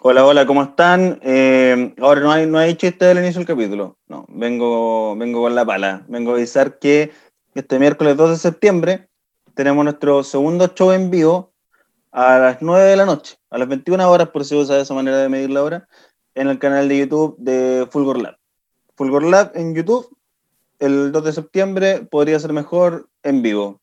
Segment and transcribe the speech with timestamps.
[0.00, 1.20] Hola, hola, ¿cómo están?
[1.22, 3.98] Eh, ahora no hay, no hay chiste del inicio del capítulo.
[4.08, 6.06] No, vengo, vengo con la pala.
[6.08, 7.12] Vengo a avisar que
[7.54, 9.08] este miércoles 2 de septiembre
[9.54, 11.52] tenemos nuestro segundo show en vivo
[12.10, 15.18] a las 9 de la noche, a las 21 horas, por si usa esa manera
[15.18, 15.88] de medir la hora,
[16.34, 18.38] en el canal de YouTube de Fulgor Lab.
[18.94, 20.08] Fulgor Lab en YouTube,
[20.78, 23.80] el 2 de septiembre podría ser mejor en vivo.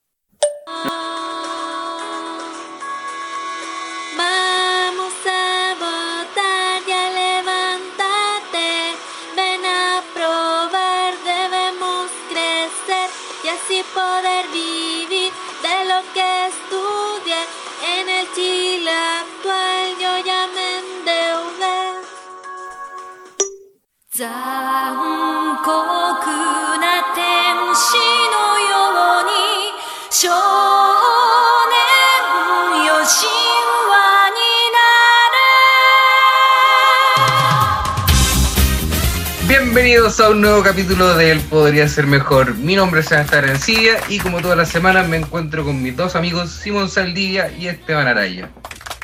[39.93, 42.55] Bienvenidos a un nuevo capítulo del Podría Ser Mejor.
[42.55, 46.15] Mi nombre es Sebastián Arancilla y como todas las semanas me encuentro con mis dos
[46.15, 48.49] amigos Simón Saldivia y Esteban Araya.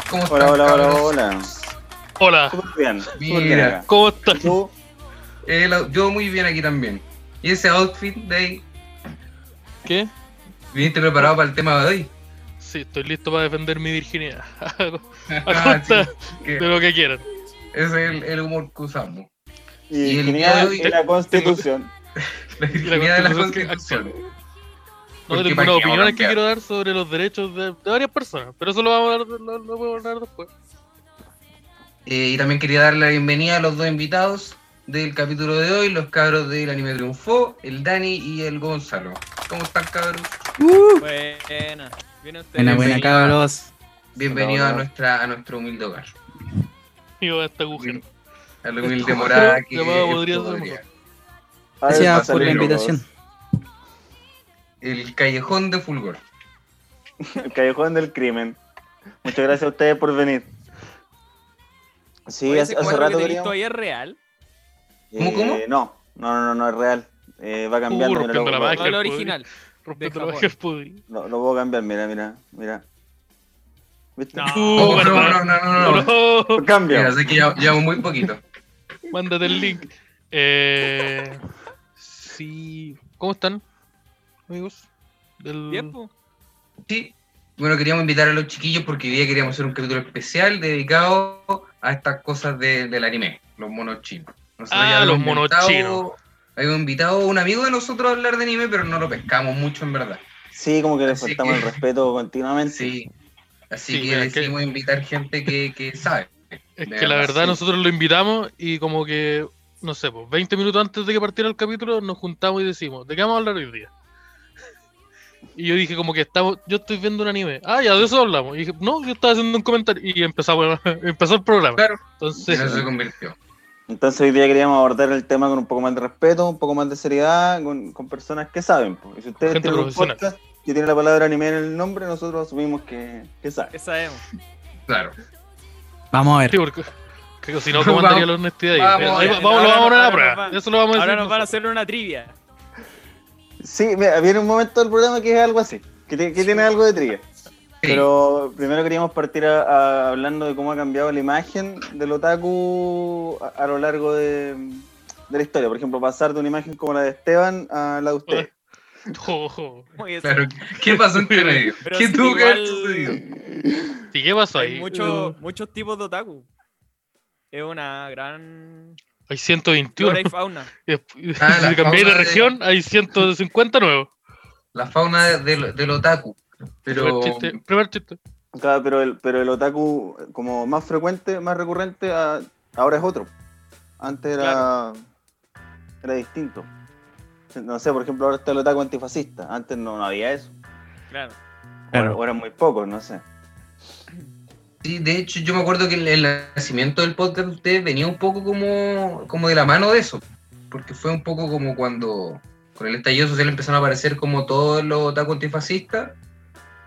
[0.09, 1.01] ¿Cómo están, Hola, hola, hola, cabros?
[1.03, 1.41] hola.
[2.17, 3.83] Hola, Súper bien, Mira.
[3.85, 4.33] ¿cómo estás?
[4.37, 4.71] ¿Y tú?
[5.45, 6.99] Eh, yo muy bien aquí también.
[7.43, 8.63] ¿Y ese outfit de ahí?
[9.85, 10.07] ¿Qué?
[10.73, 12.07] ¿Viniste preparado para el tema de hoy?
[12.57, 14.43] Sí, estoy listo para defender mi virginidad.
[14.59, 16.09] a Ah, costa
[16.43, 17.19] sí, de lo que quieran.
[17.75, 19.27] ese es el, el humor que usamos.
[19.89, 21.89] Y, Y el genial, día de la constitución.
[22.59, 24.11] La virginidad de la constitución.
[25.27, 27.89] No Porque tengo una vamos a opinión que quiero dar sobre los derechos de, de
[27.91, 30.49] varias personas, pero eso lo vamos a hablar, lo, lo podemos hablar después.
[32.05, 34.55] Eh, y también quería darle la bienvenida a los dos invitados
[34.87, 39.13] del capítulo de hoy, los cabros del Anime Triunfó, el Dani y el Gonzalo.
[39.47, 40.21] ¿Cómo están, cabros?
[40.57, 41.91] Buena.
[42.23, 42.43] Usted.
[42.55, 43.01] Buena, buena, Bienvenido.
[43.01, 43.65] cabros.
[44.15, 44.77] Bienvenido a, Hola.
[44.77, 46.05] nuestra, a nuestro humilde hogar.
[47.21, 48.01] Digo, a este agujero.
[48.63, 49.77] A la humilde Este morada que
[51.81, 53.05] Gracias por la invitación.
[54.81, 56.17] El callejón de Fulgor.
[57.35, 58.55] El callejón del crimen.
[59.23, 60.43] Muchas gracias a ustedes por venir.
[62.27, 63.43] Sí, Oye, hace, hace rato que queríamos.
[63.43, 64.17] todavía es real.
[65.11, 65.55] ¿Cómo, cómo?
[65.55, 67.07] Eh, no, no, no, no es real.
[67.41, 68.05] Eh, va cambiando.
[68.19, 68.85] Uh, mira, rompiendo lo, la magia.
[68.85, 69.45] El original.
[69.83, 70.49] Rompiendo De la magia
[71.07, 72.83] lo- lo puedo cambiar, mira, mira, mira.
[74.15, 74.35] ¿Viste?
[74.37, 74.45] No.
[74.55, 76.01] Oh, no, no, no, no, no.
[76.03, 76.97] No, Lo cambio.
[76.97, 78.37] Mira, sé que ya- llevamos muy poquito.
[79.11, 79.85] Mándate el link.
[80.31, 81.37] Eh,
[81.95, 82.95] sí.
[83.17, 83.61] ¿Cómo están,
[84.47, 84.83] amigos?
[85.39, 85.69] Del...
[85.71, 86.09] Tiempo.
[86.87, 87.13] Sí.
[87.57, 91.43] Bueno, queríamos invitar a los chiquillos porque hoy día queríamos hacer un capítulo especial dedicado
[91.81, 94.33] a estas cosas de- del anime, los monos chinos.
[94.57, 96.11] Nosotros Ah, ya habíamos los monos invitado- chinos.
[96.55, 99.55] Habíamos invitado a un amigo de nosotros a hablar de anime, pero no lo pescamos
[99.57, 100.19] mucho en verdad.
[100.51, 102.73] Sí, como que le faltamos que- el respeto continuamente.
[102.73, 103.09] Sí.
[103.69, 106.27] Así Sí, que mira, que- decidimos invitar gente que, que sabe.
[106.79, 107.47] Es De que la verdad, sí.
[107.47, 109.45] nosotros lo invitamos y como que,
[109.81, 113.05] no sé, pues 20 minutos antes de que partiera el capítulo nos juntamos y decimos,
[113.05, 113.89] ¿de qué vamos a hablar hoy día?
[115.55, 117.59] Y yo dije como que estamos, yo estoy viendo un anime.
[117.65, 118.55] Ah, ya, de eso hablamos.
[118.55, 121.75] Y dije, no, yo estaba haciendo un comentario y empezamos, empezó el programa.
[121.75, 121.99] Claro.
[122.13, 123.35] Entonces, eso se convirtió.
[123.89, 126.75] Entonces hoy día queríamos abordar el tema con un poco más de respeto, un poco
[126.75, 128.95] más de seriedad, con, con personas que saben.
[128.95, 129.13] po.
[129.17, 130.15] Y si ustedes Gente tienen un profesional.
[130.17, 133.71] podcast que tiene la palabra anime en el nombre, nosotros asumimos que, que saben.
[133.71, 134.15] ¿Qué sabemos?
[134.85, 135.11] Claro.
[136.11, 136.51] Vamos a ver.
[136.51, 136.83] sí, porque,
[137.41, 138.81] que si no, ¿cómo andaría la honestidad ahí?
[138.81, 140.35] Vamos, Ahí lo vamos a poner a prueba.
[140.35, 141.09] van- Eso lo vamos a decir.
[141.09, 142.27] Ahora nos van a hacer una trivia.
[143.63, 146.61] Sí, mira, viene un momento del programa que es algo así, que, ti- que tiene
[146.63, 147.19] algo de trivia.
[147.81, 153.37] Pero primero queríamos partir a- a- hablando de cómo ha cambiado la imagen del otaku
[153.41, 154.53] a, a lo largo de,
[155.29, 155.67] de la historia.
[155.69, 158.49] Por ejemplo, pasar de una imagen como la de Esteban a la de usted.
[159.97, 160.21] Muy eso.
[160.21, 160.47] Claro.
[160.81, 161.73] ¿Qué pasó entre medio?
[161.97, 163.13] ¿Qué sí, tuvo que haber igual- sucedido?
[164.13, 164.73] ¿Y qué pasó ahí?
[164.75, 166.45] Hay muchos muchos tipos de otaku.
[167.51, 168.95] Es una gran
[169.29, 170.11] Hay 121.
[170.11, 170.65] flora y fauna.
[171.41, 174.09] Ah, si cambié de región, hay 150 nuevos.
[174.73, 176.35] La fauna de- del, del otaku.
[176.83, 177.59] Pero Primer chiste.
[177.65, 178.17] Primer chiste.
[178.59, 182.41] Claro, pero el, pero el otaku como más frecuente, más recurrente, a-
[182.75, 183.25] ahora es otro.
[183.99, 184.93] Antes era,
[186.03, 186.63] era distinto.
[187.63, 189.47] No sé, por ejemplo, ahora está el otaku antifascista.
[189.53, 190.51] Antes no, no había eso.
[191.09, 191.33] Claro.
[191.91, 192.17] Claro.
[192.17, 193.19] O eran muy pocos, no sé.
[194.83, 196.21] Sí, de hecho, yo me acuerdo que el, el
[196.55, 200.21] nacimiento del podcast de ustedes venía un poco como, como de la mano de eso.
[200.69, 202.39] Porque fue un poco como cuando
[202.75, 206.11] con el estallido social empezaron a aparecer como todos los otaku antifascistas.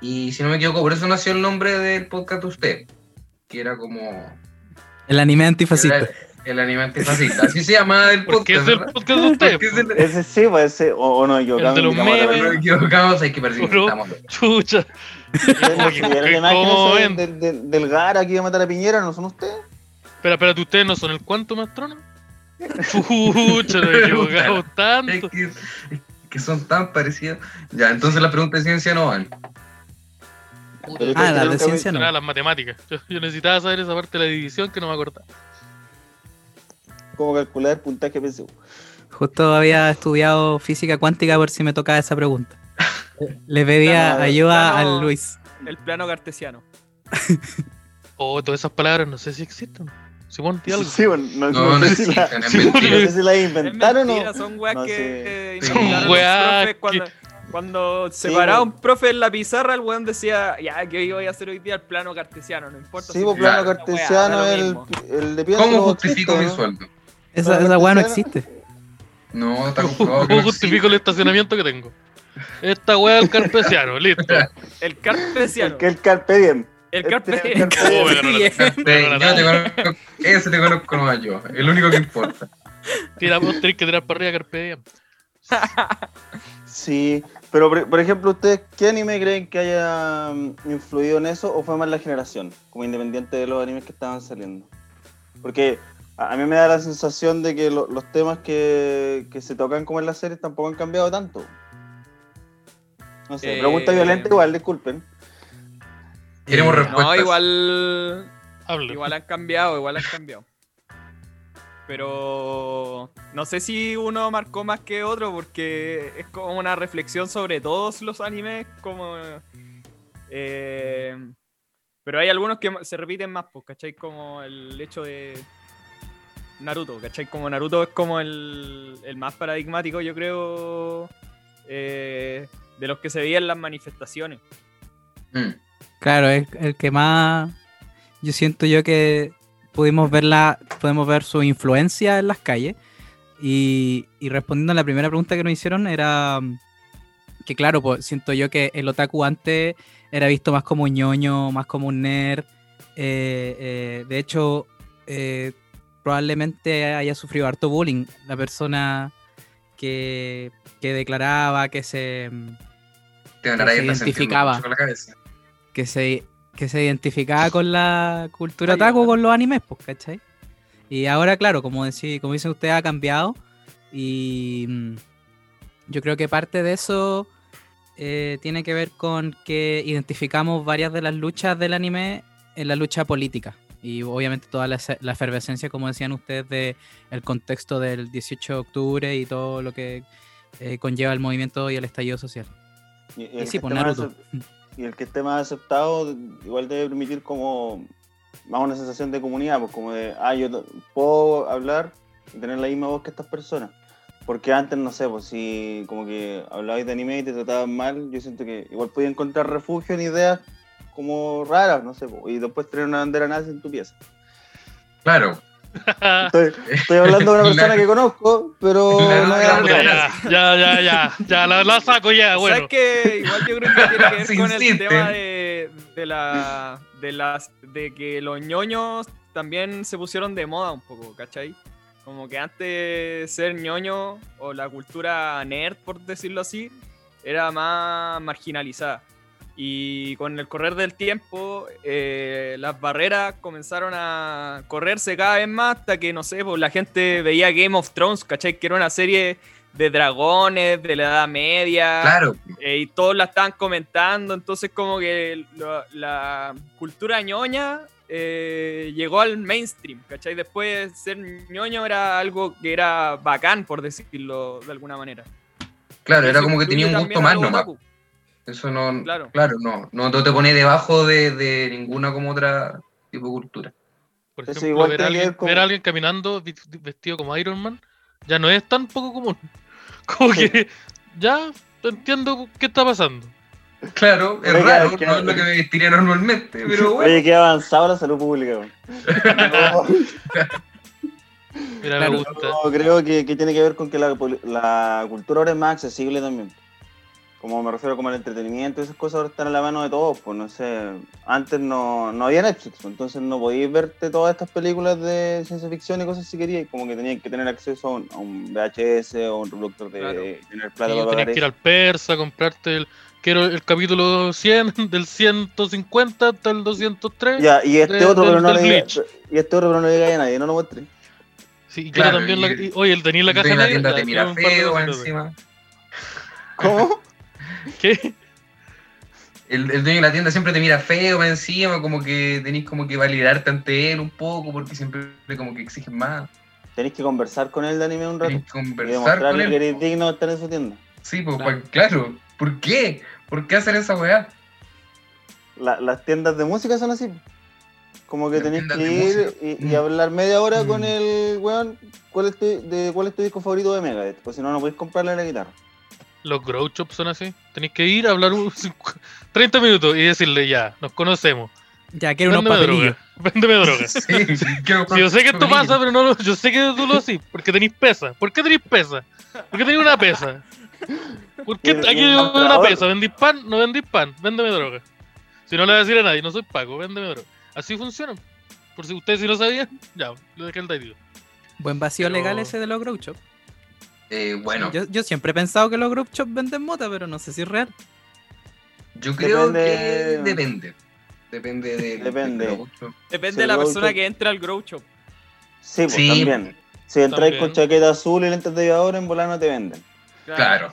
[0.00, 2.86] Y si no me equivoco, por eso nació el nombre del podcast de ustedes.
[3.48, 4.00] Que era como.
[5.08, 6.08] El anime antifascista.
[6.44, 7.46] El anime antifascista.
[7.46, 8.62] Así se llama el podcast.
[8.62, 9.52] es el podcast de ustedes.
[9.52, 12.42] Porque es el- Ese sí, pues ese, o, o no, yo El de los memes.
[12.42, 14.08] Nos equivocamos, hay que estamos.
[14.28, 14.86] Chucha.
[15.86, 17.16] Oye, ¿Vieron la ¿cómo ven?
[17.16, 19.00] del, del, del Gara que iba a matar a Piñera?
[19.00, 19.54] ¿No son ustedes?
[20.16, 21.96] Espera, espérate, ¿ustedes no son el cuánto Mastrona?
[23.08, 25.28] Pucha, nos equivocamos Es tanto.
[25.30, 25.52] que, es
[26.30, 27.38] que son tan parecidos.
[27.72, 29.28] Ya, entonces la pregunta de ciencia no van.
[29.32, 31.98] Ah, ustedes la creen de ciencia no.
[32.00, 32.76] Era las matemáticas.
[32.90, 35.24] Yo, yo necesitaba saber esa parte de la división que no me acordaba.
[37.22, 38.48] ¿Cómo calcular puntaje PSU?
[39.12, 42.56] Justo había estudiado física cuántica por si me tocaba esa pregunta.
[43.46, 44.88] Le pedía ayuda claro.
[44.96, 45.38] al Luis.
[45.64, 46.62] El plano cartesiano.
[48.24, 49.90] Oh, todas esas palabras no sé si existen.
[50.28, 50.84] Simón, algo.
[50.84, 52.28] Sí, bueno, no, No, no no sé si la,
[53.32, 55.56] no inventaron o mentira, son weas no que sé.
[55.56, 57.04] eh, los cuando,
[57.50, 61.26] cuando se Sí, un profe en la pizarra, el weón decía, ya, que hoy voy
[61.26, 63.12] a hacer hoy día el plano cartesiano, no importa.
[63.12, 64.86] Sí, si plano wea, cartesiano es el, mismo".
[65.10, 65.64] el de piedra.
[65.64, 66.54] ¿Cómo no justifico mi ¿no?
[66.54, 66.86] sueldo?
[67.34, 68.44] Esa, esa weá no existe.
[69.32, 71.92] No, está comprobado ¿Cómo no justifico el estacionamiento que tengo?
[72.62, 74.34] Esta weá del carpesiano, listo.
[74.80, 75.72] El cartesiano.
[75.74, 76.64] El que el Carpe Diem.
[76.90, 77.68] El Este carpe es el Diem.
[79.84, 82.48] no- ese te conozco nomás yo, el único que importa.
[83.18, 84.80] Tira, vos tenés que tirar para arriba Carpe Diem.
[86.66, 91.54] Sí, pero por, por ejemplo, ¿ustedes qué anime creen que haya mm, influido en eso
[91.54, 94.66] o fue más la generación, como independiente de los animes que estaban saliendo?
[95.42, 95.78] Porque
[96.16, 99.84] a, mí me da la sensación de que lo- los temas que, que se tocan
[99.84, 101.44] como en las series tampoco han cambiado tanto.
[103.28, 105.02] No sé, Eh, pregunta violenta igual, disculpen.
[106.46, 107.06] Queremos Eh, respuestas.
[107.06, 108.30] No, igual.
[108.90, 110.44] Igual han cambiado, igual han cambiado.
[111.86, 117.60] Pero no sé si uno marcó más que otro porque es como una reflexión sobre
[117.60, 119.16] todos los animes, como...
[120.30, 121.16] eh,
[122.04, 123.94] pero hay algunos que se repiten más, pues, ¿cachai?
[123.94, 125.34] Como el hecho de
[126.62, 127.26] Naruto, ¿cachai?
[127.26, 131.08] Como Naruto es como el, el más paradigmático, yo creo,
[131.68, 132.48] eh,
[132.78, 134.40] de los que se veían las manifestaciones.
[135.32, 135.50] Mm.
[136.00, 137.50] Claro, es el que más.
[138.22, 139.32] Yo siento yo que
[139.72, 142.76] pudimos verla, podemos ver su influencia en las calles.
[143.40, 146.58] Y, y respondiendo a la primera pregunta que nos hicieron, era mm,
[147.44, 149.74] que, claro, pues siento yo que el otaku antes
[150.12, 152.44] era visto más como un ñoño, más como un nerd.
[152.96, 154.66] eh, eh, de hecho,
[155.06, 155.52] eh,
[156.02, 159.12] probablemente haya sufrido harto bullying la persona
[159.76, 160.50] que,
[160.80, 162.28] que declaraba que se.
[162.30, 162.56] mm,
[163.42, 164.60] Se identificaba.
[164.60, 165.14] con la cabeza.
[165.72, 168.92] que se, que se identificaba con la cultura ojalá.
[168.92, 170.20] con los animes, pues, ¿cachai?
[170.88, 173.34] Y ahora, claro, como, decí, como dicen ustedes, ha cambiado.
[173.92, 174.94] Y mm,
[175.88, 177.26] yo creo que parte de eso
[177.96, 182.24] eh, tiene que ver con que identificamos varias de las luchas del anime
[182.56, 183.56] en la lucha política.
[183.82, 186.76] Y obviamente toda la, la efervescencia, como decían ustedes, del
[187.10, 190.04] el contexto del 18 de octubre y todo lo que
[190.60, 192.46] eh, conlleva el movimiento y el estallido social.
[193.16, 194.12] Y, Y el sí, que pues Naruto.
[194.76, 197.84] y el que esté más aceptado igual debe permitir como
[198.48, 200.64] más una sensación de comunidad, pues como de, ah, yo
[200.94, 201.92] puedo hablar
[202.34, 203.70] y tener la misma voz que estas personas.
[204.24, 208.10] Porque antes, no sé, pues si como que hablabais de anime y te trataban mal,
[208.12, 210.40] yo siento que igual podía encontrar refugio en ideas
[210.94, 213.94] como raras, no sé, y después tener una bandera nazi en tu pieza.
[215.02, 215.38] Claro.
[216.26, 219.84] Estoy, estoy hablando de una persona que conozco, pero no claro, algo- claro.
[220.24, 222.56] ya, ya, ya, ya, ya, la, la saco ya, bueno.
[222.56, 226.06] ¿Sabes que Igual yo creo que tiene que ver Se con el tema de, de
[226.06, 231.54] la de las de que los ñoños también se pusieron de moda un poco, ¿cachai?
[232.04, 236.70] Como que antes ser ñoño o la cultura nerd, por decirlo así,
[237.24, 239.02] era más marginalizada.
[239.56, 245.78] Y con el correr del tiempo, eh, las barreras comenzaron a correrse cada vez más
[245.78, 248.58] hasta que, no sé, pues la gente veía Game of Thrones, ¿cachai?
[248.58, 249.36] Que era una serie
[249.74, 252.00] de dragones, de la Edad Media.
[252.02, 252.36] Claro.
[252.60, 255.44] Eh, y todos la estaban comentando, entonces como que
[255.92, 260.34] la cultura ñoña eh, llegó al mainstream, ¿cachai?
[260.34, 265.24] Después ser ñoño era algo que era bacán, por decirlo de alguna manera.
[266.04, 267.66] Claro, era como que tenía un gusto más nomás.
[268.46, 269.30] Eso no, Claro.
[269.32, 272.80] claro, no, no, no te pone debajo de, de ninguna como otra
[273.10, 273.72] tipo de cultura.
[274.34, 276.42] Por Eso ejemplo, igual ver, a alguien, ver a alguien caminando
[276.80, 277.80] vestido como Iron Man
[278.26, 279.36] ya no es tan poco común.
[280.06, 280.68] Como que
[281.18, 281.50] ya
[281.84, 283.26] entiendo qué está pasando.
[283.94, 287.12] Claro, es Oiga, raro, que- no es lo que me vestiría normalmente, pero bueno.
[287.12, 288.60] Oye, qué avanzado la salud pública.
[291.82, 292.12] Mira, Claro.
[292.12, 292.32] me gusta.
[292.70, 296.20] creo que, que tiene que ver con que la, la cultura ahora es más accesible
[296.20, 296.50] también.
[297.42, 299.90] Como me refiero como al entretenimiento y esas cosas ahora están a la mano de
[299.90, 300.92] todos, pues no sé.
[301.26, 305.68] Antes no, no había Netflix, pues, entonces no podías verte todas estas películas de ciencia
[305.68, 308.54] ficción y cosas si querías, como que tenías que tener acceso a un, a un
[308.54, 310.22] VHS o un reproductor de Claro.
[310.48, 312.88] tener plata Y para tenías que ir al persa, comprarte el.
[313.22, 317.42] Quiero el capítulo 100, del 150 hasta el 203.
[317.42, 319.80] Ya, y este de- otro, del- pero no del le diga- y este otro, pero
[319.80, 320.84] no le diga a nadie, no lo muestre.
[321.68, 322.46] Sí, y quiero Claro, también y la.
[322.48, 323.94] el- y- oye, el tenía la caja dueño de la negra.
[323.96, 325.32] te mira feo encima.
[326.56, 327.00] ¿Cómo?
[327.80, 328.14] ¿Qué?
[329.48, 332.64] El, el dueño de la tienda siempre te mira feo más encima, como que tenés
[332.64, 336.28] como que validarte ante él un poco, porque siempre como que exigen más.
[336.74, 338.30] Tenéis que conversar con él de anime un rato.
[338.30, 339.62] Tenés que Y conversar con demostrarle que él.
[339.62, 340.76] eres digno de estar en su tienda.
[341.02, 341.60] Sí, pues Claro.
[341.60, 342.16] pa- claro.
[342.38, 343.02] ¿Por qué?
[343.28, 344.28] ¿Por qué hacer esa weá?
[345.56, 347.10] La- las tiendas de música son así.
[348.06, 350.84] Como que Las tenéis que ir y, y hablar media hora con Mm.
[350.84, 351.78] el weón.
[352.10, 354.16] ¿Cuál es, tu, de, ¿Cuál es tu disco favorito de Megadeth?
[354.22, 355.50] Pues si no, no podéis comprarle la guitarra.
[356.24, 357.34] Los grow shops son así.
[357.52, 358.52] Tenéis que ir a hablar un,
[359.32, 361.50] 30 minutos y decirle ya, nos conocemos.
[361.92, 362.96] Ya, quiero unos papelillos.
[362.96, 362.98] droga.
[363.34, 363.86] Véndeme droga.
[363.88, 364.00] Sí,
[364.36, 364.46] Sí,
[364.98, 367.52] yo sé que esto pasa, pero no lo, yo sé que tú lo haces, porque
[367.52, 368.14] tenéis pesa.
[368.14, 369.04] ¿Por qué tenéis pesa?
[369.32, 370.42] ¿Por qué tenéis una pesa?
[371.44, 372.86] ¿Por qué aquí una pesa?
[372.86, 373.48] ¿Vendís pan?
[373.48, 374.80] No vendís pan, véndeme droga.
[375.46, 377.28] Si no le voy a decir a nadie, no soy Paco, véndeme droga.
[377.54, 378.14] Así funciona.
[378.74, 380.96] Por si ustedes si no sabían, ya, lo dejé el.
[381.58, 383.20] Buen vacío Pero- legal ese de los grow shops.
[384.14, 387.06] Eh, bueno, yo, Yo, yo siempre he pensado que los grow shops venden mota, pero
[387.06, 387.68] no sé si es real.
[389.16, 390.74] creo Depende- que depende.
[391.30, 391.96] Depende de.
[392.04, 392.58] Depende.
[393.10, 393.94] Depende de la persona shop.
[393.94, 394.82] que entra al grow shop.
[395.62, 396.08] Sí, pues Sí.
[396.08, 396.56] también.
[396.86, 399.82] Si entráis con chaqueta azul y lentes de aviador, en volar no te venden.
[400.26, 400.72] Claro.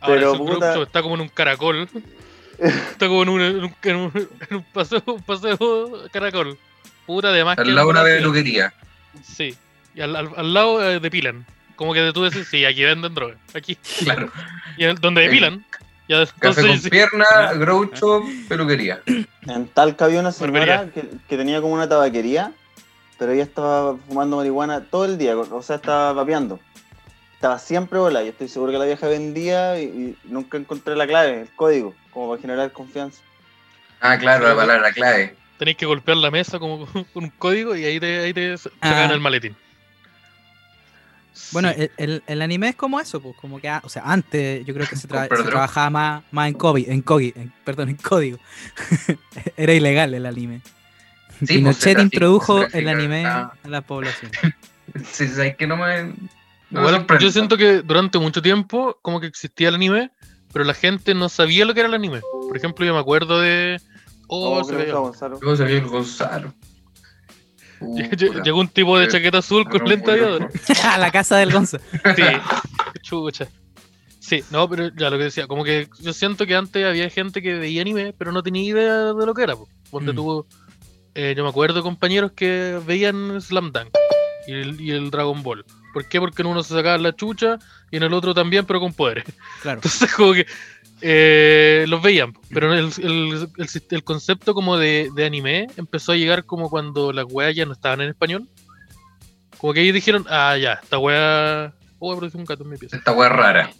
[0.00, 1.88] Ahora Pero, puta- está como en un caracol.
[2.58, 5.58] Está como en un, en un, en un- en un paseo, un paseo
[6.12, 6.58] caracol.
[7.06, 8.74] Puta, además que Al lado de una peluquería.
[9.22, 9.54] Sí.
[9.94, 11.46] Y al, al, al lado eh, depilan.
[11.76, 13.36] Como que tú decís, sí, aquí venden droga.
[13.54, 13.76] Aquí.
[14.04, 14.30] Claro.
[14.76, 15.64] Y el- donde depilan.
[16.06, 16.90] Ya Café con sí.
[16.90, 19.00] pierna, grow shop, peluquería.
[19.06, 22.52] En Talca había una señora que, que tenía como una tabaquería,
[23.18, 26.60] pero ella estaba fumando marihuana todo el día, o sea, estaba vapeando.
[27.36, 31.06] Estaba siempre volada, y estoy seguro que la vieja vendía y, y nunca encontré la
[31.06, 33.22] clave, el código, como para generar confianza.
[34.00, 35.34] Ah, claro, la palabra clave.
[35.58, 38.58] Tenéis que golpear la mesa como con con un código y ahí te, ahí te
[38.58, 39.10] sacan Ah.
[39.10, 39.56] el maletín.
[41.52, 41.82] Bueno, Sí.
[41.82, 44.72] el, el- el anime es como eso, pues, como que, ah, o sea, antes yo
[44.74, 47.96] creo que se, tra- se trabajaba más, más en COVID, en COVID, en- perdón, en
[47.96, 48.38] código.
[49.56, 50.60] Era ilegal el anime.
[50.60, 53.52] Sí, pues, se Pinochet trafica- introdujo se el anime Ah.
[53.62, 54.30] a la población.
[55.10, 56.04] Sí, sabes que no me.
[56.04, 56.12] no
[56.70, 57.24] me Igual, sorprende.
[57.24, 60.10] yo siento que durante mucho tiempo como que existía el anime,
[60.52, 62.20] pero la gente no sabía lo que era el anime.
[62.46, 63.80] Por ejemplo, yo me acuerdo de...
[64.28, 65.40] Oh, Oh, se veía- Gonzalo.
[65.42, 66.52] Yo sabía el Gonzalo.
[67.88, 69.12] Lle- Llegó un tipo de Sí.
[69.12, 70.50] chaqueta azul con lente aviador.
[70.84, 71.78] a la casa del Gonza.
[72.16, 72.22] Sí,
[73.02, 73.46] chucha.
[74.20, 77.42] Sí, no, pero ya lo que decía, como que yo siento que antes había gente
[77.42, 79.54] que veía anime, pero no tenía idea de lo que era.
[79.92, 80.16] Donde Mm.
[80.16, 80.46] tuvo,
[81.14, 83.90] eh, yo me acuerdo de compañeros que veían Slam Dunk
[84.46, 85.64] y el, y el Dragon Ball.
[85.92, 86.18] ¿Por qué?
[86.20, 87.58] Porque en uno se sacaba la chucha
[87.90, 89.24] y en el otro también, pero con poderes.
[89.62, 89.76] Claro.
[89.84, 90.46] Entonces, como que
[91.06, 96.12] eh, los veían, pero el, el- el sis- el concepto como de, de anime empezó
[96.12, 98.48] a llegar como cuando las weas ya no estaban en español.
[99.58, 101.74] Como que ellos dijeron, ah, ya, esta wea.
[101.98, 102.96] Oh, apareció un gato en mi pieza.
[102.96, 103.70] Esta weá rara.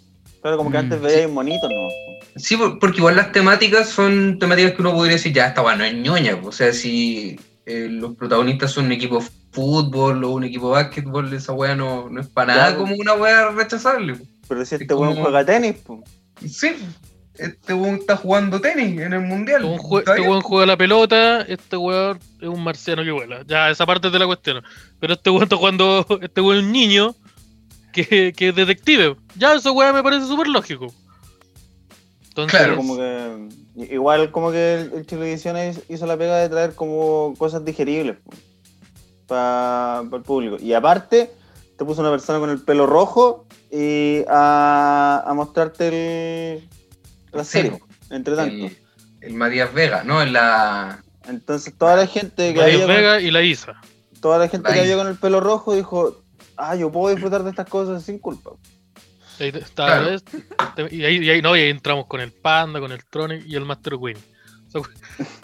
[0.43, 1.89] Claro, como que Mm, antes veía monitos, ¿no?
[2.37, 5.77] Sí, por- porque igual las temáticas son temáticas que uno podría decir, ya, esta weá
[5.77, 6.39] no es ñoña.
[6.45, 10.83] O sea, si eh, los protagonistas son un equipo de fútbol o un equipo de
[10.83, 14.17] básquetbol, esa weá no, no es para nada como una weá rechazable.
[14.47, 16.01] Pero si Es este weón como- juega tenis, pues.
[16.47, 16.75] Sí,
[17.37, 19.63] este weón está jugando tenis en el mundial.
[19.65, 23.43] Este weón jue- este weón juega la pelota, este weón es un marciano que vuela.
[23.47, 24.63] Ya, esa parte de la cuestión.
[25.01, 27.15] Pero este weón está jugando, este weón es un niño
[27.93, 29.17] que, que es detective.
[29.37, 30.93] Ya, esa weá me parece súper lógico.
[32.29, 32.77] Entonces, Claro.
[32.77, 33.49] Como que,
[33.93, 38.17] igual como que el, el Chilevisión hizo- hizo la pega de traer como cosas digeribles
[39.27, 40.57] para el público.
[40.61, 41.31] Y aparte,
[41.79, 46.69] te puso una persona con el pelo rojo y a, a mostrarte el,
[47.35, 47.71] la Sí,
[48.11, 48.55] entre tanto.
[48.67, 48.77] el,
[49.21, 50.23] el Matías Vega, ¿no?
[50.23, 51.03] En la.
[51.27, 53.81] Entonces toda la gente que Mario había con- Vega y la Isa.
[54.21, 55.03] toda la gente La que había Isa.
[55.03, 56.23] con el pelo rojo dijo,
[56.57, 58.51] ah, yo puedo disfrutar de estas cosas sin culpa.
[59.41, 60.89] Ahí está, Claro.
[60.91, 63.57] y, ahí, y ahí- no, y ahí entramos con el Panda, con el Tronic y
[63.57, 64.17] el Master Queen.
[64.69, 64.91] ¿Se acu-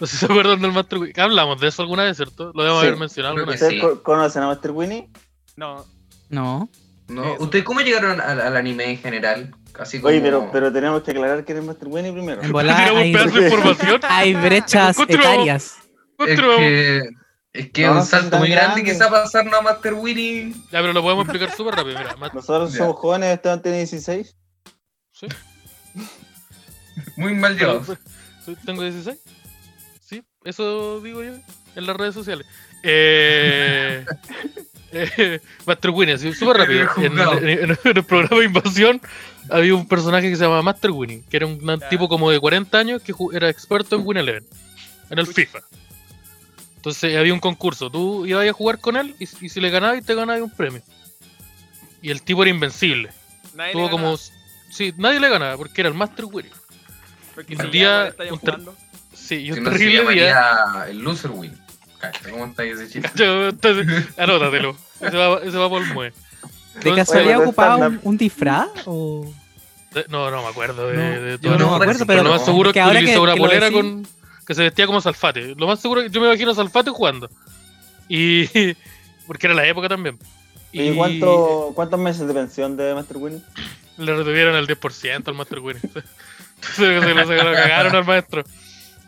[0.01, 1.13] No sé si se acuerdan del Master Queen.
[1.19, 2.53] Hablamos de eso alguna vez, ¿cierto?
[2.55, 3.63] Lo debemos Sí, haber mencionado alguna vez.
[3.63, 3.99] ¿Ustedes sí.
[4.03, 5.09] conocen a Master Winnie?
[5.57, 5.85] No,
[6.29, 6.71] No.
[7.09, 7.35] ¿no?
[7.41, 9.55] ¿Ustedes cómo llegaron al, al anime en general?
[9.79, 10.09] Así como...
[10.09, 12.41] Oye, pero, pero tenemos que aclarar que eres Master Winnie primero.
[12.43, 14.01] Hay, de información.
[14.05, 15.77] hay brechas etarias.
[16.19, 17.03] Es que,
[17.53, 18.95] es que No, un salto muy grande grandes.
[18.95, 20.53] quizá pasarnos a Master Winnie.
[20.71, 21.99] Ya, pero lo podemos explicar súper rápido.
[21.99, 22.79] Mira, Nosotros Ya.
[22.79, 24.37] somos jóvenes, Esteban tiene 16.
[25.13, 25.27] ¿sí?
[27.17, 27.87] Muy mal llevados.
[27.87, 29.19] pero- ¿Tengo 16?
[30.01, 31.33] Sí, eso digo yo
[31.77, 32.47] en las redes sociales.
[32.83, 34.05] Eh,
[34.93, 36.81] eh, Master Winnie, súper rápido.
[36.83, 37.39] En, Juzgado.
[37.39, 39.01] en- en el programa de Invasión
[39.51, 42.79] había un personaje que se llama Master Winnie, que era un tipo como de 40
[42.79, 44.47] años que era experto en Win Eleven,
[45.11, 45.59] en el FIFA.
[46.77, 50.05] Entonces había un concurso, tú ibas a jugar con él y, y si le ganabas
[50.05, 50.83] te ganabas un premio.
[52.03, 53.11] Y el tipo era invencible.
[53.55, 54.17] Nadie Tuvo le como...
[54.17, 56.53] Sí, nadie le ganaba porque era el Master Winnie.
[57.35, 58.71] porque un día- un.
[59.13, 60.87] Sí, y un Si no se terrible día.
[60.89, 61.53] el loser win.
[62.31, 63.11] ¿Cómo está ese chiste?
[63.15, 64.77] Yo, Entonces, anótatelo.
[65.01, 66.13] Ese va, ese va por el mue.
[66.83, 68.69] ¿De casualidad ocupaba un, disfraz?
[68.87, 69.33] O...
[69.93, 71.69] de- No, no me acuerdo de, No, de yo todo no eso.
[71.71, 73.41] me acuerdo, Pero pero lo más seguro es que que, ahora que- utilizó una que
[73.41, 74.07] polera decís- con
[74.47, 75.55] que se vestía como Salfate.
[75.57, 77.29] Lo más seguro yo me imagino a Salfate jugando.
[78.09, 78.47] Y
[79.27, 80.19] porque era la época también.
[80.73, 83.41] ¿Y cuánto, cuántos meses de pensión de Master Winnie?
[83.99, 85.83] le retuvieron el 10% al Master Winnie.
[86.63, 88.45] se, se lo, se lo cagaron al maestro.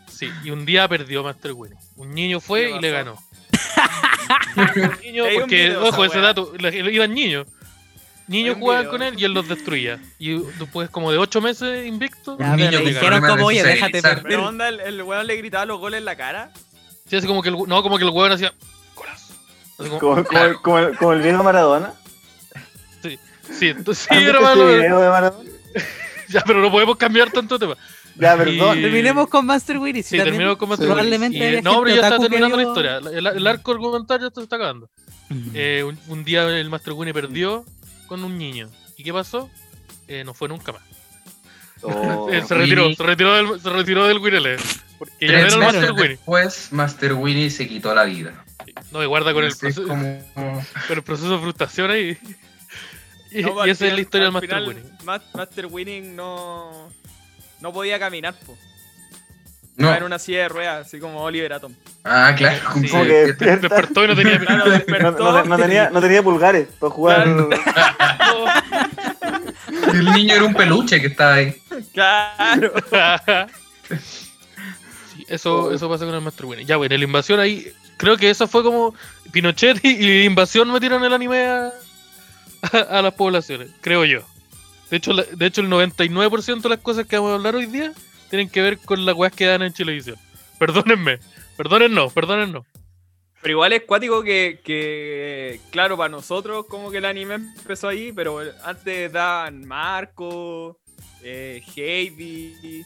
[0.07, 1.77] Sí, y un día perdió Master Winnie.
[1.95, 3.15] Un niño fue ¿Qué y le ganó.
[4.55, 7.47] Un niño, porque, ojo, ese dato, le- le- iban niños.
[8.27, 9.99] Niños jugaban con él y él los destruía.
[10.17, 13.63] Y después, como de 8 meses invicto, Ya, Un pero niño le dijeron como, oye,
[13.63, 14.23] déjate perder.
[14.23, 16.51] Pero onda, el, el weón le gritaba los goles en la cara.
[17.07, 18.53] sí, así como que el, no, como que el hueón hacía
[18.95, 19.33] golazo.
[19.77, 21.93] Así como- Como, como, el- como el, como el video de Maradona.
[23.01, 24.67] sí, entonces sí, ¿Has visto era ese malo.
[24.77, 25.49] video de Maradona?
[26.29, 27.75] Ya, pero no podemos cambiar tanto tema.
[28.15, 28.77] Ya, perdón.
[28.79, 30.01] Y- Terminemos con Master Winnie.
[30.03, 30.95] Sí, también terminamos con Master Winnie.
[31.03, 32.97] Probablemente Y, no, pero ya está terminando la historia.
[32.97, 34.89] El, el arco argumental ya se está acabando.
[35.29, 35.49] Mm.
[35.53, 37.65] Eh, un, un día el Master Winnie perdió
[38.13, 38.69] con un niño.
[38.95, 39.49] ¿Y qué pasó?
[40.07, 40.81] Eh, no fue nunca más.
[41.81, 42.95] Oh, Eh, se retiró, Winnie.
[42.95, 44.19] se retiró del, se retiró del
[44.99, 46.07] Porque ya era el Master Winnie.
[46.09, 48.45] después, Master Winnie se quitó la vida.
[48.91, 50.23] No, y guarda con el, proceso, como...
[50.35, 52.17] con el proceso de frustración ahí.
[53.31, 54.83] Y, No, y esa es la historia del Master final, Winnie.
[55.03, 56.87] Ma- Master Winning no.
[57.61, 58.55] No podía caminar, po.
[59.75, 59.91] No.
[59.93, 61.73] En una silla de ruedas, así como Oliver Atom.
[62.03, 62.59] Ah, claro.
[62.75, 62.89] Sí.
[62.89, 63.61] Como que despierta.
[63.69, 65.31] Despertó y no tenía Claro, No, despertó.
[65.31, 67.23] no- no tenía, no tenía pulgares para jugar.
[67.23, 67.49] Claro.
[69.91, 71.55] El niño era un peluche que estaba ahí.
[71.93, 72.73] Claro.
[73.99, 76.65] Sí, eso, eso pasa con el Master Winnie.
[76.65, 77.71] Ya, bueno, la invasión ahí.
[77.97, 78.93] Creo que eso fue como
[79.31, 81.71] Pinochet y, y la invasión metieron el anime a,
[82.71, 84.21] a, a las poblaciones, creo yo.
[84.89, 87.65] De hecho, la- de hecho, el 99% de las cosas que vamos a hablar hoy
[87.67, 87.91] día
[88.33, 90.15] tienen que ver con las weas que dan en televisión.
[90.57, 91.19] Perdónenme,
[91.55, 92.65] perdónennos, perdónennos.
[93.43, 98.11] Pero igual es cuático que, que, claro, para nosotros como que el anime empezó ahí,
[98.11, 100.79] pero antes daban Marco,
[101.21, 102.83] eh, Heidi,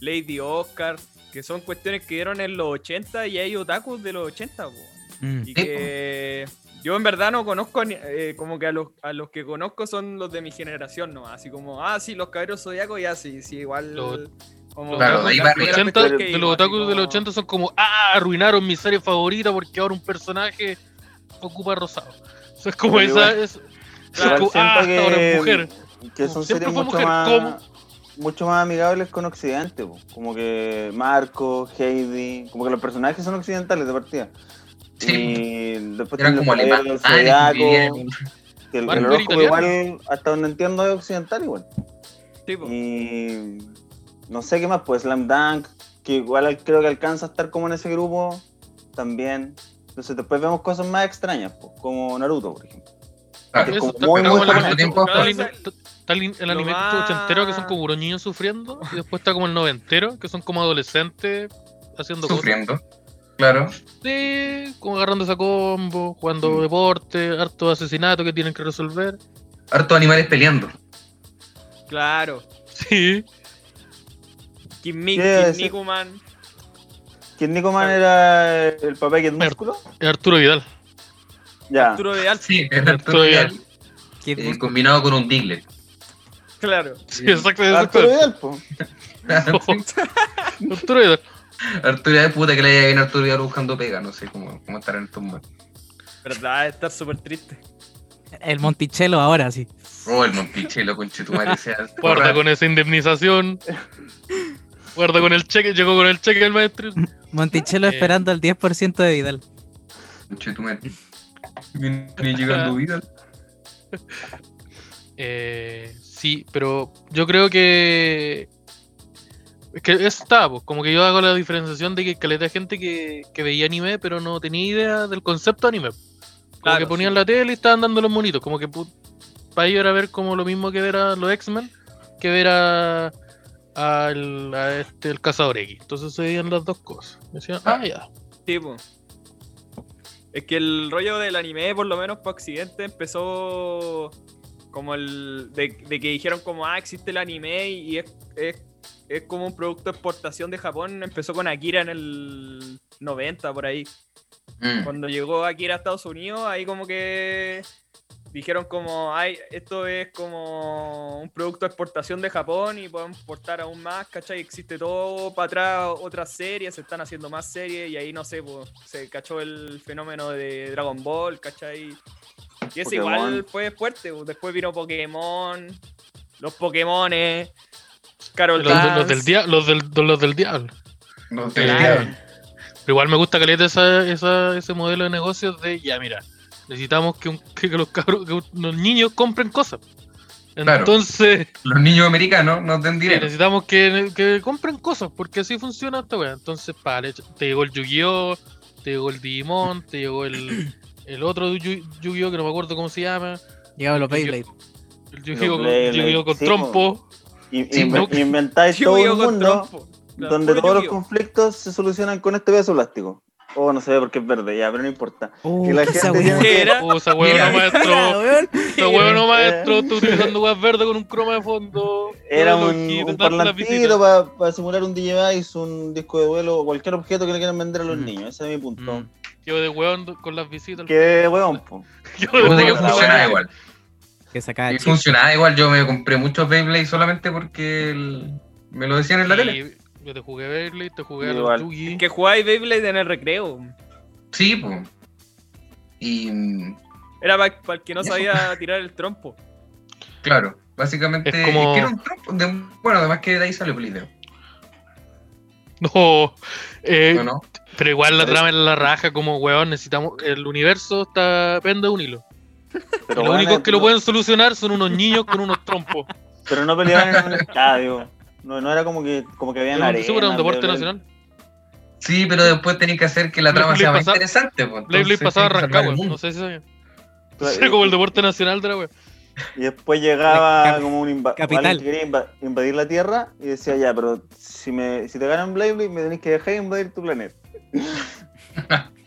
[0.00, 0.96] Lady Oscar,
[1.34, 4.72] que son cuestiones que dieron en los 80 y hay otakus de los 80, po.
[5.20, 5.42] Mm.
[5.44, 6.44] Y que
[6.82, 9.86] yo en verdad no conozco, ni- eh, como que a los, a los que conozco
[9.86, 11.26] son los de mi generación, ¿no?
[11.28, 13.94] Así como, ah, sí, los caballeros zodiacos, ya sí, sí, igual.
[13.94, 14.30] Los-
[14.78, 15.90] como Claro, de ahí la para primera arriba.
[15.90, 18.66] 80, cuestión que de digo, los otakus de los como- 80 son como, ah, arruinaron
[18.66, 20.78] mi serie favorita porque ahora un personaje
[21.40, 22.08] ocupa rosado.
[22.58, 23.20] Eso es como Pero esa.
[23.32, 25.68] igual- Es, es como, ah, que- ahora es mujer.
[26.14, 27.58] Que son Siempre series mucho mujer, más, ¿cómo?
[28.18, 29.84] mucho más amigables con Occidente.
[29.84, 29.98] po.
[30.14, 34.28] Como que Marco, Heidi, como que los personajes son occidentales de partida.
[34.98, 35.12] Sí.
[35.12, 37.00] Y después Eran tienen como alemanes.
[37.04, 37.52] Ah,
[38.70, 41.66] que el, el igual, hasta donde entiendo, es occidental igual.
[42.46, 42.52] Sí.
[42.70, 43.58] Y
[44.28, 45.66] no sé qué más, pues Slam Dunk,
[46.02, 48.40] que igual al- creo que alcanza a estar como en ese grupo
[48.94, 49.54] también.
[49.88, 52.92] Entonces después vemos cosas más extrañas, pues, como Naruto, por ejemplo.
[53.50, 53.78] Claro.
[53.78, 58.22] Como muy, muy como el tiempo el el, anime ochentero que son como puros niños
[58.22, 58.80] sufriendo.
[58.92, 61.50] Y después está como el noventero, que son como adolescentes
[61.98, 62.80] haciendo Sufriendo.
[63.36, 63.66] Claro.
[63.66, 63.84] cosas.
[64.02, 66.60] Sí, como agarrándose a combo, jugando Mm.
[66.62, 69.18] deporte, harto asesinato que tienen que resolver.
[69.70, 70.68] Harto animales peleando.
[71.88, 72.42] Claro.
[72.66, 73.24] Sí.
[74.92, 76.20] Kinnikuman.
[77.38, 79.76] ¿Quién Nico Man era el papá que es músculo?
[80.00, 80.64] Es Arturo Vidal.
[81.70, 81.92] Ya.
[81.92, 82.36] Arturo Alfa.
[82.38, 83.60] Sí, es Arturo Arturo Vidal.
[84.26, 84.46] Vidal.
[84.54, 85.64] Eh, combinado con un Diglett.
[86.58, 86.94] Claro.
[87.06, 87.62] Sí, exacto.
[87.62, 88.08] Arturo.
[88.08, 88.58] Vidal, po.
[90.72, 91.20] Arturo Vidal.
[91.84, 94.00] Arturo Vidal, puta que le haya bien a Arturo Vidal buscando pega.
[94.00, 95.52] No sé cómo, cómo estar en estos momentos.
[96.24, 97.56] Verdad, estar súper triste.
[98.40, 99.68] El Monticello ahora sí.
[100.08, 101.86] Oh, el Monticello, conchetumare, sea.
[102.00, 103.60] Guarda con esa indemnización.
[104.98, 105.74] Guarda con el cheque.
[105.74, 106.90] Llegó con el cheque del maestro.
[107.30, 107.90] Monticello Eh.
[107.90, 109.40] esperando el 10% de Vidal.
[111.74, 113.08] Viene llegando Vidal.
[115.16, 118.48] Eh, sí, pero yo creo que.
[119.72, 122.76] Es que está, pues, como que yo hago la diferenciación de que caleta de gente
[122.78, 125.90] que, que veía anime, pero no tenía idea del concepto anime.
[125.90, 127.14] Como Claro, que ponían sí.
[127.14, 128.40] la tele y estaban dando los monitos.
[128.40, 128.66] Como que
[129.54, 131.70] para ellos era ver como lo mismo que ver a los X-Men,
[132.20, 133.12] que ver a,
[133.78, 135.78] al a este, el cazador X.
[135.80, 137.18] Entonces se veían las dos cosas.
[137.32, 138.08] Decían, ah, ya.
[138.46, 138.58] Sí.
[140.32, 144.10] Es que el rollo del anime, por lo menos para Occidente, empezó
[144.70, 145.52] como el.
[145.52, 148.62] De, de que dijeron como, ah, existe el anime y es, es,
[149.08, 151.02] es como un producto de exportación de Japón.
[151.02, 153.84] Empezó con Akira en el 90, por ahí.
[154.60, 154.82] Mm.
[154.82, 157.62] Cuando llegó Akira a Estados Unidos, ahí como que
[158.32, 163.60] dijeron como, ay, esto es como un producto de exportación de Japón y podemos exportar
[163.60, 164.40] aún más, ¿cachai?
[164.40, 168.42] Existe todo para atrás, otras series, se están haciendo más series y ahí, no sé,
[168.42, 171.88] pues, se cachó el fenómeno de Dragon Ball, ¿cachai?
[172.74, 172.92] Y Pokémon.
[172.94, 174.26] igual fue fuerte, pues.
[174.26, 175.66] después vino Pokémon,
[176.40, 177.50] los Pokémones,
[178.34, 180.72] Carol Los, los del dia- los, del, los del diablo.
[181.54, 182.02] Claro.
[182.04, 182.14] digo.
[182.84, 186.22] Pero igual me gusta caleta esa, esa, ese modelo de negocios de, ya mira,
[186.68, 189.80] necesitamos que, un- que, los cabros, que los niños compren cosas.
[190.54, 190.80] Claro.
[190.80, 196.00] Entonces, Los niños americanos no den sí, necesitamos que, que compren cosas, porque así funciona
[196.00, 196.32] esta wea.
[196.32, 198.36] Entonces, vale, te llegó el Yu-Gi-Oh!,
[198.82, 200.74] te llegó el Digimon, te llegó el,
[201.06, 202.30] el otro Yu- Yu-Gi-Oh!
[202.32, 203.38] que no me acuerdo cómo se llama,
[203.76, 204.46] Llegaban los Beyblade.
[205.12, 205.58] el Yu-Gi-Oh!
[206.24, 207.08] con, sí, trompo.
[207.52, 208.18] Y- Sí, inve- no.
[208.18, 209.88] inventáis todo con mundo trompo.
[210.16, 213.22] Donde todos los conflictos se solucionan con este pedazo plástico.
[213.54, 215.30] Oh, no se ve porque es verde, ya, pero no importa.
[215.42, 216.82] Oh, Y la esa gente tiene- ¿Qué era?
[216.82, 217.80] Oh, esa huevo no maestro.
[218.20, 218.48] weón.
[218.52, 219.78] Esa huevo no maestro.
[219.78, 222.10] Estoy utilizando weas verdes con un croma de fondo.
[222.30, 223.98] Era un, un parlantito
[224.38, 227.82] para simular un Digivice, un disco de vuelo o cualquier objeto que le quieran vender
[227.82, 228.04] a los Mm.
[228.04, 228.28] niños.
[228.34, 229.00] Ese es mi punto.
[229.00, 229.08] Mm.
[229.46, 230.86] Yo de hueón con las visitas.
[230.86, 231.84] Que huevón, po.
[232.18, 232.78] Yo de que hueón.
[232.78, 233.50] funcionaba igual.
[234.30, 235.56] Que sacaba funcionaba igual.
[235.56, 238.34] Yo me compré muchos Beyblade solamente porque el-
[238.70, 239.74] me lo decían en la tele.
[240.08, 241.60] Yo te jugué Beyblade, te jugué a los Igual.
[241.60, 241.98] Yugi.
[241.98, 243.60] Que jugáis Beyblade en el recreo.
[244.32, 244.88] Sí, pues.
[246.00, 246.30] Y
[247.20, 249.36] Era para el que no sabía tirar el trompo.
[250.22, 251.28] claro, básicamente.
[251.28, 253.76] Es como- es que era un trompo de- bueno, además que de ahí sale el
[253.76, 254.08] video.
[255.80, 256.34] No,
[256.84, 257.24] eh, ¿no?
[257.24, 257.40] no?
[257.76, 260.14] pero igual la Pero- trama es la raja, como weón, necesitamos.
[260.24, 262.24] El universo está pende de un hilo.
[263.08, 266.06] Pero, Los únicos que lo pueden solucionar son unos niños con unos trompos.
[266.48, 268.10] Pero no peleaban en un estadio.
[268.48, 270.04] No, no era como que, como que habían Era un- arena.
[270.06, 271.02] sí, pero era un deporte nacional.
[271.98, 274.66] Sí, pero después tenéis que hacer que la trama Blade sea más pasaba- interesante.
[274.66, 276.12] Pues, entonces pasaba a tenés que salvar el Rancagua, mundo.
[276.12, 276.38] no sé si.
[276.38, 276.62] Claro,
[277.58, 278.88] Era como el deporte nacional de la wea.
[279.56, 281.78] Y después llegaba como un capital.
[281.78, 285.52] que quería inva- invadir la Tierra y decía, ya, pero si, me, si te ganan
[285.52, 287.34] Beyblade, me tenés que dejar invadir tu planeta.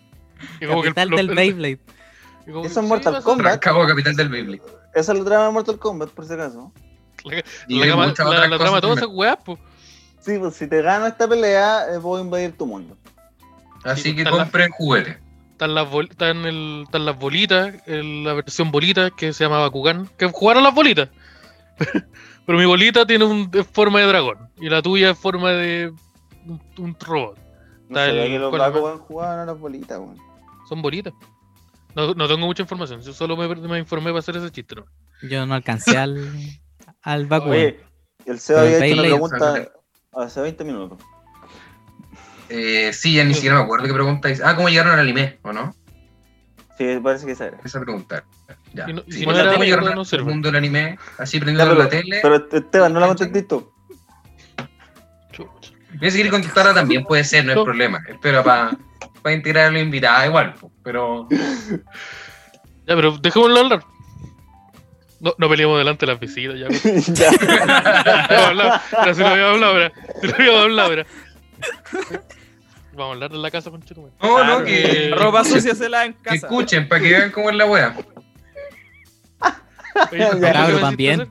[0.59, 1.79] Y como que el- Capital lo- del el- Beyblade.
[2.45, 3.23] que- Eso es Mortal.
[3.23, 3.45] Kombat.
[3.53, 4.61] Rancagua, capital del Beyblade.
[4.93, 6.71] Esa es la trama de Mortal Kombat, por si acaso.
[7.67, 9.59] Y La, la- otras la cosas trama de todas esas weas, pues.
[10.19, 12.95] Sí, pues si te gano esta pelea, eh, puedo invadir tu mundo.
[13.83, 15.17] Así Sí, que la- compren juguetes.
[15.51, 19.59] Están las, bol- están el- están las bolitas, el- la versión bolita que se llama
[19.59, 21.09] Bakugan, que jugaron las bolitas.
[22.45, 25.91] Pero mi bolita tiene un, es forma de dragón y la tuya es forma de
[26.45, 27.37] un, un robot.
[27.89, 30.17] No sabía el- que los ¿cuál Bakugan jugaban a las bolitas, weón.
[30.67, 31.13] Son bolitas.
[31.95, 34.75] No, no tengo mucha información, yo solo me, me informé para hacer ese chiste.
[34.75, 34.85] ¿no?
[35.27, 36.15] Yo no alcancé al,
[37.03, 37.53] al Bakugan.
[37.57, 37.79] Oye,
[38.25, 39.71] el Seba había hecho una pregunta
[40.13, 40.99] hace 20 minutos.
[42.49, 44.43] Eh, sí, ya ni siquiera me acuerdo qué pregunta hice.
[44.43, 45.39] Ah, ¿cómo llegaron al anime?
[45.43, 45.73] ¿O no?
[46.77, 47.57] Sí, parece que esa era.
[47.63, 48.23] Esa pregunta.
[48.73, 48.85] Ya.
[48.87, 50.97] Si no- Sí, si ¿cómo no era, llegaron no al mundo del anime?
[51.17, 52.19] Así prendiendo la tele.
[52.21, 53.15] pero Esteban, no la.
[53.15, 53.31] Chucha.
[55.99, 57.63] Voy a seguir contestarla también, puede ser, no hay No.
[57.63, 58.01] problema.
[58.07, 58.77] Espero para
[59.35, 63.83] integrar a la invitada igual, pero Ya, pero dejémoslo hablar.
[65.21, 66.67] No, no peleemos delante de las visitas, ya.
[69.03, 69.91] pero si lo habíamos hablado ahora.
[70.19, 71.05] Si lo habíamos hablado ahora.
[72.93, 74.11] Vamos a hablar de la casa con Chetumal.
[74.21, 74.59] no, Claro.
[74.59, 76.35] no, que, Ropa sucia se la en que casa.
[76.47, 77.95] escuchen para que vean cómo es la wea.
[80.11, 81.29] Oye, Ya, ¿qué Cabro, me también.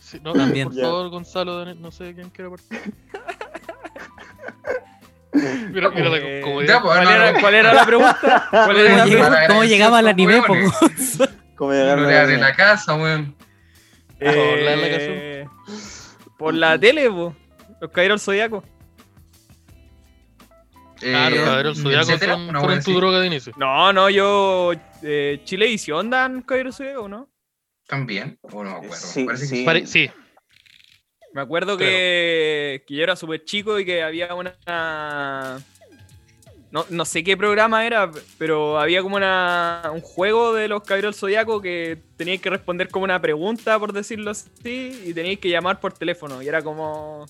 [0.00, 0.68] Sí, no, También.
[0.70, 2.80] Por favor, Gonzalo, Daniel, no sé quién quiere partir.
[5.72, 8.46] Mira, mira la Eh, pues, ¿Cuál era, cuál era la pregunta?
[8.50, 9.46] ¿Cuál era ¿Cómo, la pregunta?
[9.48, 10.42] cómo llegamos al anime,
[11.58, 13.34] No a de la casa, weón.
[14.20, 15.46] Eh,
[16.38, 17.34] por la tele, po.
[17.80, 18.62] Los caídos zodiaco.
[21.00, 23.52] Claro, Eh, cabrón, Zodiaco etcétera, son, una fueron tu droga de inicio.
[23.56, 24.72] No, no, yo.
[25.02, 27.28] Eh, Chilevisión dan caídos zodiaco, ¿no?
[27.86, 28.94] También, o no me acuerdo.
[28.96, 29.64] Sí, Parece que sí.
[29.64, 30.10] Pare- sí,
[31.34, 34.54] Me acuerdo que, que yo era súper chico y que había una.
[36.74, 41.14] No, no sé qué programa era, pero había como una, un juego de los caballeros
[41.14, 45.50] del zodiaco que teníais que responder como una pregunta, por decirlo así, y teníais que
[45.50, 46.42] llamar por teléfono.
[46.42, 47.26] Y era como.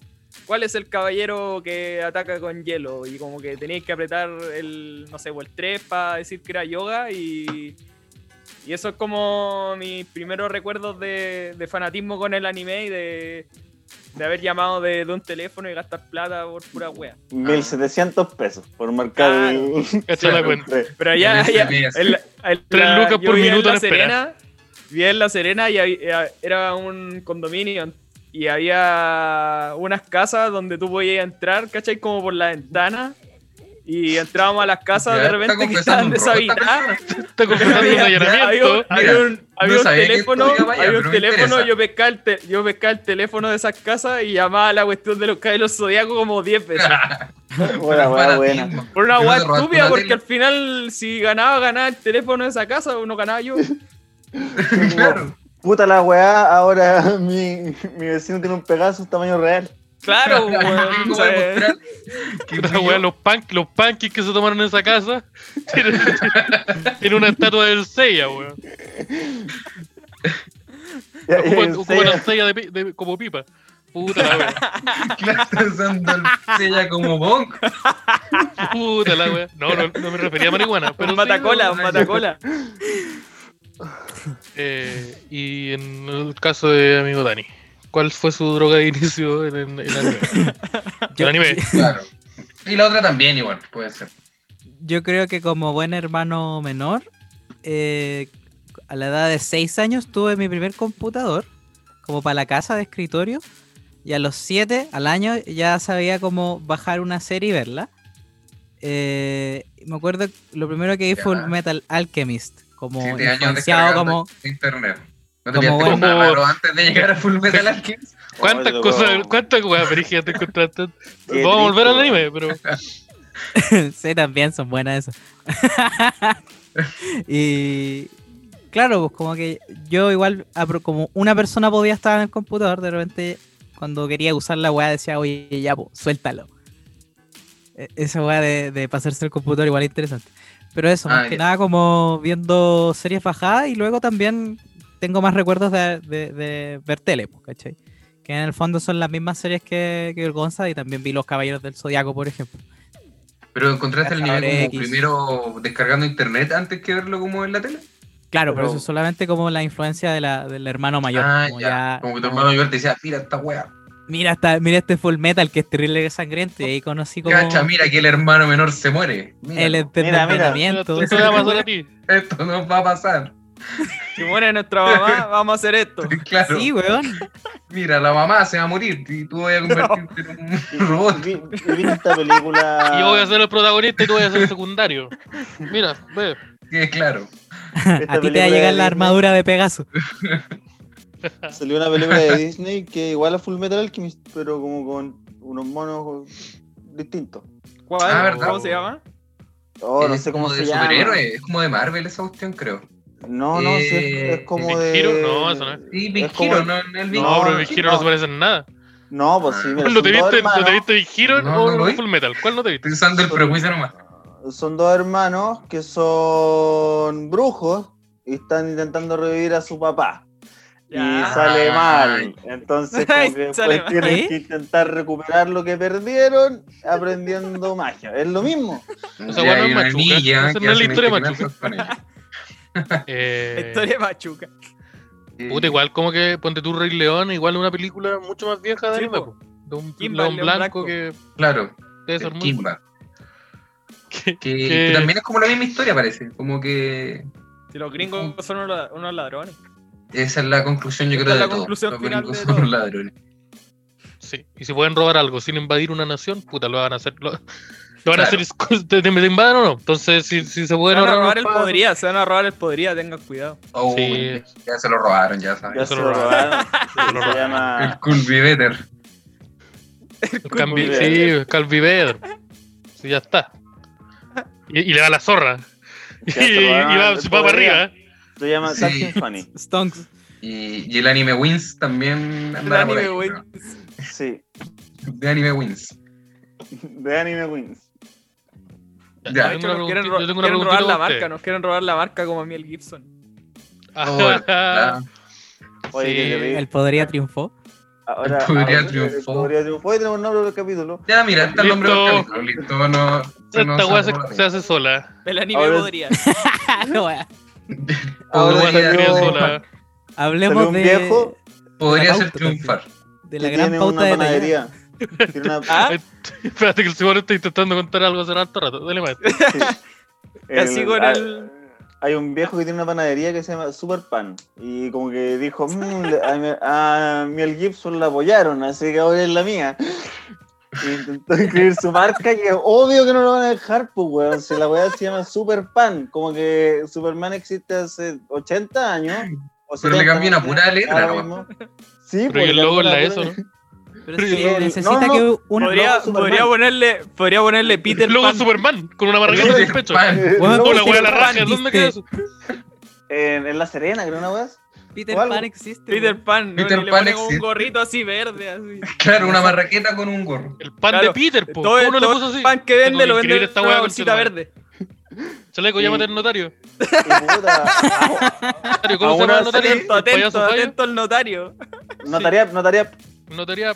[0.47, 3.05] ¿Cuál es el caballero que ataca con hielo?
[3.05, 6.51] Y como que teníais que apretar el, no sé, o el 3 para decir que
[6.51, 7.77] era yoga y,
[8.67, 13.47] y eso es como mis primeros recuerdos de, de fanatismo con el anime y de,
[14.15, 17.17] de haber llamado de, de un teléfono y gastar plata por pura wea.
[17.31, 19.53] 1700 pesos por marcar
[20.19, 20.43] Claro.
[20.73, 20.87] el.
[20.97, 23.81] Pero allá, El allá Tres lucas por minuto en La.
[23.81, 24.35] Serena,
[24.91, 27.93] vivía en La Serena y había- era un condominio
[28.33, 31.97] y había unas casas donde tú podías entrar, ¿cachai?
[31.99, 33.15] Como por la ventana.
[33.87, 36.99] Y entrábamos a las casas Ya, de repente que estaban deshabitadas.
[37.01, 38.87] Está Había- allanamiento.
[38.89, 41.67] había, un, había no un teléfono, había un me teléfono, interesa.
[41.67, 44.85] yo pescaba, el te- yo pescaba el teléfono de esas casas y llamaba a la
[44.87, 46.89] cuestión de los caballeros zodiacos como 10 veces.
[47.79, 48.69] Buena, buena, buena.
[48.93, 50.15] Por una ¿No guay estúpida, porque tele?
[50.15, 53.55] al final, si ganaba, ganaba el teléfono de esa casa, o no ganaba yo.
[54.95, 55.37] Claro.
[55.63, 59.69] Puta la weá, ahora mi, mi vecino tiene un Pegasus tamaño real.
[60.05, 60.65] Claro, weón.
[61.03, 65.25] ¿Cómo o sea, los, pan, los pancakes que se tomaron en esa casa
[65.75, 66.01] tienen,
[67.01, 68.55] tienen una estatua del Seiya, weón.
[71.27, 72.13] Ocupan, ya.
[72.13, 73.45] el Seiya de, pi- de- como pipa.
[73.93, 74.55] Puta la weá.
[75.19, 76.23] Claro, usando el
[76.59, 77.55] sella como bonk.
[78.73, 79.49] Puta la weá.
[79.57, 80.93] No, no, no me refería a marihuana.
[80.97, 82.37] Pero un matacola, un matacola.
[84.57, 87.47] eh, y en el caso de amigo Dani,
[87.95, 90.19] ¿cuál fue su droga de inicio en, en, en anime?
[91.17, 91.57] Yo, El anime.
[91.71, 92.01] Claro.
[92.67, 94.09] Y la otra también igual, puede ser.
[94.81, 97.05] yo creo que como buen hermano menor,
[97.63, 98.29] eh,
[98.89, 101.45] a la edad de 6 años tuve mi primer computador,
[102.01, 103.39] como para la casa de escritorio,
[104.05, 107.91] y a los 7 al año ya sabía cómo bajar una serie y verla.
[108.81, 111.47] Eh, me acuerdo que lo primero que vi fue Ya.
[111.47, 114.27] Metal Alchemist, como influenciado como...
[114.43, 115.14] internet.
[115.45, 118.15] ¿No te como pillaste buen- un raro antes de llegar a Full Metal Alchemist?
[118.39, 120.87] ¿Cuántas Oye, cosas, cuántas weas brígidas te encontraste?
[121.29, 122.49] Vamos a volver al anime, pero.
[123.95, 125.17] sí, también son buenas esas.
[127.29, 128.09] y
[128.71, 130.47] claro, pues como que yo igual,
[130.83, 133.39] como una persona podía estar en el computador, de repente
[133.79, 136.47] cuando quería usar la weá decía, oye, ya, pues, suéltalo.
[137.77, 140.29] E- Esa weá de, de pasarse el computador igual es interesante.
[140.75, 144.59] Pero eso, Ah, más que nada como viendo series bajadas y luego también
[145.07, 147.77] tengo más recuerdos de, de- de ver tele, pues, ¿cachai?
[148.25, 151.13] Que en el fondo son las mismas series que, que el Gonza y también vi
[151.13, 152.59] Los Caballeros del Zodiaco, por ejemplo.
[153.53, 154.81] Pero encontraste el Cazadores como X.
[154.81, 157.79] primero descargando internet antes que verlo como en la tele.
[158.31, 161.23] Claro, pero, Pero- eso es solamente como la influencia de la, del hermano mayor.
[161.27, 161.69] ah, como ya.
[161.69, 163.67] ya, Como que tu hermano mayor te decía, mira esta wea.
[164.09, 166.63] mira, esta, mira este full metal que es terrible sangriento.
[166.63, 169.35] Y ahí conocí como Cacha, mira que el hermano menor se muere.
[169.43, 170.23] Mira, el Mira, mira.
[170.25, 171.01] entendimiento.
[171.03, 171.87] Esto te va a pasar a ti.
[172.09, 173.33] Esto no va a pasar.
[174.17, 176.03] Si muere nuestra mamá, vamos a hacer esto.
[176.25, 176.59] Claro.
[176.59, 177.03] Sí, weón.
[177.71, 181.21] Mira, la mamá se va a morir y tú vas a convertirte en un robot.
[181.25, 181.35] Vi,
[181.77, 182.93] vi esta película.
[182.97, 185.09] Y yo voy a ser el protagonista y tú voy a ser el secundario.
[185.59, 186.37] Mira, ve.
[186.71, 187.27] Que claro.
[188.09, 188.87] A ti te va a llegar de la Disney.
[188.87, 189.87] armadura de Pegaso.
[191.51, 195.65] Salió una película de Disney que igual a Full Metal Alchemist, pero como con unos
[195.67, 196.29] monos
[196.77, 197.43] distintos.
[197.87, 198.11] ¿Cuál?
[198.11, 198.47] Ah, ¿verdad?
[198.47, 199.01] ¿Cómo se llama?
[199.81, 200.83] Oh, no es sé cómo como se de llama.
[200.83, 202.83] superhéroe, es como de Marvel esa cuestión, creo.
[203.29, 204.99] No, no, sí, es, Eh, es como Big de.
[205.01, 205.81] Hero, no, eso no es.
[205.91, 207.99] Sí, Big Es como- Hero, no, no el Big No, No, pero Big Hero no
[207.99, 208.67] se parece en nada.
[209.11, 211.87] No, pues sí, mira, ¿Lo te viste, ¿Lo te viste Big Hero No, o.
[211.95, 212.33] Full Metal?
[212.41, 212.89] ¿Cuál no te viste?
[212.89, 213.93] Usando el prejuicio nomás.
[214.51, 217.89] son dos hermanos que son brujos
[218.27, 220.27] y están intentando revivir a su papá.
[220.91, 221.31] Y Ya.
[221.33, 222.35] sale mal.
[222.45, 223.85] Entonces, como que después mal.
[223.89, 224.29] tienen ¿Eh?
[224.29, 228.15] que intentar recuperar lo que perdieron aprendiendo magia.
[228.17, 228.83] Es lo mismo.
[229.19, 230.17] Esa Y weá no hay es Machuca,
[230.49, 231.53] esa no es la historia de experimentos
[232.75, 234.49] La Eh, historia de Machuca.
[235.49, 238.99] puta, igual como que ponte tu Rey León, igual una película mucho más vieja de
[238.99, 239.25] Sí, anime, po.
[239.39, 239.39] po.
[239.67, 240.85] De un Kimba, león blanco, Blanco.
[240.85, 241.75] que Claro,
[242.07, 242.81] debe ser Kimba.
[244.11, 246.31] que- Que, que- también es como la misma historia, parece.
[246.37, 247.25] Como que
[247.73, 249.55] Si los gringos son unos, unos ladrones.
[250.13, 251.59] esa es la conclusión, yo Esa creo, es de la todo.
[251.61, 252.67] conclusión Los final gringos de son todo.
[252.67, 253.15] ladrones.
[254.19, 257.15] Sí, y si pueden robar algo sin invadir una nación, puta, lo van a hacer.
[257.21, 257.33] Lo,
[258.05, 258.43] lo van a Claro.
[258.43, 258.85] hacer.
[258.87, 259.73] ¿Te, te invaden o no?
[259.73, 262.45] Entonces, si, si se Se pueden van a robar el podría, se van a robar
[262.47, 263.59] el podría, tengan cuidado.
[263.73, 264.43] Oh, Sí.
[264.67, 265.79] Ya se lo robaron, ya sabes.
[265.79, 266.67] Ya se se lo robaron.
[266.97, 267.35] lo Se robaron.
[267.37, 267.85] llama.
[267.93, 268.73] El Culviveter.
[270.21, 272.19] el sí, Calvivedro.
[273.01, 273.53] Sí, ya está.
[274.69, 275.59] Y, y le va la zorra.
[276.27, 277.85] Y, se y va, se va para arriba.
[277.85, 278.09] ¿eh?
[278.39, 278.81] Se llama Sí.
[278.81, 279.49] Captain Funny.
[279.59, 280.07] Stonks.
[280.41, 283.29] Y, y el anime Wins también El anime, ahí.
[283.29, 283.45] ¿no?
[284.11, 284.43] Sí.
[285.07, 285.99] De anime Wins.
[286.83, 287.84] De Anime Wins.
[289.33, 291.63] Ya, hecho, tengo nos quieren, ro- yo tengo una quieren robar la marca, nos quieren
[291.63, 293.05] robar la marca como a Miel Gibson.
[293.97, 294.47] Oh, usted.
[294.47, 295.03] ¿verdad?
[295.93, 296.59] Oye.
[296.59, 297.53] El podría triunfó.
[298.07, 299.17] Ahora, El podría ahora, triunfó.
[299.17, 299.89] el Podría triunfó.
[299.89, 301.01] Hoy tenemos un nombre del capítulo.
[301.09, 302.43] Ya, mira, está el nombre del capítulo.
[302.43, 303.23] Listo, no.
[303.55, 305.17] Esta weá se, la hace sola.
[305.25, 306.09] El anime Ahora- podría.
[308.33, 309.63] Ahora Podría- Se cría salió- sola.
[310.17, 311.37] Hablemos de, viejo.
[311.79, 312.83] Podría la ser triunfar.
[313.25, 314.69] de la gran pauta de panadería.
[315.35, 315.91] Una- ¿Ah?
[316.43, 318.81] Espérate que el está intentando contar algo hace rato rato.
[318.85, 319.31] Dale maestro.
[319.53, 319.59] sí.
[320.57, 321.51] Así El- con ah, el-
[322.01, 324.37] Hay un viejo que tiene una panadería que se llama Super Pan.
[324.59, 329.23] Y como que dijo, "Mm, le- a, a Mel Gibson la apoyaron, así que ahora
[329.23, 329.77] es la mía.
[330.85, 334.09] Y intentó inscribir su marca y es obvio que no lo van a dejar, pues,
[334.11, 334.41] weón.
[334.43, 339.17] Si la weá se llama Super Pan, como que Superman existe hace 80 años.
[339.67, 341.47] o Pero le 70, cambió una pura letra, ¿no?
[342.09, 343.23] Sí, Pero pues, y el logo es la eso.
[344.07, 345.67] Pero sí, yo- necesita no, que una.
[345.67, 348.37] Podría, podría ponerle, podría ponerle Peter logo Pan.
[348.39, 349.95] Superman con una logo en el pecho.
[349.95, 351.45] Hola, de wea, la raja.
[351.45, 352.05] ¿Dónde queda eso?
[353.09, 354.49] En, en La Serena, creo, una weá.
[354.95, 355.15] Peter.
[355.17, 355.91] Pan existe.
[355.91, 356.23] Peter.
[356.23, 356.63] Pan, ¿no?
[356.63, 357.39] Peter Y le Pan como un existe.
[357.47, 358.81] gorrito así verde, así.
[358.99, 360.57] Claro, una marraqueta con un gorro.
[360.61, 361.63] El pan Claro, de Peter, po.
[361.63, 362.43] Todo, ¿Cómo no le todo puso el así?
[362.43, 364.53] pan que vende lo que vende esta una bolsita verde.
[365.53, 366.53] Chaleco, Y- llámate al notario.
[368.99, 369.71] ¿Cómo se llama el notario?
[369.73, 371.55] Atento, ¿El payaso atento, atento al notario.
[372.07, 372.91] notaría, notaría
[373.29, 373.75] Notaría.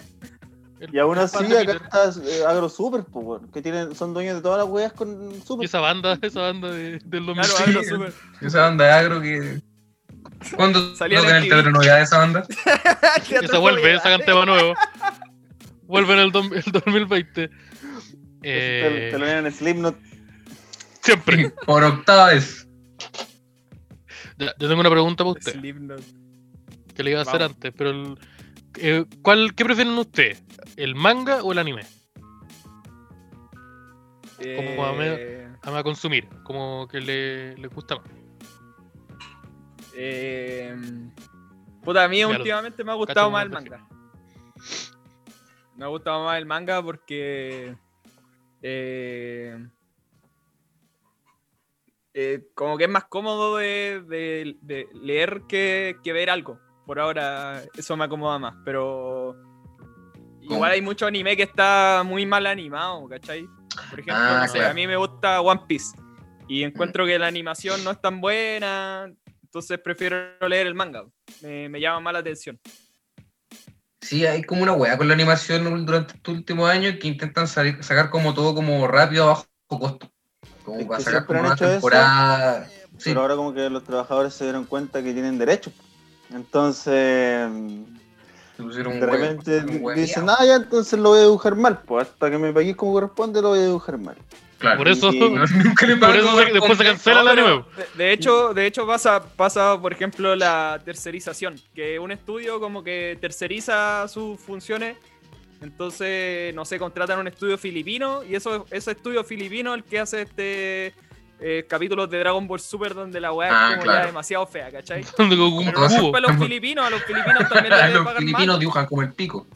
[0.80, 4.42] el Y aún así, acá está eh, Agro Super, pues, que tienen, son dueños de
[4.42, 5.64] todas las weas con Y Super.
[5.66, 7.34] esa banda, esa banda de, del 2000.
[7.34, 7.62] Claro, Sí.
[7.64, 8.12] hablo súper.
[8.40, 9.60] Esa banda de agro que.
[10.54, 12.44] ¿Cuándo Salía no en el teatro novedad de esa banda?
[13.42, 14.74] Esa vuelve, esa canteba nuevo.
[15.82, 17.48] Vuelve en el, dom- el 2020.
[17.48, 17.54] te,
[18.42, 19.96] Eh, te lo en Slipknot.
[21.02, 21.50] siempre.
[21.66, 22.68] Por octava vez.
[24.38, 26.02] Ya, yo tengo una pregunta para usted, Slipknot.
[26.94, 28.18] que le iba a hacer antes, pero el-
[28.76, 30.42] eh, ¿cuál, ¿qué prefieren ustedes?
[30.76, 31.82] ¿El manga o el anime?
[34.56, 38.04] Como a Eh, A consumir, como que le, le gusta más.
[39.94, 40.76] eh,
[41.82, 43.88] puta, a mí últimamente me ha gustado más el manga.
[45.76, 47.76] Me ha gustado más el manga porque.
[48.62, 49.68] eh,
[52.14, 56.58] eh, como que es más cómodo de, de- de leer que, que ver algo.
[56.88, 58.54] Por ahora, eso me acomoda más.
[58.64, 59.36] Pero.
[60.40, 63.46] Igual hay mucho anime que está muy mal animado, ¿cachai?
[63.90, 64.70] Por ejemplo, Ah, no sé, claro.
[64.70, 65.94] a mí me gusta One Piece.
[66.48, 69.12] Y encuentro que la animación no es tan buena.
[69.42, 70.16] Entonces prefiero
[70.48, 71.04] leer el manga.
[71.42, 72.58] Me, me llama más la atención.
[74.00, 77.82] Sí, hay como una weá con la animación durante estos últimos años que intentan salir-
[77.82, 80.10] sacar como todo como rápido a bajo costo.
[80.64, 82.66] Como Es para sacar como una eso, temporada.
[82.96, 85.74] Sí, Pero ahora como que los trabajadores se dieron cuenta que tienen derechos.
[86.34, 87.48] Entonces,
[88.56, 89.60] se pusieron un de repente
[89.94, 91.78] dicen, ah, ya, entonces lo voy a dibujar mal.
[91.86, 94.16] Pues hasta que me paguéis como corresponde, lo voy a dibujar mal.
[94.58, 94.78] Claro.
[94.78, 97.64] Por eso, Y- Nunca le por eso se- después se cancela pero anime.
[97.76, 102.82] De, de hecho, de hecho pasa, pasa, por ejemplo, la tercerización, que un estudio como
[102.82, 104.96] que terceriza sus funciones,
[105.62, 109.98] entonces, no sé, contratan un estudio filipino y eso, ese estudio filipino es el que
[110.00, 110.92] hace este
[111.40, 114.00] eh, capítulos de Dragon Ball Super donde la weá Ah, es como claro.
[114.00, 115.04] ya demasiado fea, ¿cachai?
[115.16, 118.58] Pero no los filipinos, a los filipinos también les Los pagar filipinos mal.
[118.58, 119.46] dibujan como el pico.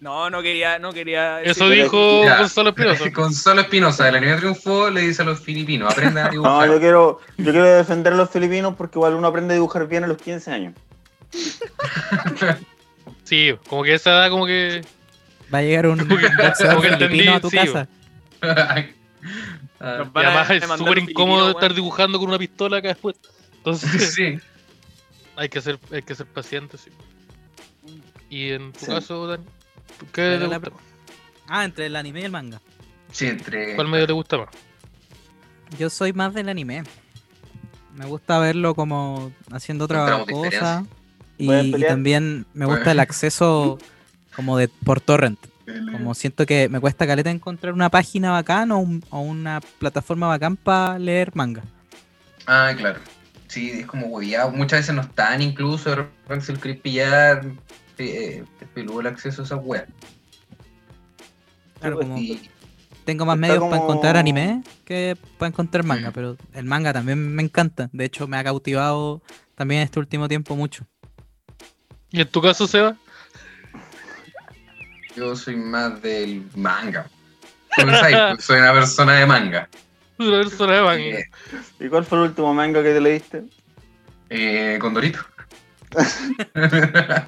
[0.00, 2.38] No, no quería, no quería Eso decir- dijo Ya.
[2.38, 3.04] Gonzalo Espinosa.
[3.14, 6.68] Gonzalo Espinosa, del anime triunfó, le dice a los filipinos, aprendan a No, dibujar.
[6.68, 10.02] yo quiero, yo quiero defender a los filipinos porque igual uno aprende a dibujar bien
[10.02, 10.74] a los 15 años.
[13.24, 14.82] Sí, como que esa edad como que...
[15.54, 17.88] Va a llegar un Como que- boxeador como que entendí, filipino a tu sí, casa.
[19.82, 23.16] Ah, Y además es súper incómodo estar dibujando con una pistola acá después.
[23.56, 24.38] Entonces sí.
[25.36, 26.90] hay que ser, hay que ser paciente, sí.
[28.30, 28.86] Y en tu Sí.
[28.86, 29.44] caso, Dani,
[30.12, 30.70] ¿qué te gusta?
[31.48, 32.60] Ah, entre el anime y el manga.
[33.10, 33.74] Sí, entre.
[33.74, 34.48] ¿Cuál medio te gusta más?
[35.78, 36.84] Yo soy más del anime.
[37.94, 40.86] Me gusta verlo como haciendo otra cosa.
[41.38, 42.90] Y, ¿Pueden y también me gusta Bueno.
[42.92, 43.78] el acceso
[44.36, 45.38] como de por torrent.
[45.90, 50.26] Como siento que me cuesta caleta encontrar una página bacán o, un- o una plataforma
[50.26, 51.62] bacán para leer manga.
[52.46, 53.00] Ah, claro.
[53.48, 54.50] Sí, es como hueviado.
[54.50, 55.90] Muchas veces no están incluso.
[55.90, 57.44] De repente si lo querés pillar,
[57.98, 59.86] eh, te peludo el acceso a esa web.
[61.80, 62.20] Claro, pues, como
[63.04, 67.34] tengo más está medios para encontrar anime que para encontrar manga, pero el manga también
[67.34, 67.90] me encanta.
[67.92, 69.22] De hecho, me ha cautivado
[69.54, 70.86] también este último tiempo mucho.
[72.10, 72.96] ¿Y en tu caso, Seba?
[75.16, 77.06] Yo soy más del manga.
[77.76, 79.68] Pues, soy una persona de manga.
[80.18, 81.18] Una persona de manga.
[81.18, 81.30] Eh,
[81.80, 83.42] ¿Y cuál fue el último manga que te leíste?
[84.30, 85.18] eh, Condorito.
[86.52, 87.26] ¿Cuál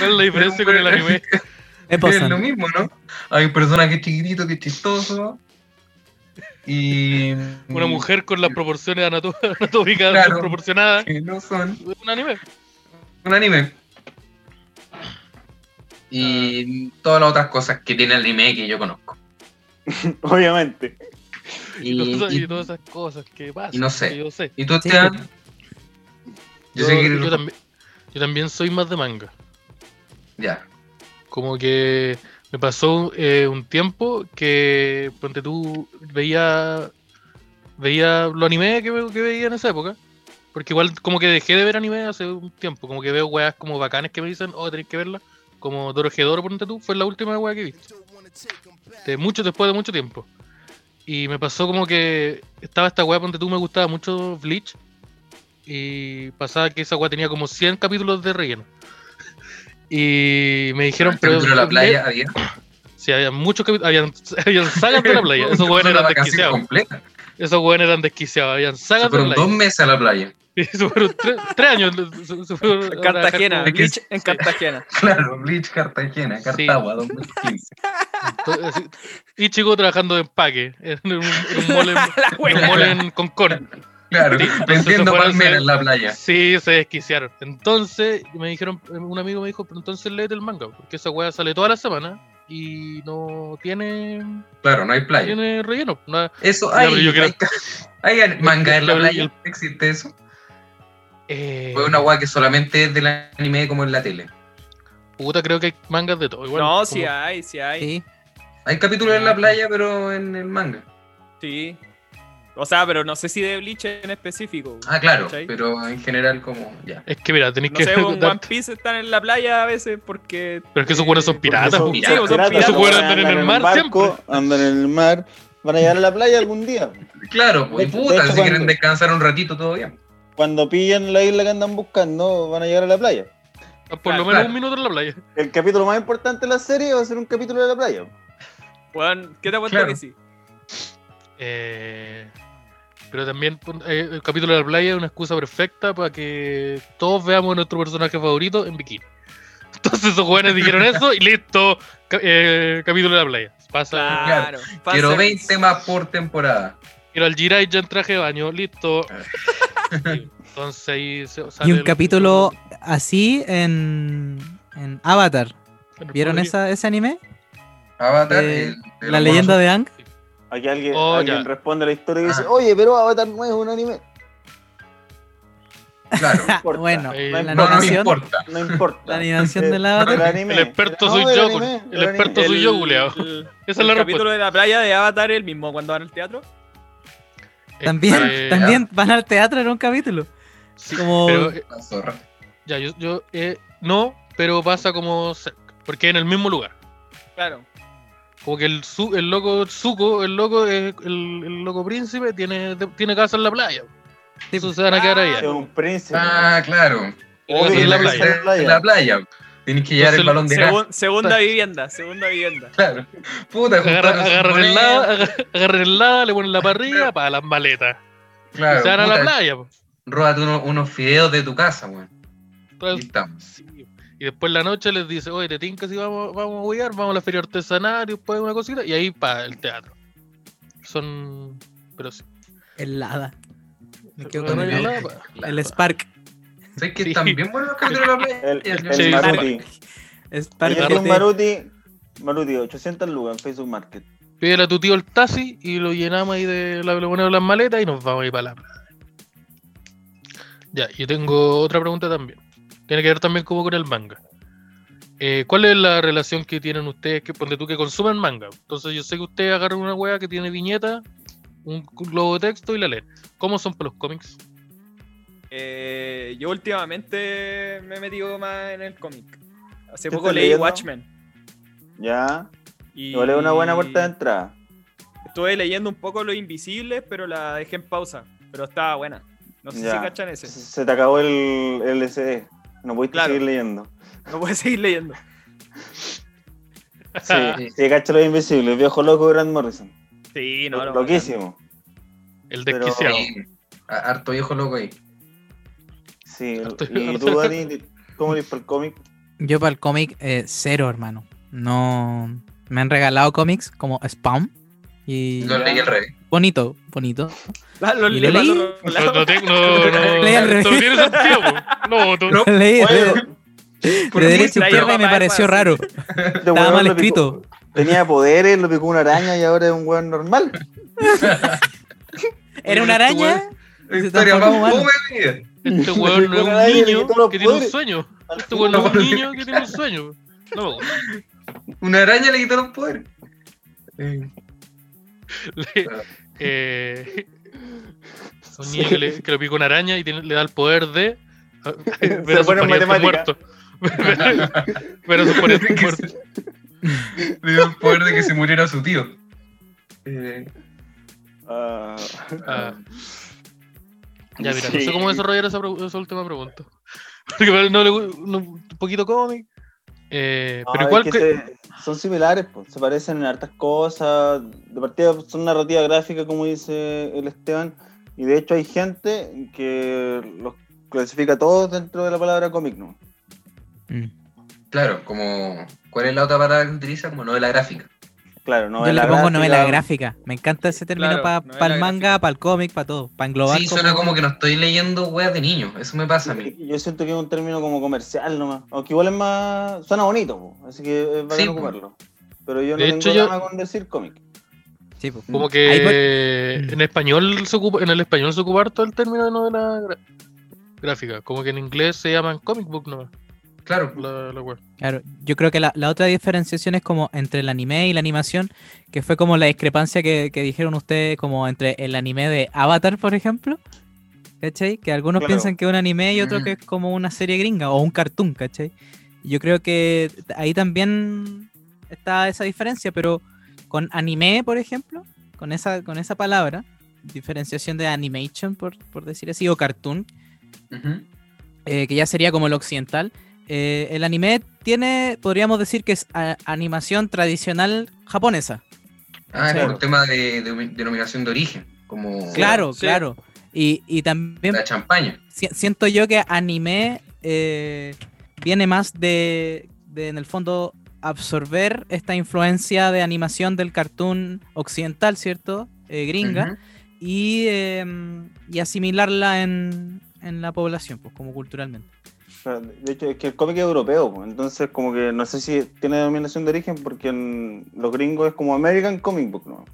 [0.00, 1.22] es la diferencia con el anime?
[1.88, 2.90] Es Es lo mismo, ¿no?
[3.30, 5.38] Hay un personaje chiquitito que es chistoso.
[6.66, 7.32] Y.
[7.68, 10.30] Una mujer con las proporciones anatómicas Claro.
[10.34, 11.04] desproporcionadas.
[11.06, 11.70] Que no son.
[11.72, 12.38] Es un anime.
[13.24, 13.72] Un anime.
[16.10, 19.16] Y todas las otras cosas que tiene el anime que yo conozco.
[20.22, 20.96] Obviamente.
[21.80, 23.74] Y, Y, todas, y- y todas esas cosas que pasan.
[23.74, 24.08] y no sé.
[24.10, 24.52] que yo sé.
[24.56, 25.12] ¿y tú, Sí, Esteban?
[25.16, 25.28] pues.
[26.74, 27.08] Yo Yo, sé que.
[27.20, 27.58] yo también,
[28.14, 29.32] yo también soy más de manga.
[30.36, 30.66] Ya.
[31.28, 32.18] Como que
[32.52, 36.90] me pasó eh, un tiempo que, ponte tú, veía,
[37.76, 39.94] veía lo anime que, que veía en esa época.
[40.52, 42.88] Porque igual como que dejé de ver anime hace un tiempo.
[42.88, 45.20] Como que veo weas como bacanes que me dicen, oh, tenéis que verla.
[45.58, 47.94] Como Dorohedoro, ponte tú, fue la última wea que he visto.
[49.06, 50.26] De mucho, después de mucho tiempo.
[51.06, 54.74] Y me pasó como que estaba esta wea, ponte tú, me gustaba mucho Bleach.
[55.66, 58.64] Y pasaba que esa wea tenía como 100 capítulos de relleno.
[59.90, 62.26] Y me dijeron, capítulo de la playa había.
[62.96, 64.12] Sí, había muchos capítulos, habían,
[64.44, 65.46] habían sagas de la playa.
[65.50, 66.52] Esos weones eran desquiciados.
[66.52, 67.02] completa.
[67.38, 69.58] Esos weones eran desquiciados, habían sagas de fueron la dos playa.
[69.58, 70.32] meses a la playa.
[70.60, 71.94] Y se fueron tres, tres años.
[72.58, 74.84] fueron Cartagena, Bleach en Cartagena.
[75.00, 77.74] Claro, Bleach Cartagena, Cartagua, 2015.
[78.38, 78.82] Entonces,
[79.36, 81.96] Y chico trabajando de empaque en un, en un mall en,
[82.60, 83.68] un mall en Concón.
[84.10, 86.12] Claro, Sí, vendiendo palmeras en la playa.
[86.14, 87.30] Sí, se desquiciaron.
[87.40, 91.30] Entonces me dijeron, un amigo me dijo, pero entonces léete el manga, porque esa weá
[91.30, 94.24] sale toda la semana y no tiene,
[94.62, 95.26] Claro, no hay playa.
[95.26, 95.98] tiene relleno.
[96.06, 96.32] nada.
[96.40, 97.04] Eso hay.
[97.04, 97.34] yo quiero-
[98.02, 99.22] Hay, hay manga en la playa.
[99.24, 100.16] el- ¿Existe eso?
[101.28, 104.26] Eh, Fue una guay que solamente es del anime como en la tele.
[105.16, 106.46] puta, creo que hay mangas de todo.
[106.46, 107.80] Igual, No, como- sí hay, sí hay.
[107.80, 108.02] Sí.
[108.64, 110.82] Hay capítulos en la playa, pero en el manga.
[111.40, 111.76] Sí.
[112.54, 114.78] O sea, pero no sé si de Bleach en específico.
[114.88, 115.46] Ah, claro, ¿cachai?
[115.46, 117.02] pero en general como ya.
[117.06, 117.84] Es que mira, tenéis No que.
[117.84, 120.60] sé, en dar- One Piece están en la playa a veces porque.
[120.74, 121.94] Pero es que esos buenos son piratas, son-.
[121.94, 122.68] Sí, pues son piratas, piratas.
[122.68, 125.24] esos güeyes andan en el mar barco, andan en el mar,
[125.62, 126.90] van a llegar a la playa algún día.
[127.30, 129.98] Claro, pues De- de puta, hecho, si cuando- quieren descansar un ratito, todo bien.
[130.38, 133.24] Cuando pillan la isla que andan buscando, van a llegar a la playa.
[133.88, 134.46] Por Claro, lo menos claro.
[134.48, 135.14] un minuto en la playa.
[135.34, 138.04] El capítulo más importante de la serie va a ser un capítulo de la playa.
[138.94, 139.88] Weón, ¿qué te apuesto Claro.
[139.88, 140.14] que sí?
[141.38, 142.30] Eh,
[143.10, 147.24] pero también eh, el capítulo de la playa es una excusa perfecta para que todos
[147.24, 149.04] veamos a nuestro personaje favorito en bikini.
[149.74, 151.78] Entonces esos jóvenes dijeron eso y listo,
[152.10, 153.54] eh, capítulo de la playa.
[153.72, 154.58] Pasa, Claro.
[154.92, 155.16] Quiero fanservice.
[155.16, 156.76] 20 más por temporada.
[157.12, 159.04] quiero al Jirai ya en traje de baño, listo.
[159.90, 164.38] Sí, Entonces ahí se- sale Y un el- capítulo así en,
[164.76, 165.54] en Avatar.
[166.12, 167.18] ¿Vieron esa, ese anime?
[167.98, 169.88] Avatar, Eh, el- el La leyenda de Ang.
[170.50, 172.50] Aquí alguien, Oh, alguien responde a la historia y dice, Ah.
[172.50, 174.00] oye, pero Avatar no es un anime.
[176.10, 176.42] Claro.
[176.48, 176.80] importa.
[176.80, 178.38] bueno, Eh, la No importa.
[178.48, 179.00] No importa.
[179.06, 180.14] la animación El- del Avatar.
[180.14, 180.54] el anime.
[180.54, 184.30] El experto No, soy yo, el el experto soy yo, Esa es el la capítulo
[184.30, 186.40] de la playa de Avatar es el mismo cuando van al teatro.
[187.84, 190.26] También, Este, también van al teatro en un capítulo.
[190.76, 191.64] sí, como- pero, eh,
[192.66, 196.72] ya, yo, yo eh, no, pero pasa como cerca, porque en el mismo lugar.
[197.34, 197.64] Claro.
[198.44, 203.14] Como que el, su- el loco Zuko, el loco, el, el loco príncipe, tiene, tiene
[203.16, 203.82] casa en la playa.
[204.52, 205.32] Eso se van a quedar ahí.
[205.36, 206.18] Es un príncipe.
[206.20, 207.12] Ah, claro.
[207.48, 208.40] Obvio Sí, la playa.
[208.56, 209.20] en la playa.
[209.68, 210.70] Tienes que llevar el balón de gas.
[210.72, 212.70] Segun- segunda vivienda, segunda vivienda.
[212.74, 213.04] Claro.
[213.52, 217.44] Puta, Agarran, agarran el lado, agarran- agarran el lado, le ponen la parrilla para las
[217.44, 217.98] maletas.
[218.54, 218.80] Claro.
[218.80, 219.56] y se van a la playa.
[219.56, 219.68] po.
[220.06, 222.08] Róbate unos, unos fideos de tu casa, weón.
[222.80, 223.42] Y estamos.
[223.44, 223.66] sí.
[224.18, 226.90] Y después en la noche les dice, oye, te tinca si vamos, vamos a huear,
[226.92, 229.92] vamos a la feria artesanal y después una cosita, y ahí para el teatro.
[230.82, 231.58] Son.
[231.96, 232.22] Pero sí.
[232.78, 233.34] Helada.
[234.16, 236.06] Me quedo con el, pa- el Spark.
[236.78, 237.08] ¿Sabes que Sí.
[237.10, 238.52] están bien buenos los capítulos de la playa?
[238.52, 239.58] El, el Sí, Maruti.
[240.40, 241.56] Spark Maruti,
[242.22, 244.04] Maruti, 800 lucas en Facebook Market.
[244.38, 247.42] Pídele a tu tío el taxi y lo llenamos ahí de la le ponemos las
[247.42, 248.74] maletas y nos vamos ahí para la playa.
[250.72, 252.38] Ya, yo tengo otra pregunta también.
[252.86, 254.18] Tiene que ver también como con el manga.
[255.18, 258.48] Eh, ¿Cuál es la relación que tienen ustedes que ponte tú que consumen manga?
[258.52, 261.02] Entonces yo sé que ustedes agarran una wea que tiene viñeta,
[261.64, 263.04] un globo de texto y la leen.
[263.38, 264.36] ¿Cómo son para los cómics?
[265.50, 269.24] Eh, yo últimamente me he metido más en el cómic.
[269.92, 270.62] Hace ¿Qué poco leí leyendo?
[270.64, 271.04] Watchmen.
[271.98, 272.50] Ya.
[272.94, 274.54] Y es una buena puerta de entrada.
[275.26, 278.24] Estuve leyendo un poco Los Invisibles, pero la dejé en pausa.
[278.50, 279.22] Pero estaba buena.
[279.62, 279.92] No sé Ya.
[279.92, 280.46] si cachan ese.
[280.46, 282.46] Se te acabó el, LCD.
[282.84, 283.28] No pudiste Claro.
[283.28, 283.86] seguir leyendo.
[284.30, 285.14] No puedes seguir leyendo.
[287.22, 289.90] Sí, sí, cacho los invisibles, el viejo loco Grant Morrison.
[290.34, 290.92] Sí, no, no.
[290.94, 291.56] Loquísimo.
[292.48, 293.16] El desquiciado.
[293.16, 293.34] Sí.
[293.88, 294.90] Harto viejo loco ahí.
[296.38, 296.62] Sí.
[296.94, 297.82] ¿Y tú, Dani,
[298.16, 298.94] cómo eres para el cómic?
[299.40, 301.24] Yo para el cómic, eh, cero, hermano.
[301.50, 302.30] No.
[302.68, 304.50] Me han regalado cómics como Spawn.
[305.06, 305.44] Y.
[305.44, 306.12] Lo leí al revés.
[306.30, 307.30] Bonito, bonito.
[307.80, 310.64] Ah, lo ¿Y leí lo otro No, no, te- no, no, Leí al revés.
[310.64, 311.40] no tiene sentido.
[311.42, 311.88] po.
[311.88, 313.14] No, tú- No, Leí Oye,
[313.80, 315.76] de derecha a izquierda y me pareció papá, raro.
[316.34, 317.42] Estaba mal lo escrito.
[317.42, 320.50] picó- tenía poderes, lo picó una araña y ahora es un weón normal.
[322.64, 323.42] Era una araña.
[323.90, 324.74] Historia más
[325.76, 325.80] vida.
[325.82, 328.08] Este weón no es un niño que tiene un sueño.
[328.38, 330.10] Este weón no es un niño que tiene un sueño.
[330.56, 330.76] No.
[331.80, 333.04] Una araña le quitó los poderes.
[333.98, 334.30] Eh,
[335.54, 335.88] Le-
[336.38, 337.26] eh,
[338.58, 340.86] un niño que le, que le pica una araña y tiene- le da el poder
[340.88, 341.18] de
[342.24, 342.62] ver a sus pone
[345.22, 346.14] a sus parientes Que muertos.
[347.42, 349.06] le dio el poder de que se muriera su tío.
[350.04, 350.46] Eh,
[351.50, 351.96] Ah,
[352.46, 352.74] Ah,
[354.38, 354.84] ya, mira, no sí.
[354.84, 356.64] sé cómo desarrollar esa, esa última pregunta.
[357.38, 359.46] Porque no le no- un poquito cómic.
[360.10, 361.18] Eh, no, pero es igual que que.
[361.18, 364.42] se- son similares, pues, se parecen en hartas cosas.
[364.66, 367.74] De partida son narrativa gráfica, como dice el Esteban.
[368.16, 370.54] Y de hecho hay gente que los
[370.88, 372.96] clasifica todos dentro de la palabra cómic, ¿no?
[373.88, 374.06] Mm.
[374.70, 375.66] claro, como.
[375.90, 377.10] ¿Cuál es la otra palabra que utiliza?
[377.10, 377.88] Como novela gráfica.
[378.48, 380.16] Claro, no Yo le pongo novela gráfica.
[380.24, 383.10] Me encanta ese término Claro, para novela el manga, para el cómic, para todo.
[383.14, 383.58] Para englobar.
[383.58, 385.72] Sí, suena como que no estoy leyendo weas de niños.
[385.78, 386.56] Eso me pasa a mí.
[386.58, 388.62] Yo siento que es un término como comercial nomás.
[388.70, 389.86] Aunque igual es más.
[389.86, 391.52] Suena bonito, po, así que es bacán Sí, po.
[391.52, 391.96] ocuparlo.
[392.46, 394.14] Pero yo no De tengo hecho, yo- con decir cómic.
[394.96, 395.26] Sí, pues.
[395.26, 398.94] Como Ahí que por- en español se ocupa, en el español se ocupa harto el
[398.94, 399.98] término de novela gra-
[400.80, 401.20] gráfica.
[401.20, 403.08] Como que en inglés se llaman comic book nomás.
[403.68, 403.92] Claro.
[403.98, 404.56] La, la wea.
[404.78, 408.00] Claro, yo creo que la, la otra diferenciación es como entre el anime y la
[408.00, 408.48] animación,
[408.90, 412.96] que fue como la discrepancia que, que dijeron ustedes, como entre el anime de Avatar,
[412.96, 413.58] por ejemplo.
[414.40, 414.78] ¿Cachai?
[414.78, 415.34] Que algunos Claro.
[415.34, 416.44] piensan que es un anime y otros Mm.
[416.44, 418.72] que es como una serie gringa o un cartoon, ¿cachai?
[419.22, 421.50] Yo creo que ahí también
[421.90, 423.20] está esa diferencia, pero
[423.68, 425.04] con anime, por ejemplo,
[425.36, 426.64] con esa, con esa palabra,
[427.02, 430.06] diferenciación de animation, por, por decir así, o cartoon,
[430.72, 431.02] Ujú.
[431.66, 433.12] eh, que ya sería como el occidental.
[433.48, 438.62] Eh, el anime tiene, podríamos decir que es a- animación tradicional japonesa.
[439.32, 439.68] Ah, es Claro.
[439.70, 441.66] por tema de, de denominación de origen.
[441.86, 442.80] Como claro, sí.
[442.80, 443.16] claro.
[443.52, 445.18] Y, y también la champaña.
[445.30, 447.94] si- siento yo que anime eh,
[448.44, 455.16] viene más de, de, en el fondo, absorber esta influencia de animación del cartoon occidental,
[455.16, 455.68] ¿cierto?
[455.88, 456.58] Eh, gringa.
[457.00, 461.88] Y, em, y asimilarla en, en la población, pues como culturalmente.
[462.60, 465.96] De hecho, es que el cómic es europeo, entonces como que no sé si tiene
[465.98, 469.64] denominación de origen porque en los gringos es como American Comic Book, ¿no?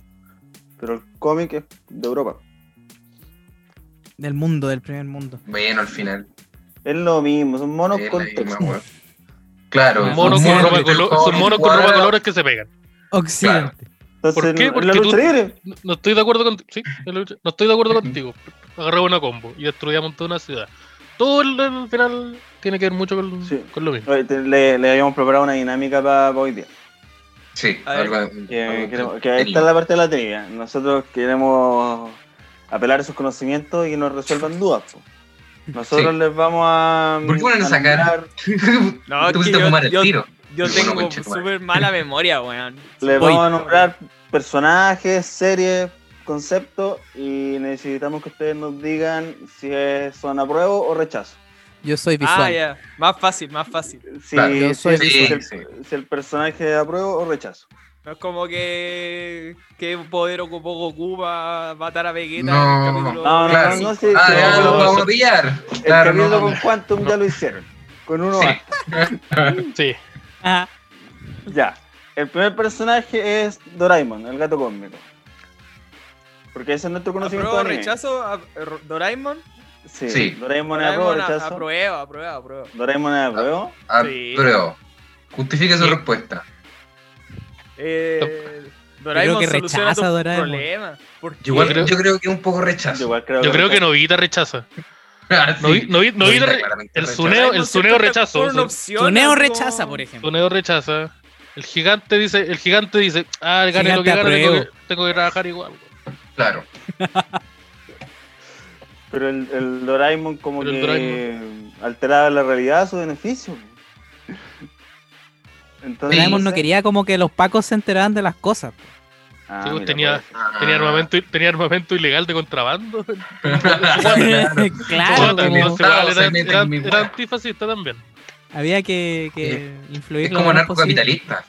[0.80, 2.36] Pero el cómic es de Europa.
[4.16, 5.38] Del mundo, del primer mundo.
[5.46, 6.26] Bueno, al final.
[6.84, 8.26] Es lo mismo, son monos la con.
[9.70, 10.04] Claro.
[10.06, 12.20] Son Monos Sí, con sí, ropa el colo- juego son monos con cuadra- ropa colores
[12.22, 12.68] que se pegan.
[13.10, 13.88] Occidente.
[14.16, 14.72] Entonces, ¿Por qué?
[14.72, 15.16] Porque tú-.
[15.64, 16.68] No, no estoy de acuerdo contigo.
[16.70, 18.34] Sí, no estoy de acuerdo contigo.
[18.76, 20.68] Agarramos una combo y destruyamos toda una ciudad.
[21.18, 23.62] Todo el- al final tiene que ver mucho con, Sí.
[23.72, 24.12] con lo mismo.
[24.12, 26.64] Le, le habíamos preparado una dinámica para hoy día.
[27.52, 30.48] Sí, A ver, algo- Que, algo queremos- que ahí está la parte de la trivia.
[30.50, 32.10] Nosotros queremos
[32.68, 34.82] apelar a sus conocimientos y que nos resuelvan dudas.
[34.92, 35.00] po.
[35.68, 36.18] Nosotros Sí.
[36.18, 37.20] les vamos a.
[37.26, 38.26] ¿Por qué ponen a nombrar-
[39.06, 40.26] No, Te yo- fumar el yo- tiro.
[40.56, 41.22] Yo Bueno, tengo madre.
[41.24, 42.76] súper mala memoria, weón.
[43.00, 43.32] Les Voy.
[43.32, 43.96] vamos a nombrar
[44.30, 45.90] personajes, series,
[46.24, 49.70] conceptos y necesitamos que ustedes nos digan si
[50.18, 51.36] son apruebo o rechazo.
[51.84, 52.40] Yo soy visual.
[52.42, 52.78] Ah, ya.
[52.98, 54.00] Más fácil, más fácil.
[54.24, 55.32] Si, Claro, yo el- si visual.
[55.32, 55.56] el, Sí,
[55.88, 57.66] si el personaje apruebo o rechazo.
[58.04, 59.56] No es como que.
[59.78, 63.22] ¿Qué poder ocupó Goku para matar a Vegeta No, en el capítulo?
[63.24, 63.76] no, no, Claro.
[63.76, 65.02] no, sí, ah, sí, ya no, lo no, vamos no.
[65.02, 65.52] a pillar.
[65.72, 67.08] El Claro, capítulo no, con Quantum no.
[67.10, 67.64] ya lo hicieron.
[68.04, 68.46] Con uno Sí.
[68.88, 69.08] más.
[69.76, 69.94] Sí.
[70.42, 70.68] Ah,
[71.46, 71.74] Ya.
[72.16, 74.96] El primer personaje es Doraemon, el gato cósmico.
[76.52, 78.22] Porque ese es nuestro conocimiento ¿Apruebo, rechazo?
[78.22, 79.38] a- er, ¿Doraemon?
[79.86, 80.08] Sí.
[80.10, 80.30] Sí.
[80.32, 81.54] Doraemon es apruebo, Doraemon, a- rechazo.
[81.54, 82.68] apruebo, apruebo, apruebo.
[82.74, 83.72] Doraemon es apruebo.
[84.04, 84.34] Sí.
[85.32, 85.90] Justifique su Sí.
[85.90, 86.42] respuesta.
[87.76, 88.68] Eh,
[89.00, 90.48] Doraemon que soluciona rechaza tus a Doraemon.
[90.50, 90.98] problemas.
[91.20, 91.44] ¿Por qué?
[91.44, 93.02] Yo, igual, creo- yo creo que un poco Yo rechazo.
[93.02, 93.80] igual creo Yo creo que.
[93.80, 94.64] Novita rechaza.
[95.30, 95.74] Ah, No, no,
[96.16, 97.06] no el rechaza.
[97.14, 98.68] suneo, el suneo rechazo.
[98.68, 100.28] Suneo rechaza, por ejemplo.
[100.28, 101.14] Suneo rechaza.
[101.56, 105.06] El gigante dice, el gigante dice, ah, gane lo que Gigante gane, tengo que, tengo
[105.06, 105.72] que trabajar igual.
[106.36, 106.64] Claro.
[109.14, 111.38] Pero el, el Doraemon como Pero el que
[111.82, 113.56] alteraba la realidad a su beneficio.
[115.82, 118.72] Entonces, Doraemon no quería como que los pacos se enteraran de las cosas.
[119.48, 120.22] Ah, Sí, pues, mira, tenía-.
[120.58, 120.78] Tenía Ah.
[120.78, 123.04] armamento, tenía armamento ilegal de contrabando.
[124.88, 127.96] claro, como- era, antifascista también.
[128.54, 131.44] había que, que influir Es como narcocapitalista.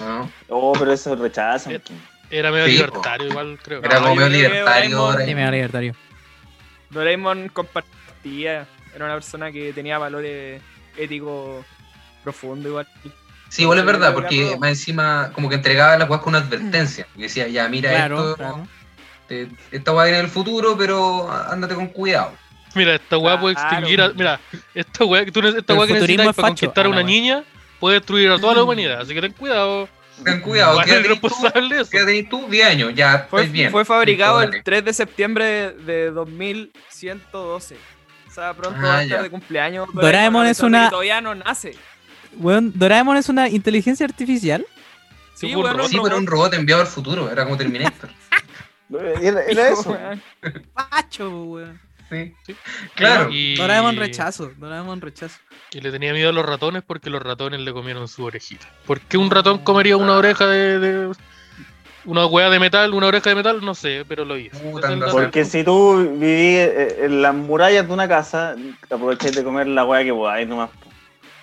[0.00, 0.30] ¿no?
[0.48, 1.80] Oh, pero eso rechazan.
[2.30, 2.84] Era medio Sí, po.
[2.86, 3.82] libertario, igual creo.
[3.82, 4.90] Era No, como medio libertario.
[4.98, 5.24] Doraemon- ahora.
[5.24, 5.94] Sí, me da libertario.
[6.90, 8.66] Doraemon compartía.
[8.94, 10.62] Era una persona que tenía valores
[10.96, 11.64] éticos
[12.24, 12.88] profundos igual.
[13.48, 17.06] Sí, igual es verdad, porque más encima como que entregaba las weas con una advertencia.
[17.16, 18.68] Y decía, ya, mira Claro, esto, claro.
[19.26, 22.32] te- esta va a venir en el futuro, pero ándate con cuidado.
[22.74, 24.10] Mira, esta weá puede extinguir a.
[24.10, 24.38] Mira,
[24.74, 26.66] esta weá que tú esta weá que necesitas es para facho.
[26.66, 27.42] conquistar a una niña
[27.80, 29.00] puede destruir a toda la humanidad.
[29.00, 29.88] Así que ten cuidado.
[30.24, 31.90] Ten cuidado, ¿Cuál ¿qué responsable de eso?
[31.90, 32.46] ¿Qué tenés tú?
[32.48, 33.70] 10 años, ya, Fue, bien.
[33.70, 37.76] fue fabricado Listo, el 3 de septiembre de 2112.
[38.26, 39.88] O sea, pronto Ah, va a estar de cumpleaños.
[39.92, 41.74] Doraemon es una- Todavía no nace.
[42.36, 44.66] Weón, Doraemon es una inteligencia artificial.
[45.34, 45.90] Sí, un weón, robot.
[45.90, 48.10] Sí, pero un robot enviado al futuro, era como Terminator.
[49.20, 49.94] Era, era eso.
[50.72, 51.78] Pacho, weón.
[52.10, 52.34] Sí.
[52.46, 52.56] Sí.
[52.94, 53.28] Claro.
[53.30, 53.56] Y...
[53.56, 54.50] Doraemon rechazo.
[54.56, 55.38] Doraemon rechazo.
[55.72, 58.66] Y le tenía miedo a los ratones porque los ratones le comieron su orejita.
[58.86, 60.78] ¿Por qué un ratón comería una oreja de.
[60.78, 61.12] de-
[62.04, 63.62] una hueá de metal, una oreja de metal?
[63.62, 64.50] No sé, pero lo Es
[64.80, 65.10] dato.
[65.10, 68.56] Porque si tú vivís eh, en las murallas de una casa,
[68.90, 70.70] aprovecháis de comer la weá que podáis nomás.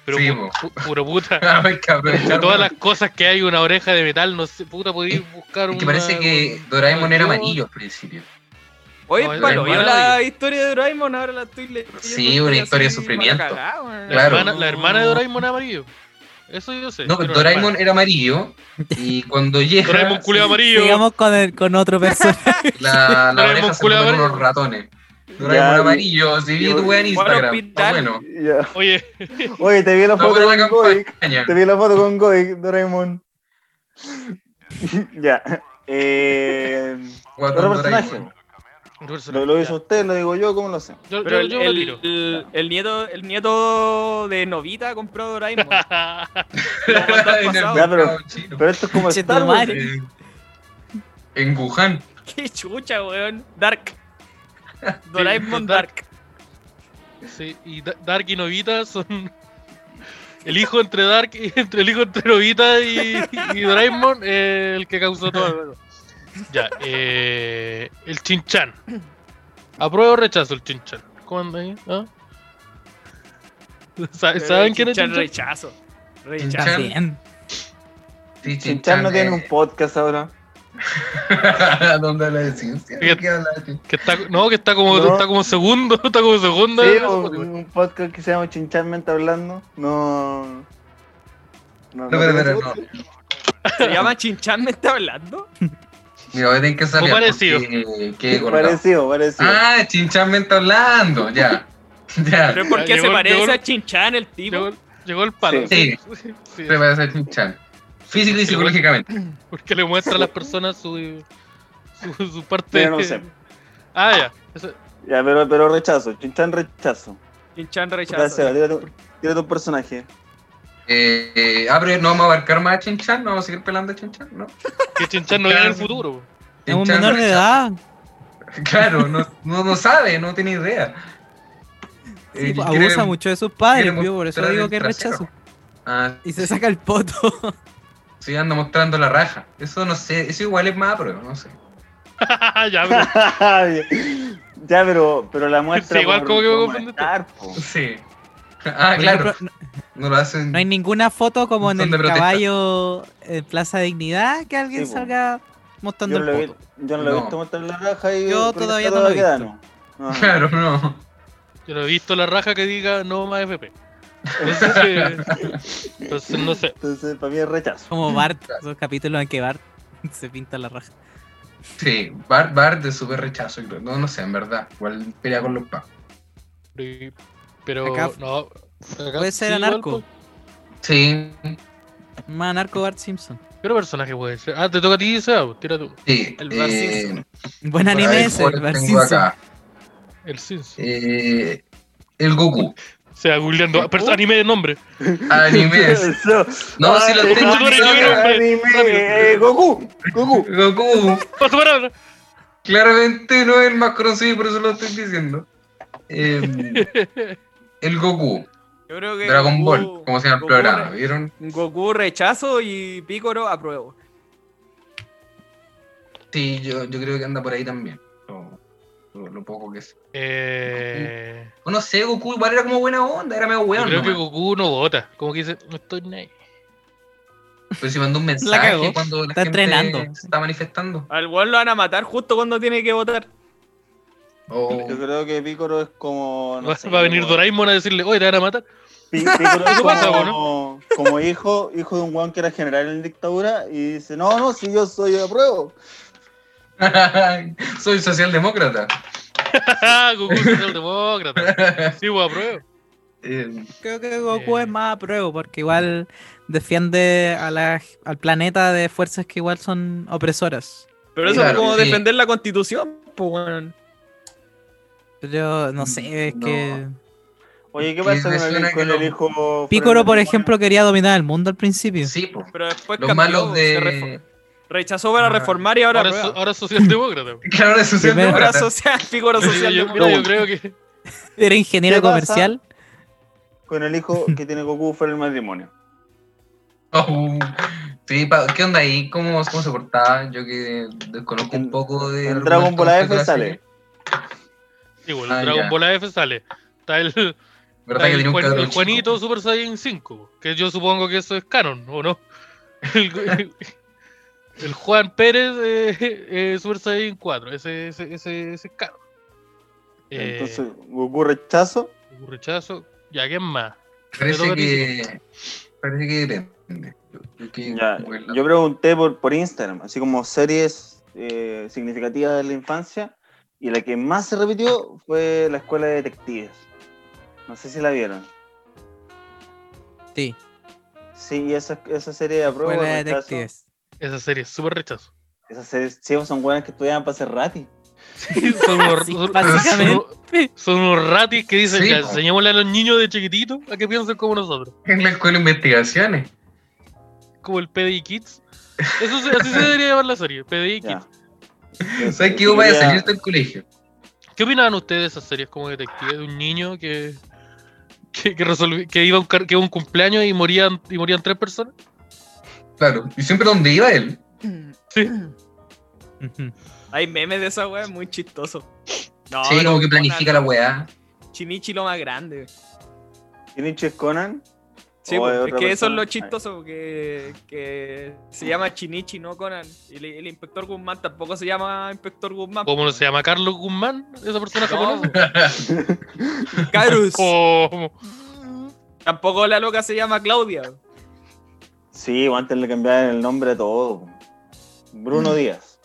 [0.05, 1.39] Pero, Sí, pu- pu- puro puta.
[2.03, 5.63] De todas las cosas que hay, una oreja de metal, no sé, puta, podéis buscar
[5.63, 5.77] Es una.
[5.79, 8.21] que parece que un- Doraemon era amarillo al principio.
[9.07, 11.99] Oye, No, palo, yo la de- historia de Doraemon ahora la estoy leyendo.
[12.01, 13.43] Sí, una historia de sufrimiento.
[13.43, 13.49] La,
[14.09, 14.37] Claro.
[14.37, 15.85] hermana, la hermana de Doraemon es amarillo.
[16.49, 17.05] Eso yo sé.
[17.05, 18.53] No, Doraemon era amarillo
[18.97, 20.81] y cuando llega Doraemon culeo amarillo.
[20.83, 22.73] Sigamos con, el, con otro personaje.
[22.79, 24.25] la, la Doraemon oreja se amarillo.
[24.25, 24.89] unos ratones.
[25.39, 27.55] Doraemon Ya, amarillo, si vi tu wea en Instagram.
[27.55, 28.19] Está bueno.
[28.41, 28.67] Ya.
[28.75, 29.03] Oye,
[29.59, 31.13] Oye, te vi la No, foto la con Goik.
[31.19, 33.23] Te vi la foto con Goik, Doraemon.
[35.21, 35.41] ya.
[35.87, 36.97] Eh,
[37.37, 37.81] otro Doraemon.
[37.81, 38.34] personaje.
[39.31, 40.95] Lo, lo hizo usted, lo digo yo, ¿cómo lo sé?
[41.09, 41.99] Yo, Pero yo, el, yo lo el- tiro.
[42.03, 45.67] el- el nieto, el nieto de Novita compró Doraemon.
[46.85, 49.69] Pero- esto es como Star Wars.
[49.71, 49.99] Eh,
[51.35, 52.01] En Wuhan.
[52.35, 53.43] Qué chucha, weón.
[53.57, 53.93] Dark.
[55.11, 55.93] Doraemon Dark.
[55.95, 56.05] Dark.
[57.37, 59.05] Sí, y Da- Dark y Novita son
[60.45, 64.87] el hijo entre Dark y entre el hijo entre Novita y, y Doraemon, eh, el
[64.87, 65.75] que causó todo.
[66.51, 68.73] Ya, eh, el Chinchan.
[69.79, 71.01] ¿Apruebo o rechazo el Chinchan?
[71.25, 71.75] ¿Cómo anda ahí?
[71.87, 72.05] ¿Ah?
[74.11, 75.13] ¿Sa- ¿Saben quién es Chinchan?
[75.15, 75.15] Chinchan?
[75.15, 75.73] Rechazo.
[76.37, 76.65] Chinchan.
[76.77, 77.15] Rechazo.
[78.43, 80.29] Sí, Chinchan no tiene eh, un podcast ahora.
[82.01, 82.97] ¿Dónde habla de ciencia?
[82.99, 83.21] Fíjate.
[83.21, 83.87] ¿Qué habla de Chinchan?
[83.87, 85.13] Que está, no, que está como, No.
[85.13, 86.83] está como segundo, está como segundo.
[86.83, 89.61] Sí, un podcast que se llama Chinchanmente Hablando.
[89.77, 90.45] No.
[91.93, 93.77] No, No, pero, tiene pero, podcast.
[93.77, 94.63] ¿Se llama Chinchan?
[94.63, 95.47] ¿Me está hablando?
[96.35, 97.11] Mira, voy a tener que salir.
[97.11, 97.59] Parecido.
[97.59, 98.63] porque colgado.
[98.67, 99.49] Parecido, parecido.
[99.51, 101.65] Ah, Chinchan me está hablando, ya.
[102.17, 102.49] Ya.
[102.53, 104.55] Pero es porque Llegó- se parece llegó- a Chinchan el tipo.
[104.55, 105.67] Llegó, llegó el palo.
[105.67, 105.97] Sí.
[106.13, 107.57] Sí, sí, Se parece a Chinchan.
[108.07, 109.13] Físico y psicológicamente.
[109.49, 111.21] porque le muestra a las personas su,
[112.17, 112.67] su, su parte.
[112.71, 113.19] Pero no sé.
[113.95, 114.31] Ah, ya.
[114.53, 114.73] Eso-
[115.07, 116.13] Ya, pero, pero rechazo.
[116.13, 117.17] Chinchan rechazo.
[117.55, 118.29] Chinchan Puta, rechazo.
[118.35, 118.77] Seba, tírate,
[119.21, 120.05] tírate un personaje.
[120.87, 123.63] Eh, eh, ah, pero no vamos a abarcar más a Chinchan, no vamos a seguir
[123.63, 124.45] pelando a Chinchan, ¿no?
[124.95, 126.21] que Chinchan no viene en el futuro.
[126.65, 127.71] Es un menor de edad.
[128.63, 130.93] Claro, no, no, no sabe, no tiene idea.
[132.33, 135.11] Sí, Eh, quiere- abusa mucho de sus padres, yo por eso digo que es trasero.
[135.11, 135.29] rechazo.
[135.85, 137.53] Ah, Y se saca el poto.
[138.19, 139.45] sí, anda mostrando la raja.
[139.59, 141.49] Eso no sé, eso igual es más, pero no sé.
[142.71, 143.83] ya, pero
[144.67, 145.97] ya, pero, pero la muestra.
[145.97, 147.61] Sí, igual por- como que me.
[147.61, 147.95] Sí.
[148.65, 149.51] Ah, Por claro, ejemplo,
[149.95, 150.51] no lo hacen.
[150.51, 155.39] No hay ninguna foto como en el caballo en Plaza Dignidad que alguien Sí, salga
[155.81, 156.59] mostrando Yo no, el lo he, poto.
[156.77, 157.21] yo no lo he No.
[157.21, 158.29] visto mostrar la raja y.
[158.29, 159.39] Yo todavía no lo he visto.
[159.39, 159.59] no.
[159.97, 160.11] No.
[160.11, 160.95] Claro, no.
[161.67, 163.71] yo no he visto la raja que diga no más FP.
[164.41, 166.67] Entonces, entonces no sé.
[166.75, 167.85] Entonces, para mí es rechazo.
[167.89, 169.61] Como Bart, esos capítulos en que Bart
[170.11, 170.91] se pinta la raja.
[171.77, 173.61] Sí, Bart, Bart de súper rechazo.
[173.63, 173.79] creo.
[173.81, 174.67] No, no sé, en verdad.
[174.75, 175.89] Igual pelea con los pacos.
[177.65, 178.37] Pero Acá- no.
[178.39, 180.03] acá Puede ser sí, anarco.
[180.81, 181.31] Sí,
[182.27, 183.37] Más narco Bart Simpson.
[183.37, 184.53] ¿Qué otro personaje puede ser?
[184.57, 185.91] Ah, te toca a ti, Seba, tira tú.
[186.05, 186.35] sí.
[186.39, 187.25] El Bart eh, Simpson.
[187.71, 189.03] Buen anime ese, ¿cuáles Bart Simpson.
[189.05, 189.37] acá?
[190.25, 190.73] El Sims.
[190.77, 191.63] Eh,
[192.17, 192.67] el Goku.
[193.13, 193.87] O sea, googleando.
[193.89, 194.77] pero anime de nombre.
[195.29, 195.99] Animes.
[196.25, 196.45] Eso.
[196.79, 198.61] No, si lo tengo anime, anime,
[199.31, 199.87] eh, Goku.
[200.13, 200.45] Goku.
[200.73, 201.19] Goku.
[201.39, 201.91] Paso palabra.
[202.63, 205.47] Claramente no es el más conocido por eso lo estoy diciendo.
[206.09, 206.87] Eh,
[207.87, 208.45] el Goku.
[208.87, 210.89] Yo creo que Dragon Goku- Ball, como se llama el programa.
[210.91, 211.31] ¿Vieron?
[211.39, 213.95] Goku rechazo y Picoro apruebo.
[216.31, 217.99] Sí, yo, yo creo que anda por ahí también.
[218.27, 218.59] Lo,
[219.13, 219.95] lo- lo poco que sé.
[220.13, 223.87] Eh, O no sé, Goku igual era como buena onda, era medio weón.
[223.87, 224.11] creo que.
[224.13, 225.09] Goku no vota.
[225.17, 226.29] Como que dice, no estoy ni ahí.
[227.79, 229.99] Pero si mandó un mensaje cuando la Está gente entrenando.
[230.15, 231.05] se está manifestando.
[231.09, 233.27] Al weón lo van a matar justo cuando tiene que votar.
[234.47, 236.59] Yo creo que Picoro es como.
[236.61, 238.63] no va, sé, va a venir como- Doraemon a decirle, oye, te van a matar.
[239.11, 243.65] Picoro es pasa, como, como hijo, hijo de un weón que era general en dictadura
[243.71, 245.73] y dice: No, no, si yo soy apruebo.
[247.81, 248.87] Soy socialdemócrata.
[250.17, 251.93] Goku es socialdemócrata.
[251.99, 252.59] Sí, pues apruebo.
[253.23, 256.07] Eh, Creo que Goku es más a prueba porque igual
[256.47, 260.87] defiende a la, al planeta de fuerzas que igual son opresoras.
[261.15, 261.85] Pero eso Claro, es como sí.
[261.85, 263.73] defender la constitución, pues, weón.
[265.31, 266.45] Pero no sé, es No.
[266.45, 266.87] que...
[267.71, 268.31] Oye, ¿qué pasa con
[268.71, 269.65] con el hijo?
[269.99, 272.07] del por ejemplo, quería dominar el mundo al principio.
[272.07, 272.45] sí, po.
[272.53, 274.21] Pero después Los cambió, malos de.
[274.69, 275.29] rechazó para Ah.
[275.29, 277.31] reformar y ahora Ahora, es, ahora es socialdemócrata.
[277.51, 278.59] Claro, es Ahora socialdemócrata.
[278.59, 279.73] social, Mira, social.
[279.73, 280.73] yo, mira, yo creo que
[281.37, 282.61] Era ingeniero comercial.
[283.65, 285.69] Con el hijo que tiene Goku fuera del matrimonio.
[286.91, 287.37] Oh,
[288.07, 289.09] sí, pa- ¿qué onda ahí?
[289.09, 290.31] ¿Cómo, ¿Cómo se portaba?
[290.31, 292.29] Yo que desconozco un poco de.
[292.29, 293.59] En Dragon Ball la sale.
[295.05, 295.69] Sí, bueno, Ah, el Dragon ya.
[295.69, 296.43] Ball AF sale.
[296.79, 297.35] Está el, está
[297.85, 301.07] ¿Verdad que el, tenía un Juan- cabrón el Juanito Super Saiyan 5, que yo supongo
[301.07, 302.19] que eso es canon, ¿o no?
[302.93, 303.51] El,
[304.63, 308.97] el Juan Pérez eh, eh, Super Saiyan 4, ese, ese, ese, ese es canon.
[310.09, 311.89] Eh, Entonces, Goku rechazo.
[312.19, 312.85] un rechazo.
[313.11, 313.73] Ya, ¿quién más?
[314.17, 315.21] Parece que.
[315.81, 316.95] Parece que depende.
[317.39, 317.97] Yo, que- Ya,
[318.43, 323.15] pregunté por, por Instagram, así como series eh, significativas de la infancia,
[323.65, 326.51] y la que más se repitió fue la escuela de detectives.
[327.47, 328.23] No sé si la vieron.
[330.15, 330.35] Sí,
[331.17, 332.73] Sí, esa, esa serie de prueba.
[332.73, 333.65] Escuela de detectives.
[333.99, 335.11] Esa serie es súper rechazo.
[335.49, 337.65] Esas series sí, son buenas que estudiaban para ser rati.
[338.65, 339.93] son unos, Sí, son- básicamente.
[339.93, 341.95] son- son unos ratis que dicen, Sí, po.
[341.95, 344.75] enseñémosle a los niños de chiquititos a que piensen como nosotros.
[344.85, 346.29] En la escuela de investigaciones.
[347.41, 348.43] Como el PDI Kids.
[349.01, 350.99] Eso así se debería llamar la serie, PDI Ya.
[350.99, 351.07] Kids.
[352.11, 353.65] ¿Sabes que vos vayas a salir del colegio?
[354.35, 356.17] ¿Qué opinaban ustedes de esas series como detective?
[356.17, 357.15] De un niño que
[358.11, 360.97] que, que, resolvi- que iba a un, que iba a un cumpleaños y morían, y
[360.97, 361.73] morían tres personas.
[362.77, 363.09] Claro.
[363.17, 364.17] Y siempre donde iba él.
[364.89, 365.09] Sí.
[366.91, 368.65] Hay memes de esa weá, muy chistoso.
[369.31, 370.87] No, sí, como que planifica la weá.
[371.31, 372.45] Chinichi lo más grande.
[373.55, 374.41] ¿Shinichi es Conan?
[375.05, 379.37] Sí, ¿O pues, es que eso es lo chistoso, que, que se llama Chinichi, no
[379.37, 379.63] Conan.
[379.91, 382.65] Y el, el inspector Guzmán tampoco se llama inspector Guzmán.
[382.65, 384.07] ¿Cómo no se llama Carlos Guzmán?
[384.25, 385.97] Esa persona No, japonesa.
[386.71, 387.13] Carus.
[387.13, 387.91] ¿Cómo?
[389.03, 390.63] Tampoco la loca se llama Claudia.
[391.91, 394.07] Sí, o antes le cambiaban el nombre a todo.
[394.91, 395.35] Bruno Mm.
[395.35, 395.79] Díaz.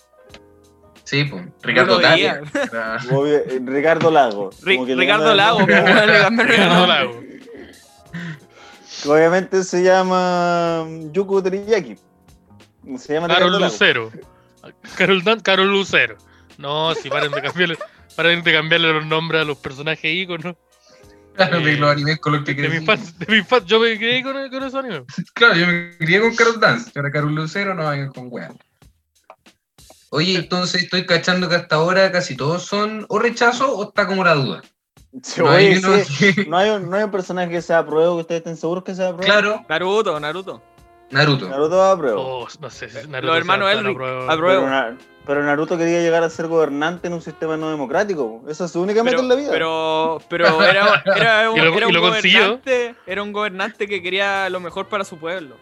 [1.04, 1.44] Sí, pues.
[1.62, 1.98] Ricardo.
[1.98, 2.40] Díaz.
[3.26, 4.48] Eh, Ricardo Lago.
[4.62, 6.86] Ricardo Lago, cambiaron Ricardo.
[6.86, 7.29] Lago.
[9.06, 11.96] Obviamente se llama Yuko Teriyaki.
[12.98, 13.58] Se llama Carol.
[13.60, 14.10] Lucero.
[14.96, 16.16] Carol, Dan- Carol Lucero.
[16.58, 17.78] No, si paren de cambiarle,
[18.16, 20.56] paren de cambiarle los nombres a los personajes íconos.
[21.34, 23.96] Claro, de los animes con los que De mi infancia, de mi infancia, yo me
[23.96, 25.02] crié con, con esos animes.
[25.34, 28.52] Claro, yo me crié con Carol Dance, ahora Carol Lucero no vayan con weá.
[30.10, 34.24] Oye, entonces estoy cachando que hasta ahora casi todos son o rechazo o está como
[34.24, 34.60] la duda.
[35.22, 38.20] Sí, No hay sí, no, hay un, no hay un personaje que sea prueba, que
[38.20, 39.24] ustedes estén seguros que sea prueba.
[39.24, 40.62] Claro, Naruto, Naruto.
[41.10, 41.48] Naruto.
[41.48, 42.20] Naruto va a prueba.
[42.20, 44.36] Oh, no sé, si Naruto Los hermanos Elric, a prueba.
[44.36, 44.96] Pero, Na-
[45.26, 48.42] pero Naruto quería llegar a ser gobernante en un sistema no democrático.
[48.48, 49.50] Esa es su única meta Pero, en la vida.
[49.50, 54.60] pero, pero era, era un, lo- era un gobernante, era un gobernante que quería lo
[54.60, 55.56] mejor para su pueblo.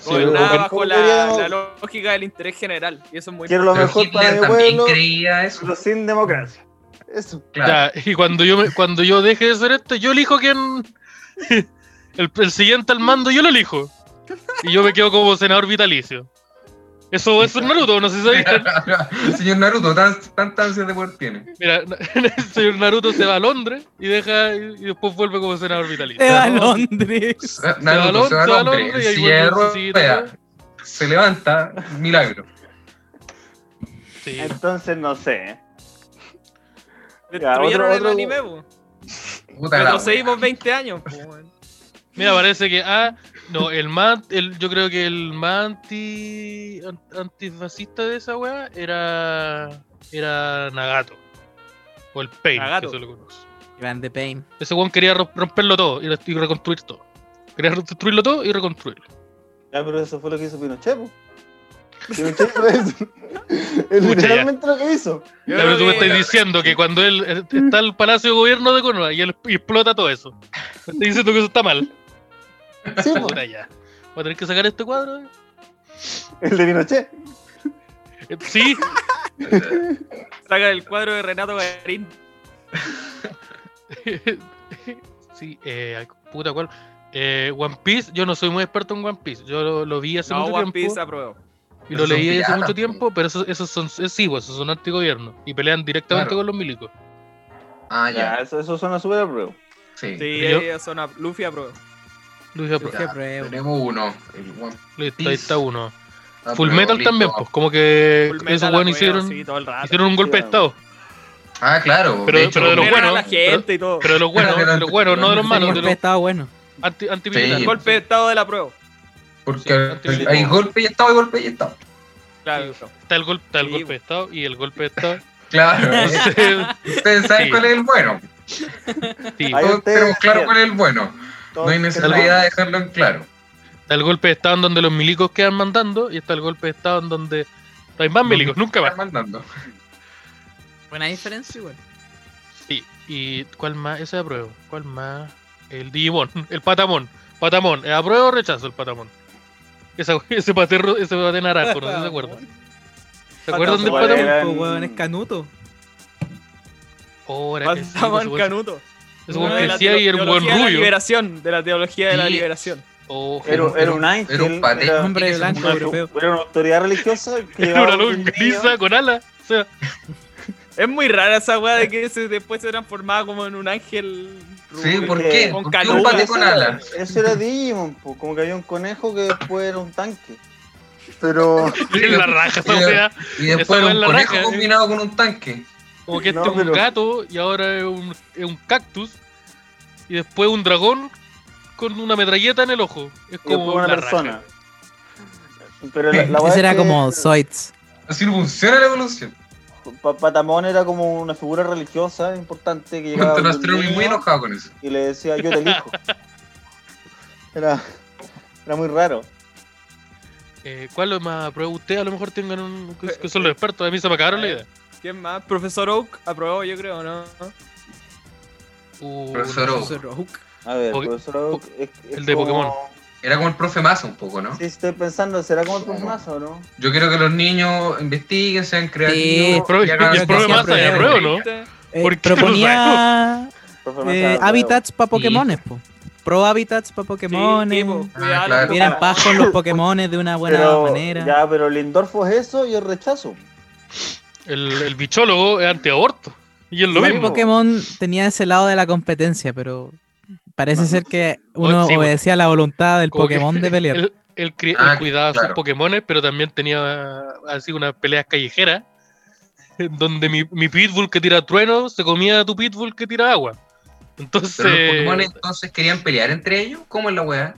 [0.00, 1.48] Sí, Gobernaba bajo ¿cómo la, queríamos- la
[1.80, 3.00] lógica del interés general.
[3.12, 5.60] Y eso es muy Quiero lo mejor para mi pueblo, creía eso.
[5.62, 6.64] pero sin democracia.
[7.14, 7.42] Eso.
[7.52, 7.92] Claro.
[7.94, 10.86] Ya, y cuando yo, me, cuando yo deje de ser este, yo elijo quién.
[12.16, 13.90] El, el siguiente al mando, yo lo elijo.
[14.64, 16.28] Y yo me quedo como senador vitalicio.
[17.10, 18.64] Eso, es Naruto, no sé si sabían.
[19.36, 21.44] Señor Naruto, tan- tanta ansia de poder tiene.
[21.58, 21.82] Mira,
[22.14, 26.24] el señor Naruto se va a Londres y deja y después vuelve como senador vitalicio.
[26.24, 27.60] Se va a Londres.
[27.80, 30.30] Naruto se va a se va a Londres, y ahí
[30.84, 32.44] se levanta, milagro.
[34.22, 34.38] Sí.
[34.38, 35.58] Entonces no sé.
[37.30, 38.64] Destruyeron otro- el otro- anime, po.
[39.58, 40.40] Puta la Retrocedimos wea.
[40.42, 41.10] 20 años, po.
[42.14, 43.16] Mira, parece que ah,
[43.50, 48.68] no, el más, el, yo creo que el más anti, an- antifascista de esa weá
[48.74, 51.14] era era Nagato.
[52.14, 52.90] O el Pain, Nagato.
[52.90, 53.36] que se lo conoce.
[53.78, 54.44] Iván de Pain.
[54.58, 57.04] Ese weón quería ro- romperlo todo y reconstruir todo.
[57.56, 59.04] Quería destruirlo todo y reconstruirlo.
[59.72, 60.98] Ya, pero eso fue lo que hizo Pinochet.
[62.08, 62.18] Es
[64.04, 65.22] literalmente lo que hizo.
[65.46, 68.82] Pero tú me estás diciendo que cuando él eh, está el Palacio de Gobierno de
[68.82, 70.32] Konoha y él explota todo eso.
[70.32, 70.38] Me
[70.78, 71.88] estás diciendo que eso está mal.
[73.02, 73.12] Sí,
[73.50, 73.68] ya.
[74.14, 75.18] Voy a tener que sacar este cuadro.
[75.18, 75.26] eh.
[76.40, 77.10] El de Pinochet.
[78.28, 78.76] Eh, Sí,
[80.48, 82.06] Saca el cuadro de Renato Garín.
[85.34, 86.68] sí, eh, puta cual.
[87.12, 89.44] Eh, One Piece, yo no soy muy experto en One Piece.
[89.44, 91.36] Yo lo, lo vi hace No, mucho One tiempo Piece apruebo.
[91.88, 92.74] Y lo Esos son leí hace mucho po.
[92.74, 96.38] tiempo, pero esos, esos son, eh, sí, pues, esos son antigobierno y pelean directamente Claro.
[96.38, 96.90] con los milicos.
[97.90, 98.34] Ah, Ya, ya.
[98.42, 99.50] eso, eso suena súper a prueba.
[99.94, 100.16] Sí.
[100.18, 101.72] Sí, Yo- ellos son a Luffy a aprueba.
[102.54, 103.48] Qué Ya, prueba.
[103.48, 104.14] Tenemos uno.
[104.34, 105.88] el One Listo, ahí está uno.
[105.90, 106.56] Piece.
[106.56, 107.10] Full Apruebo, Metal listo.
[107.10, 109.44] también, pues, como que Full esos a prueba, hicieron, sí,
[109.84, 110.74] hicieron un golpe de Sí, estado.
[111.60, 112.22] Ah, claro.
[112.24, 113.98] Pero- de hecho, pero de los a buenos, la gente y todo.
[113.98, 116.16] Pero de los buenos, de los buenos, no de los malos, de golpe los estaba
[116.16, 116.48] bueno.
[116.82, 117.06] anti,
[117.58, 117.64] Sí.
[117.66, 118.68] golpe de estado de la prueba.
[119.52, 121.76] Porque Sí, hay golpe y estado y golpe y estado.
[122.44, 122.64] Claro.
[123.02, 125.18] Está el, golpe, está el Sí, golpe de estado y el golpe de estado.
[125.50, 126.04] Claro.
[126.86, 127.50] Ustedes saben Sí.
[127.50, 128.20] cuál es el bueno.
[128.46, 128.66] sí,
[129.46, 131.12] Ahí Todos tenemos claro cuál es el bueno.
[131.56, 133.26] No hay necesidad de dejarlo en claro.
[133.82, 136.68] está el golpe de estado en donde los milicos quedan mandando y está el golpe
[136.68, 137.46] de estado en donde
[137.98, 138.96] no hay más milicos, nunca más.
[138.96, 139.42] Mandando.
[140.88, 141.74] Buena diferencia igual.
[142.68, 143.98] Sí, y ¿cuál más?
[144.00, 144.52] Ese apruebo.
[144.68, 145.32] ¿Cuál más?
[145.68, 147.08] El Digimon, el Patamón.
[147.40, 149.08] Patamón, ¿eh, ¿apruebo o rechazo el Patamón?
[150.00, 152.38] Esa- ese paterro, ese paté naranjo, no sé si se acuerdan.
[153.44, 154.26] ¿Se acuerdan del Patamón Patamón?
[154.28, 155.46] era- Pues, weón, es canuto.
[157.26, 158.80] Oh, era que sí, weón- Canuto.
[159.26, 160.78] crecía y era un buen teología de la rubio.
[160.78, 162.82] liberación, de la teología de la liberación.
[163.12, 164.34] Oh, Era, era un ángel.
[164.36, 164.84] Era un paté.
[164.84, 166.08] Era, Hombre blanco europeo.
[166.16, 169.24] era una autoridad religiosa que Era una luz un gris con alas.
[169.42, 169.66] O sea,
[170.80, 174.30] Es muy rara esa weá de que se, después se transformaba como en un ángel.
[174.82, 175.06] Sí, rubio.
[175.08, 175.50] ¿por qué?
[175.50, 176.86] con ¿Por qué un paté con alas?
[176.96, 180.36] Ese era Digimon, po, como que había un conejo que después era un tanque.
[181.20, 181.70] Pero.
[181.94, 183.42] en la raja esa Y-.
[183.42, 184.44] Y después era un la conejo raja, ¿eh?
[184.44, 185.64] combinado con un tanque.
[186.06, 189.10] Como que este No, es un pero- gato y ahora es un, es un cactus.
[190.08, 191.10] Y después un dragón
[191.76, 193.10] con una metralleta en el ojo.
[193.28, 194.30] Es y como una la persona.
[194.32, 194.42] raja.
[195.92, 197.74] Pero la, la Ese es era que como Zoids.
[198.08, 199.34] Así no funciona la evolución.
[200.02, 203.42] Pa- Patamón era como una figura religiosa importante que llegaba un
[203.76, 204.70] muy niño enojado con eso.
[204.82, 205.90] y le decía yo te elijo.
[207.54, 207.82] Era,
[208.64, 209.22] era muy raro.
[210.62, 211.96] Eh, ¿Cuál es más aprueba usted?
[211.96, 212.94] A lo mejor tengan un.
[213.00, 213.88] que, que son los expertos.
[213.88, 214.66] A mí se me acabaron la idea.
[215.02, 215.42] ¿Quién más?
[215.44, 217.24] Profesor Oak aprobó, yo creo, ¿no?
[219.00, 219.88] Uh, Profesor no Oak.
[219.88, 219.98] sé.
[219.98, 220.40] Profesor Oak.
[220.66, 222.72] A ver, profesor Oak, es- es el de como- Pokémon.
[223.22, 224.56] Era como el profe Massa un poco, ¿no?
[224.56, 226.60] Sí, estoy pensando, ¿será como el profe Massa o no?
[226.78, 229.58] Yo quiero que los niños investiguen, sean creativos.
[229.58, 230.48] el pro- y el profe.
[230.48, 231.38] Massa de apruebo, ¿no?
[231.92, 233.48] Eh, ¿Por qué lo proponía
[234.08, 235.78] eh, hábitats para Pokémones, po.
[236.24, 237.78] Pro hábitats para Pokémones.
[237.78, 238.70] Sí, po, Ah, claro.
[238.72, 239.00] Vienen po.
[239.00, 241.26] paz con los Pokémones de una buena pero, manera.
[241.26, 243.34] Ya, pero Lindorfo es eso y el rechazo.
[244.46, 246.32] El, el bichólogo es antiaborto.
[246.70, 247.28] Y es lo Sí, mismo.
[247.28, 249.90] Pokémon tenía ese lado de la competencia, pero
[250.60, 252.00] parece ser que uno sí, po.
[252.00, 253.96] obedecía la voluntad del Como Pokémon de pelear.
[254.36, 255.54] Él, Ah, cuidaba a sus claro.
[255.54, 258.84] Pokémones, pero también tenía así unas peleas callejeras.
[259.78, 263.30] en Donde mi, mi pitbull que tira trueno se comía a tu pitbull que tira
[263.32, 263.52] agua.
[264.18, 264.56] Entonces.
[264.56, 266.80] Pero los Pokémon entonces querían pelear entre ellos.
[266.88, 267.54] ¿Cómo es la weá?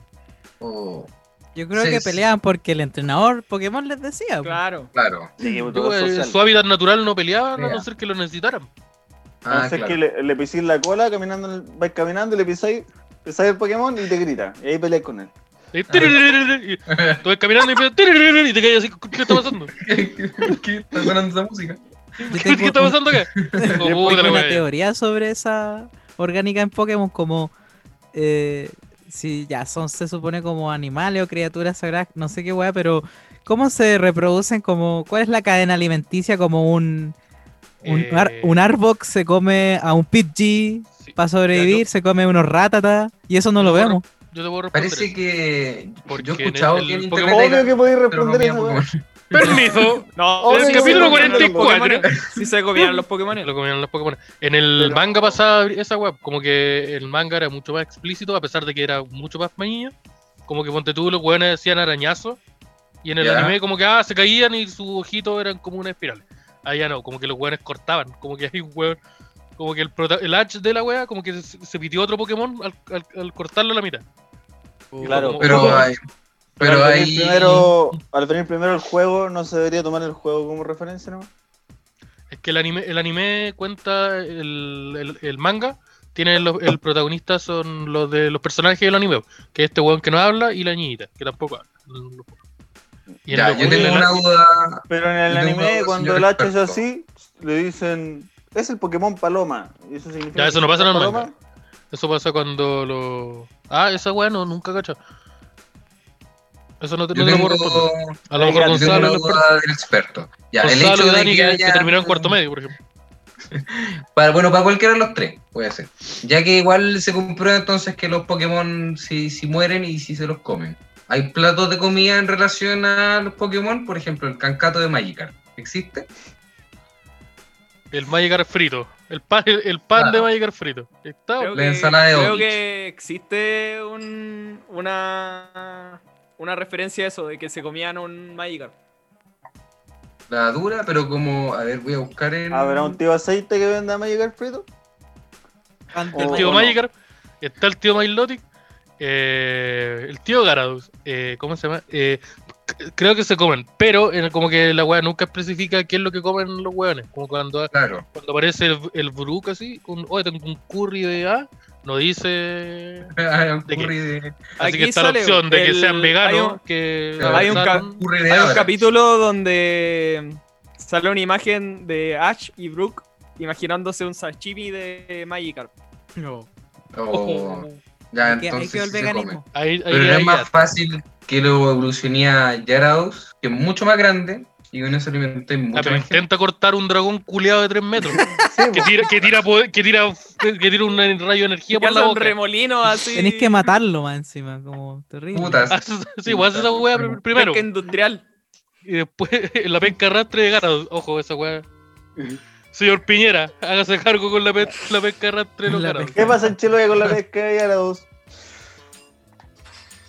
[0.60, 1.06] O.
[1.54, 2.08] Yo creo sí, que sí.
[2.08, 4.40] peleaban porque el entrenador Pokémon les decía.
[4.40, 4.88] Claro.
[4.92, 5.30] Claro.
[5.38, 7.74] Sí, digo, todo es eh, su hábitat natural no peleaban, a Ya.
[7.74, 8.62] no ser que lo necesitaran.
[9.44, 9.86] Ah, Entonces claro.
[9.88, 12.84] que le, le pisís la cola caminando, en el- vais caminando y le pisáis,
[13.24, 14.52] pisáis el Pokémon y te grita.
[14.62, 15.28] Y ahí peleáis con él.
[15.72, 19.66] Y tú vas caminando y te caes así, ¿qué está pasando?
[19.86, 21.76] ¿Qué, qué está sonando esa música?
[22.42, 23.26] ¿Qué tengo está pasando acá?
[23.50, 25.88] Tengo la una teoría sobre esa
[26.18, 27.50] orgánica en Pokémon como
[28.12, 28.68] eh,
[29.08, 33.02] si ya son se supone como animales o criaturas sagradas, no sé qué weá, pero
[33.44, 37.14] ¿cómo se reproducen como cuál es la cadena alimenticia como un
[37.84, 41.12] un, Eh, ar- un Arbok se come a un Pidgey sí.
[41.12, 44.02] para sobrevivir, se come unos Ratata y eso no lo Yo vemos.
[44.34, 44.90] Yo te puedo responder.
[44.90, 45.90] Parece que.
[46.06, 47.34] Porque yo he en escuchado el- que en el internet.
[47.34, 48.74] Pokémon- Obvio que podéis responder eso.
[49.32, 50.04] Permiso.
[50.16, 52.00] No, En sí, el capítulo sí, 44.
[52.34, 53.44] Si se comían los Pokémon.
[53.46, 54.16] Lo comían los Pokémon.
[54.40, 58.36] En el Pero- manga pasaba esa web, como que el manga era mucho más explícito,
[58.36, 59.90] a pesar de que era mucho más niño.
[60.46, 62.38] Como que ponte tú, los weones decían arañazo.
[63.04, 63.38] Y en el Ya.
[63.38, 66.22] anime, como que ah, se caían y sus ojitos eran como una espiral.
[66.64, 68.12] Allá no, como que los weones cortaban.
[68.20, 68.98] Como que hay un weón.
[69.56, 72.16] Como que el, prota- el H de la wea, como que se, se pitió otro
[72.16, 74.00] Pokémon al, al- al cortarlo a la mitad.
[75.04, 75.94] Claro, como- Pero como- hay.
[76.58, 77.16] Pero al venir hay.
[77.16, 81.20] Primero, al venir primero el juego, no se debería tomar el juego como referencia, ¿no?
[82.30, 85.78] Es que el anime, el anime cuenta el, el- el manga,
[86.12, 90.00] tiene los- el protagonista son los de los personajes del anime, que es este weón
[90.00, 91.70] que no habla y la niñita, que tampoco habla.
[93.24, 94.82] Y en Ya, los yo tengo juegos- una duda.
[94.88, 97.04] Pero en el anime, cuando el H es así,
[97.40, 99.70] le dicen, es el Pokémon Paloma.
[99.90, 101.30] Y eso significa Ya, eso que no pasa en el manga.
[101.90, 103.48] Eso pasa cuando lo.
[103.68, 104.94] Ah, esa weá no, nunca cacha.
[106.80, 108.16] Eso no te, Yo no te lo tengo, puedo responder.
[108.30, 110.28] A lo mejor yo tengo Gonzalo, una el duda del experto.
[110.52, 112.58] Ya, el Gonzalo hecho y de Dani que, que, que haya- terminaron cuarto medio, por
[112.58, 112.86] ejemplo.
[114.14, 115.86] Para, bueno, para cualquiera de los tres, puede ser.
[116.22, 120.26] Ya que igual se comprueba entonces que los Pokémon si, si mueren y si se
[120.26, 120.76] los comen.
[121.12, 123.84] ¿Hay platos de comida en relación a los Pokémon?
[123.84, 125.34] Por ejemplo, el cancato de Magikarp.
[125.58, 126.06] ¿Existe?
[127.90, 128.86] El Magikarp frito.
[129.10, 130.16] El pan, el, el pan Claro.
[130.16, 130.88] de Magikarp frito.
[131.04, 136.00] Está, Creo La que, ensalada de creo que existe un, una,
[136.38, 138.72] una referencia a eso, de que se comían un Magikarp.
[140.30, 141.52] La dura, pero como.
[141.52, 142.54] A ver, voy a buscar en.
[142.54, 144.64] ¿Habrá un tío aceite que venda Magikarp frito?
[146.16, 146.52] El tío.
[146.52, 146.90] Magikarp.
[147.42, 148.40] Está el tío Milotic.
[149.04, 150.90] Eh, el tío Garados.
[151.04, 151.82] eh, ¿Cómo se llama?
[151.90, 152.20] Eh,
[152.94, 153.66] creo que se comen.
[153.78, 157.06] Pero eh, como que la weá nunca especifica qué es lo que comen los weones.
[157.12, 158.06] Como cuando, Claro.
[158.12, 159.78] cuando aparece el, el Brook así.
[159.80, 161.48] Con, Oye, tengo un curry de A.
[161.84, 163.04] No dice.
[163.16, 163.82] Hay un ¿De qué?
[163.82, 164.18] curry de.
[164.18, 166.34] Así Aquí que está la opción de que sean veganos.
[166.34, 167.98] hay un- que hay un avanzaron.
[167.98, 170.32] curry de Hay un capítulo donde
[170.78, 173.02] sale una imagen de Ash y Brooke
[173.40, 175.72] imaginándose un sashimi de Magikarp.
[176.14, 176.46] No.
[176.96, 177.66] Oh,
[178.12, 179.44] ya, Hay que, hay entonces sí se veganismo.
[179.52, 180.44] Ahí, ahí, Pero es ahí más ya.
[180.46, 185.58] fácil que lo evolucionía Gyarados, que es mucho más grande, y con eso alimenté Ah,
[185.58, 186.16] mucho pero más gente.
[186.16, 188.12] intenta cortar un dragón culeado de 3 metros.
[188.72, 189.42] que tira, que tira,
[189.72, 192.20] que tira, que tira un rayo de energía por la un boca.
[192.20, 193.14] remolino así.
[193.14, 195.42] Tenés que matarlo más encima, como terrible.
[195.42, 195.70] Putas.
[196.24, 197.52] sí, pues hace esa weá pr- primero.
[197.52, 198.24] Pesca industrial.
[198.84, 199.30] Y después
[199.66, 200.88] la pesca arrastre de Garados.
[200.90, 201.62] Ojo, esa weá.
[202.72, 206.06] Señor Piñera, hágase cargo con la, pe- la pesca arrastre de los La Garados.
[206.06, 206.22] pesca.
[206.22, 208.06] ¿Qué pasa en Chiloé con la pesca y a dos?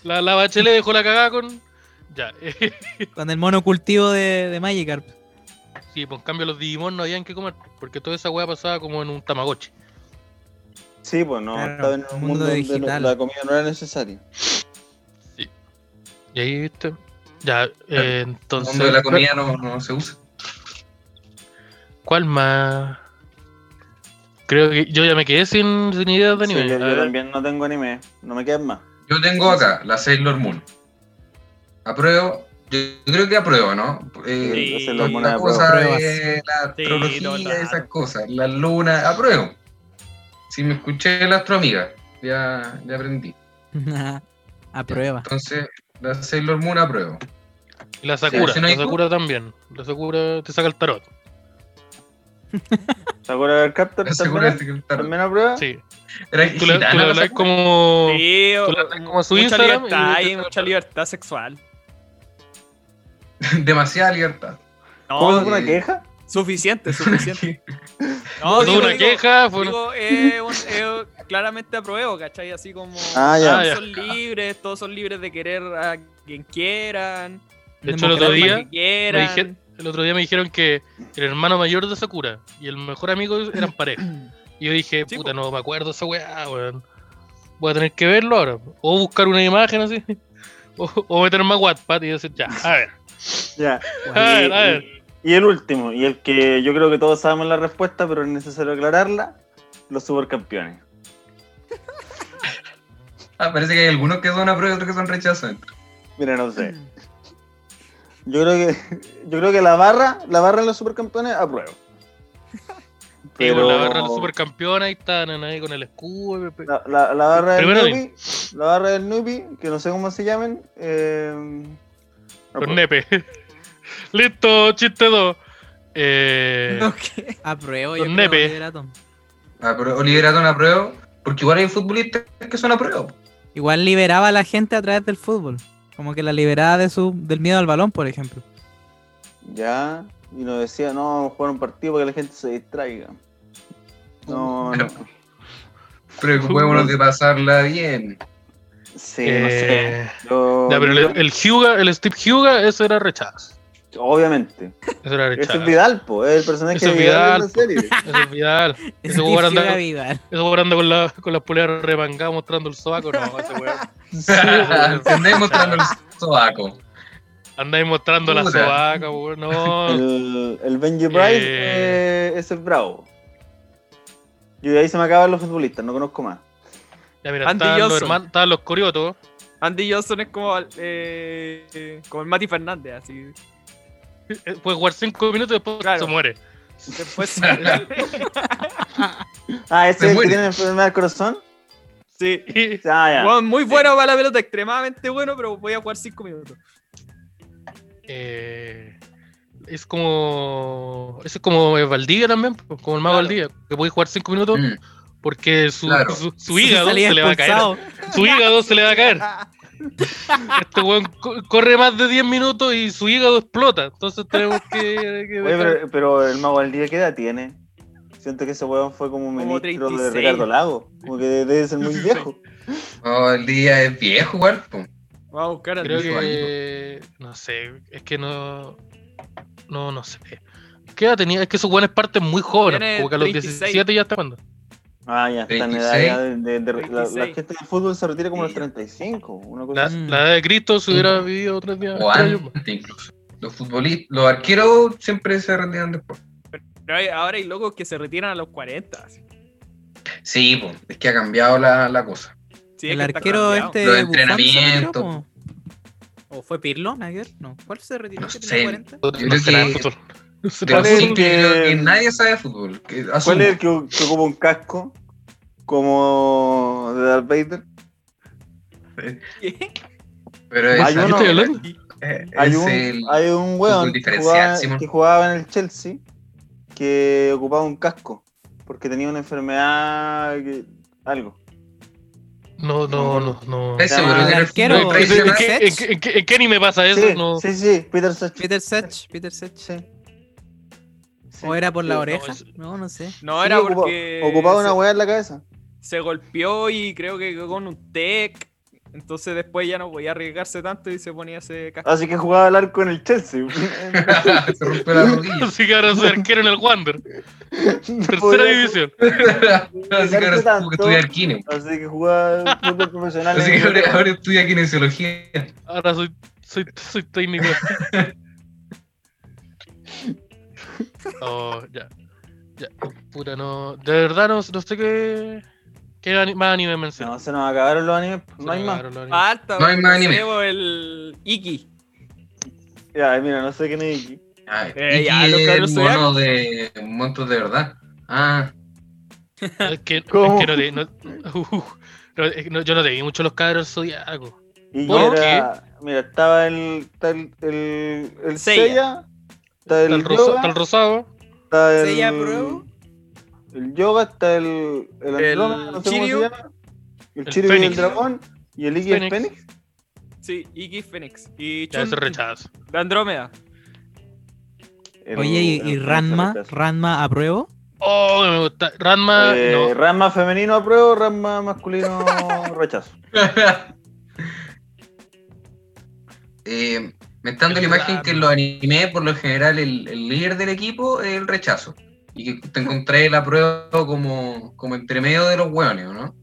[0.04, 1.62] La, la bachelet dejó la cagada con.
[2.16, 2.32] Ya.
[3.16, 5.04] Con el monocultivo de, de Magikarp.
[5.96, 7.54] sí, pues en cambio los Digimon no habían que comer.
[7.80, 9.72] Porque toda esa weá pasaba como en un Tamagotchi.
[11.02, 13.02] Sí, pues no, Claro, estaba en un un mundo, mundo donde digital.
[13.04, 14.20] la comida no era necesaria.
[16.36, 16.94] Y ahí, viste.
[17.42, 18.74] Ya, eh, El entonces.
[18.74, 20.16] mundo de la comida no, no se usa.
[22.06, 22.98] ¿Cuál más?
[24.46, 26.70] Creo que yo ya me quedé sin, sin ideas de Sí, anime.
[26.70, 28.80] yo, también no tengo anime, no me quedan más.
[29.10, 30.62] Yo tengo acá la Sailor Moon.
[31.86, 32.46] Apruebo.
[32.70, 34.00] Yo creo que apruebo, ¿no?
[34.26, 37.52] Eh, Sí, la cosa de la Sí, astrología, total.
[37.62, 39.54] esas cosas, la luna, apruebo.
[40.50, 41.90] Si me escuché la astroamiga,
[42.22, 43.34] ya, ya aprendí.
[44.74, 45.20] A prueba.
[45.20, 45.68] Entonces,
[46.02, 47.20] la Sailor Moon apruebo.
[48.02, 49.54] y la Sakura, si no hay la Sakura también.
[49.76, 51.04] La Sakura te saca el tarot.
[53.22, 55.58] ¿Sakura del Captor también, es que está- también aprueba?
[55.58, 55.80] Sí.
[56.32, 58.10] Era Tú le, tú le la hablas como.
[58.18, 61.58] Sí, tú le hablas como a su mucha Instagram libertad y- y mucha libertad sexual.
[63.60, 64.58] Demasiada libertad.
[65.08, 66.04] ¿Cómo No, es una queja?
[66.28, 67.62] suficiente, suficiente.
[67.98, 68.08] Fue
[68.44, 72.52] No, digo, una digo, queja, fue digo, eh, un- eh, claramente apruebo, ¿cachai?
[72.52, 73.60] Así como Ah, ya.
[73.60, 73.76] Ah, ya.
[73.76, 77.42] son libres, todos son libres de querer a quien quieran,
[77.82, 80.82] De hecho, el otro día me dije- el otro día me dijeron que
[81.16, 84.04] el hermano mayor de Sakura y el mejor amigo eran pareja.
[84.60, 85.36] Y yo dije, Sí, puta, po.
[85.36, 86.84] no me acuerdo esa weá, weón.
[87.60, 88.58] Voy a tener que verlo ahora.
[88.82, 90.04] O buscar una imagen así.
[90.76, 92.90] O, o meterme a Wattpad y decir, ya, a ver.
[93.60, 93.80] Ya.
[94.16, 94.86] A ver, a ver.
[95.22, 98.28] Y el último, y el que yo creo que todos sabemos la respuesta, pero es
[98.28, 99.36] necesario aclararla,
[99.92, 100.80] los supercampeones.
[103.38, 105.56] Ah, parece que hay algunos que son apruebo y otros que son rechazos.
[106.18, 106.74] Mira, no sé.
[108.26, 108.76] Yo creo que
[109.30, 111.72] yo creo que la barra, la barra en los supercampeones apruebo.
[113.38, 116.52] Con la barra de los supercampeones ahí están ahí con el escudo.
[116.68, 118.12] La, la- la barra del Nubi,
[118.56, 120.62] la barra del Nubi, que no sé cómo se llamen.
[120.78, 121.64] Eh,
[122.54, 122.74] apruebo.
[122.76, 123.06] nepes.
[124.12, 125.36] Listo, chiste 2.
[125.96, 127.38] Eh, No, ¿qué?
[127.44, 128.14] A prueba, Los yo
[130.28, 130.94] Atom apruebo,
[131.24, 133.08] porque igual hay futbolistas que son apruebo.
[133.56, 135.58] Igual liberaba a la gente a través del fútbol.
[135.96, 138.42] Como que la liberaba de su, del miedo al balón, por ejemplo.
[139.54, 140.04] Ya.
[140.36, 143.08] Y nos decía, no, vamos a jugar un partido para que la gente se distraiga.
[144.28, 144.88] No, no.
[146.22, 148.18] Preocupémonos de pasarla bien.
[148.96, 150.02] Sí, no sé.
[150.02, 153.53] eh, Yo- ya, pero el, yo- el Hyuga, el Steve Hyuga, ese era rechazo.
[153.98, 154.72] Obviamente.
[155.04, 157.54] Ese era es Vidal, po, es el personaje Ese es de Vidal, Vidal, de la
[157.54, 157.78] serie.
[157.78, 158.76] Ese es Vidal.
[159.04, 159.46] Ese weón
[160.60, 163.12] anda, con, la, con las poleras remangadas mostrando el sobaco.
[163.12, 165.02] No, ese weón.
[165.06, 165.82] Andé mostrando el
[166.18, 166.78] sobaco.
[167.56, 169.40] Ahí mostrando la sobaca, weón.
[169.40, 169.90] No.
[169.90, 172.34] El, el Benji Price, Eh.
[172.36, 173.06] eh, es bravo.
[174.62, 176.40] Y de ahí se me acaban los futbolistas, no conozco más.
[177.24, 179.16] Ya mira, Andy estaban los, hermanos, estaban los coriotos.
[179.60, 183.26] Andy Johnson es como, eh, como el Mati Fernández, así.
[184.30, 186.00] Eh, Puede jugar 5 minutos y después Claro.
[186.00, 186.36] se muere.
[186.98, 187.42] Después,
[189.70, 191.38] Ah, ese Se es el que tiene enfermedad del corazón.
[192.20, 192.44] sí.
[192.86, 196.58] Ah, muy bueno para la pelota, extremadamente bueno, pero voy a jugar 5 minutos.
[198.04, 198.98] eh,
[199.68, 201.20] es como.
[201.24, 203.28] Es como Valdivia también, pues, como el mago Claro.
[203.28, 204.74] Valdivia, que puede jugar 5 minutos Mm.
[205.22, 206.14] porque su, Claro.
[206.14, 207.78] su, su hígado se le va a caer.
[208.14, 209.20] Su hígado se le va a caer.
[210.62, 213.86] Este weón co- corre más de 10 minutos y su hígado explota.
[213.86, 215.28] Entonces tenemos que.
[215.30, 217.54] que Oye, pero, pero el mago al día, ¿qué edad tiene?
[218.20, 220.14] Siento que ese weón fue como Como ministro de 36.
[220.14, 220.90] Ricardo Lago.
[221.02, 222.36] Como que debe ser muy viejo.
[223.04, 224.64] Oh, el día es viejo, igual.
[224.72, 224.86] po.
[225.32, 227.02] Vamos a buscar al Creo que.
[227.20, 228.78] No sé, es que no.
[229.68, 230.20] No, no sé.
[230.96, 231.42] ¿Qué edad tenía?
[231.42, 232.98] Es que esos buenos parten muy jóvenes.
[232.98, 233.60] Como que a los 36.
[233.60, 234.38] 17 ya está jugando.
[235.06, 236.06] Ah, ya está en edad 26.
[236.08, 237.36] ya de, de- de- la, la 26.
[237.36, 238.56] gente del fútbol se retira como a los Sí.
[238.56, 239.34] 35.
[239.34, 239.98] Una cosa La, así.
[240.08, 242.00] La edad de Cristo se hubiera vivido tres días.
[242.02, 243.12] O antes incluso.
[243.42, 246.22] Los futbolistas, los arqueros siempre se retiran después.
[246.86, 249.04] Pero hay- ahora hay locos que se retiran a los 40.
[249.04, 249.22] así.
[250.24, 252.38] Sí, po, es que ha cambiado la, la cosa.
[252.78, 253.86] Sí, el arquero este.
[253.86, 255.24] Los entrenamientos.
[256.30, 257.28] ¿O fue Pirlo, Nager?
[257.40, 257.56] No.
[257.68, 258.22] ¿Cuál se retiró?
[258.22, 258.40] No ¿Que sé.
[258.40, 258.92] tenía 40?
[258.92, 259.98] Yo No creo de que-
[260.44, 262.82] de es el que- que nadie sabe de fútbol.
[262.82, 264.94] Que ¿Cuál es el que, que ocupa un casco?
[265.66, 267.64] Como de Darth Vader.
[269.42, 269.72] ¿Qué?
[270.50, 271.62] Pero Hay esa- ¿Qué uno-
[272.02, 274.78] eh, Hay un, el- hay un weón que jugaba, Simón.
[274.78, 275.96] que jugaba en el Chelsea
[276.76, 278.24] que ocupaba un casco
[278.66, 280.66] porque tenía una enfermedad, que-
[281.06, 281.40] algo.
[282.58, 283.40] No, no, no.
[283.48, 283.80] no.
[283.80, 285.76] ¿Estás Se seguro llama que en el arquero, fútbol ¿En qué- en tradicional- qué- en
[285.76, 287.02] qué- en qué- en qué anime pasa eso?
[287.08, 287.40] Sí, no.
[287.40, 288.34] sí, sí, Peter Sech.
[288.34, 289.08] Peter Sech.
[289.12, 289.52] Peter Sech.
[289.56, 289.74] Sí.
[291.44, 291.50] Sí.
[291.50, 292.00] ¿O era por la Sí.
[292.02, 292.32] oreja?
[292.32, 293.12] es- No, no sé.
[293.22, 294.22] No, era porque.
[294.24, 295.44] Ocupaba una weá en la cabeza.
[295.82, 298.50] se golpeó y creo que con un tech.
[298.94, 301.90] Entonces después ya no podía arriesgarse tanto y se ponía ese casco.
[301.90, 303.44] Así que jugaba al arco en el Chelsea.
[304.56, 305.46] se rompió la rodilla.
[305.46, 307.02] Así que ahora soy arquero en el Wander.
[307.50, 308.92] Tercera Podía- división.
[309.92, 310.70] Así que ahora tanto.
[310.70, 311.44] que estudiar kine.
[311.48, 313.42] Así que jugaba fútbol profesional.
[313.42, 315.24] Así que ahora estudia kinesiología.
[315.66, 316.12] Ahora soy,
[316.46, 317.46] soy, soy técnico.
[321.26, 321.88] Oh, ya.
[322.58, 322.68] Ya.
[323.12, 323.76] Puta, no.
[323.78, 325.42] De verdad no, no sé qué.
[326.02, 327.14] ¿Qué ani- más anime mencionar?
[327.14, 328.22] No, se nos acabaron los animes.
[328.38, 328.82] No hay más.
[329.10, 330.16] Falta, No hay más anime.
[330.18, 331.70] sé, po, el Iki.
[332.94, 334.22] Ya, mira, no sé quién es Iki.
[334.48, 337.74] Ah, Eh, Iki ya, los es cabros mono de monstruos de verdad.
[338.08, 338.52] Ah,
[339.42, 340.72] Es que, es que no te.
[340.72, 340.82] No,
[341.34, 341.64] uh,
[342.18, 344.34] no, es que no- yo no te vi mucho los cabros zodiacos.
[344.74, 345.64] Iki ¿Por era.
[345.82, 346.88] Mira, estaba el.
[346.94, 347.32] Está el.
[347.42, 349.06] El, el Seiya.
[349.60, 350.36] Está el, el, rosa- yoga.
[350.36, 351.08] está el rosado.
[351.54, 351.86] Está el.
[351.88, 352.66] Seiya Pro.
[353.54, 354.88] El yoga, está el.
[355.02, 356.18] El El Andrómeda, no sé Chiryu.
[356.18, 356.52] cómo se llama.
[357.14, 357.78] El El Chiryu y el Fénix.
[357.78, 358.20] dragón.
[358.56, 359.10] Y el es Fénix.
[359.12, 359.46] Fénix.
[360.22, 361.30] Sí, Iki Phoenix.
[361.38, 362.50] Y Ya Chun rechazo.
[362.72, 363.30] de Andrómeda.
[365.06, 366.34] El- Oye, ¿y, y Ranma?
[366.50, 367.48] ¿Ranma apruebo?
[367.78, 368.72] Oh, me gusta.
[368.80, 369.34] Ranma.
[369.38, 369.74] Eh, no.
[369.76, 372.04] Ranma femenino apruebo, Ranma masculino
[372.58, 372.90] rechazo.
[376.46, 376.94] eh,
[377.24, 380.38] me está dando la imagen que en los animes, por lo general, el, el líder
[380.38, 381.74] del equipo es el rechazo.
[382.16, 386.16] Y que te encontré la prueba como, como entre medio de los hueones, ¿o ¿no?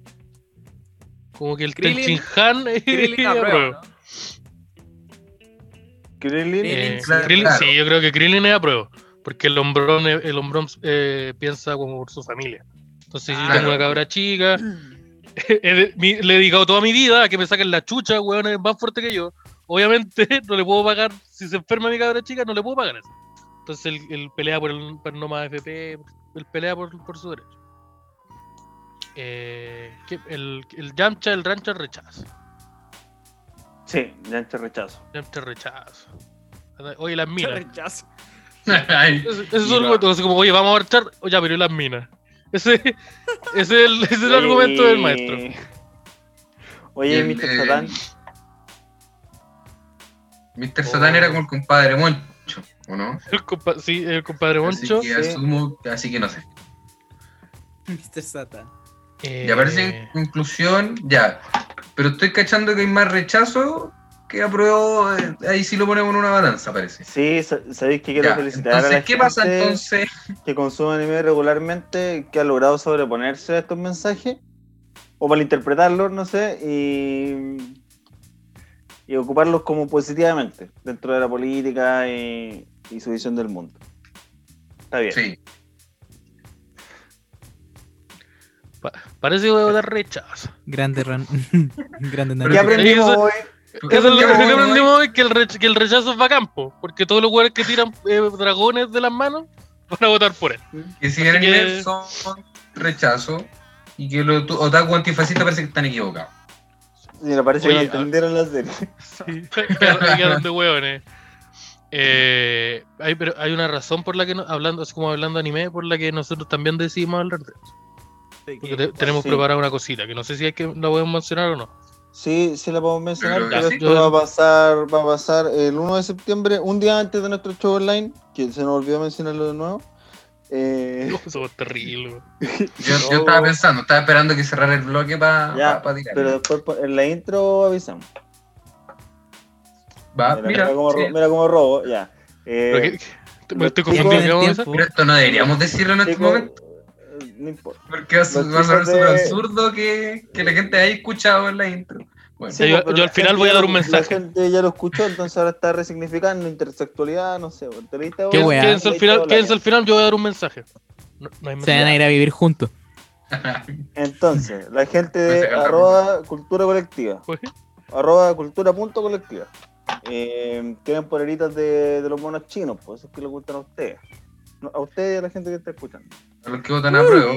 [1.33, 2.65] Como que el Krillin- Han.
[2.85, 3.81] Krillin a prueba, ¿no?
[6.19, 6.63] Krillin.
[6.65, 7.59] Eh, Claro, Krillin- claro.
[7.65, 8.89] Sí, yo creo que Krillin es a prueba.
[9.25, 12.65] Porque el hombrón, el hombrón eh, piensa como por su familia.
[13.05, 14.57] Entonces, si Ah, yo tengo una cabra chica,
[15.49, 18.79] le he dedicado toda mi vida a que me saquen la chucha, weón, es más
[18.79, 19.33] fuerte que yo.
[19.73, 22.97] Obviamente, no le puedo pagar, si se enferma mi cabra chica, no le puedo pagar
[22.97, 23.09] eso.
[23.61, 27.31] Entonces, él, él pelea por el por no más FP, él pelea por, por su
[27.31, 27.57] derecho.
[29.15, 29.97] Eh,
[30.29, 32.25] el, el Yamcha, el Rancho, rechazo.
[33.85, 35.09] Sí, Yancha rechazo.
[35.15, 36.09] Yamcha, rechazo.
[36.99, 37.53] Oye, las minas.
[37.53, 38.07] Rechazo.
[38.67, 39.77] Ese es va.
[39.77, 42.09] argumento, así como, oye, vamos a marchar, oh, ya, pero ¿y las minas?
[42.51, 42.95] Ese, ese
[43.55, 45.37] es el, ese es el argumento del maestro.
[46.95, 47.45] Oye, Mr.
[47.45, 47.89] eh, Satan.
[50.57, 50.85] Mr.
[50.85, 53.19] Satan era como el compadre Moncho, ¿o no?
[53.31, 54.99] El compa- sí, el compadre Moncho.
[54.99, 56.43] Así que asumo, así que no sé.
[57.87, 58.23] Mr.
[58.23, 58.69] Satan.
[59.23, 61.41] eh, Ya parece en conclusión, ya.
[61.95, 63.93] Pero estoy cachando que hay más rechazo
[64.29, 65.13] que apruebo.
[65.17, 67.05] eh, Ahí sí lo ponemos en una balanza, parece.
[67.05, 70.09] Sí, sa- sabéis que quiero Ya, felicitar a la ¿qué pasa entonces?
[70.45, 74.37] que consume anime regularmente, que ha logrado sobreponerse a estos mensajes,
[75.19, 77.80] o malinterpretarlos, no sé, y,
[79.11, 83.75] y ocuparlos como positivamente dentro de la política y, y su visión del mundo.
[84.79, 85.13] Está bien.
[85.13, 85.39] Sí.
[88.81, 90.51] pa- parece que voy a votar rechazo.
[90.65, 91.27] Grande Ran.
[92.01, 93.31] Grande ¿Qué aprendimos Eso- hoy?
[93.91, 96.73] Eso es lo que aprendimos hoy, que el, rech- que el rechazo es va campo.
[96.81, 99.45] Porque todos los jugadores que tiran eh, dragones de las manos
[99.89, 100.61] van a votar por él.
[101.01, 102.05] Que si Así anime que- son
[102.75, 103.45] rechazo
[103.97, 106.31] y que los otaku antifascistas parece que están equivocados.
[107.21, 108.73] Me parece Oye, que no entendieron la serie.
[108.99, 109.25] Sí,
[109.79, 111.03] quedaron quedaron de hueones.
[111.93, 115.41] Eh, hay, pero hay una razón por la que, no- hablando, es como hablando de
[115.41, 117.75] anime, por la que nosotros también decidimos hablar de eso.
[118.61, 119.29] Porque te- tenemos sí.
[119.29, 121.69] preparada una cosita, que no sé si hay que la podemos mencionar o no.
[122.13, 125.97] Sí, sí la podemos mencionar, Pero esto va a pasar, va a pasar el 1
[125.97, 129.55] de septiembre, un día antes de nuestro show online, que se nos olvidó mencionarlo de
[129.55, 129.83] nuevo.
[130.51, 132.21] Eh, Eso es terrible.
[132.41, 136.15] Yo, yo estaba pensando, estaba esperando que cerrara el bloque para ya, tirar.
[136.15, 138.05] pero después po- en la intro avisamos.
[140.19, 140.99] Va, Mira, mira, mira cómo, sí.
[140.99, 142.11] ro- mira cómo robo, ya.
[142.47, 142.99] Eh, estoy.
[143.93, 143.99] ¿qué
[144.37, 144.63] a tiempo.
[144.63, 144.73] hacer?
[144.73, 146.63] Pero esto no deberíamos decirlo en este chicos, momento,
[147.21, 147.81] eh, no importa.
[147.89, 148.25] porque va a
[148.65, 152.01] chicos súper absurdo que, que la gente haya escuchado en la intro.
[152.41, 154.15] Bueno, Sí, yo- al final voy a dar un mensaje.
[154.15, 157.69] La gente ya lo escuchó, entonces ahora está resignificando intersexualidad, no sé.
[157.93, 158.39] leíste Qué.
[158.63, 160.65] Quédense al final, quédense al final, yo voy a dar un mensaje.
[161.19, 162.71] No, no hay Se van a ir a vivir juntos.
[163.95, 167.21] Entonces, la gente Pues de arroba cultura colectiva,
[167.93, 169.45] arroba cultura punto colectiva,
[170.11, 173.59] eh, tienen poleritas de, de los monos chinos, pues eso es que les gustan a
[173.61, 173.99] ustedes.
[174.75, 176.09] A ustedes y a la gente que está escuchando.
[176.45, 177.33] a los que votan a prueba.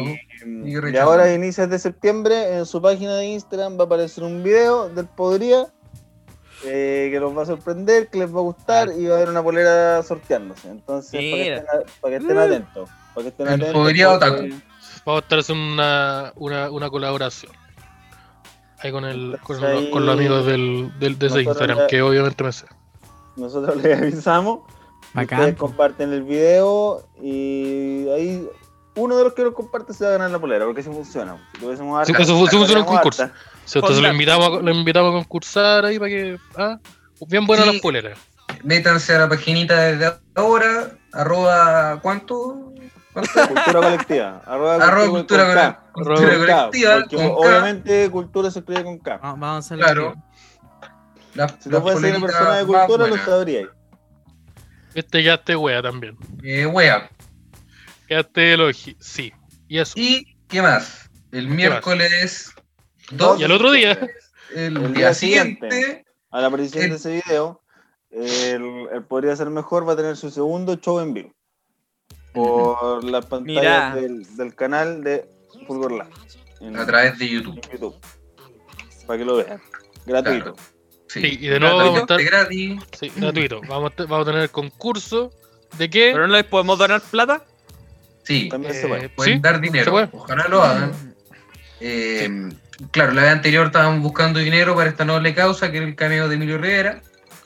[0.45, 4.44] Y, ahora, a inicios de septiembre, en su página de Instagram va a aparecer un
[4.44, 5.68] video del Podría
[6.66, 9.30] eh, que los va a sorprender, que les va a gustar y va a haber
[9.30, 10.70] una polera sorteándose.
[10.70, 11.58] Entonces, para que Mira.
[11.58, 12.90] estén, a- para que estén atentos.
[13.14, 13.74] Para que estén El atentos.
[13.74, 14.44] Podría Otaku.
[15.06, 17.52] Vamos a estar haciendo una, una, una colaboración.
[18.80, 22.02] Ahí con, el, con, los, ahí- con los amigos del, del, de ese Instagram, que
[22.02, 22.66] obviamente me sé.
[23.38, 24.60] Nosotros les avisamos.
[25.14, 25.40] Bacán.
[25.40, 28.48] Ustedes comparten el video y ahí
[28.95, 31.38] uno de los que lo comparte se va a ganar la polera, porque funciona.
[31.53, 33.23] Si tuviésemos Sí, harta- eso fu- sí funciona en concurso.
[33.23, 33.35] harta,
[33.73, 36.38] Entonces lo invitamos, a, lo invitamos a concursar ahí para que.
[36.57, 36.77] Ah,
[37.27, 37.73] bien buenas Sí.
[37.73, 38.19] las poleras.
[38.64, 42.72] Métanse a la paginita desde ahora, arroba, ¿cuánto?
[43.14, 43.31] ¿Cuánto?
[43.48, 44.41] Cultura colectiva.
[44.45, 45.80] Arroba, arroba con cultura, K.
[45.91, 47.34] Cole- cultura Con K, colectiva, porque con K.
[47.35, 49.18] obviamente cultura se escribe con K.
[49.18, 50.15] Va- Vamos a Claro.
[51.35, 53.26] Las, Si no fuese una persona de cultura, lo buenas.
[53.26, 53.68] sabríais.
[54.95, 56.18] Este ya este wea también.
[56.44, 57.10] Eh, wea.
[58.07, 58.95] Quedaste elogi.
[58.99, 59.34] Sí.
[59.68, 59.94] Y eso.
[59.95, 61.10] ¿Y qué más?
[61.32, 62.53] El miércoles
[63.11, 63.40] 2.
[63.40, 63.99] Y al otro día.
[64.56, 65.72] El, El día, día siguiente.
[65.72, 66.06] siguiente.
[66.30, 67.61] A la aparición El- de ese video,
[68.11, 71.34] el, el Podría Ser Mejor va a tener su segundo show en vivo.
[72.34, 75.26] Por las pantallas del, del canal de
[75.68, 76.10] Fulgor Lab.
[76.61, 77.60] En, A través de YouTube.
[77.72, 77.95] YouTube.
[79.06, 79.61] Para que lo vean.
[80.06, 80.56] Gratuito.
[81.14, 82.81] Sí, Sí, y de nuevo vamos a estar- de gratis.
[82.99, 83.61] Sí, gratuito.
[83.68, 85.31] Vamos a, te- vamos a tener concurso
[85.77, 86.10] de qué.
[86.14, 87.44] ¿Pero no les podemos donar plata?
[88.23, 89.10] Sí, También se Eh, puede.
[89.10, 89.91] pueden sí, dar se dinero.
[89.91, 90.10] puede.
[90.11, 90.91] Ojalá lo hagan.
[91.80, 92.49] Eh,
[92.91, 96.27] Claro, la vez anterior estaban buscando dinero para esta noble causa, que era el cameo
[96.27, 97.02] de Emilio Rivera.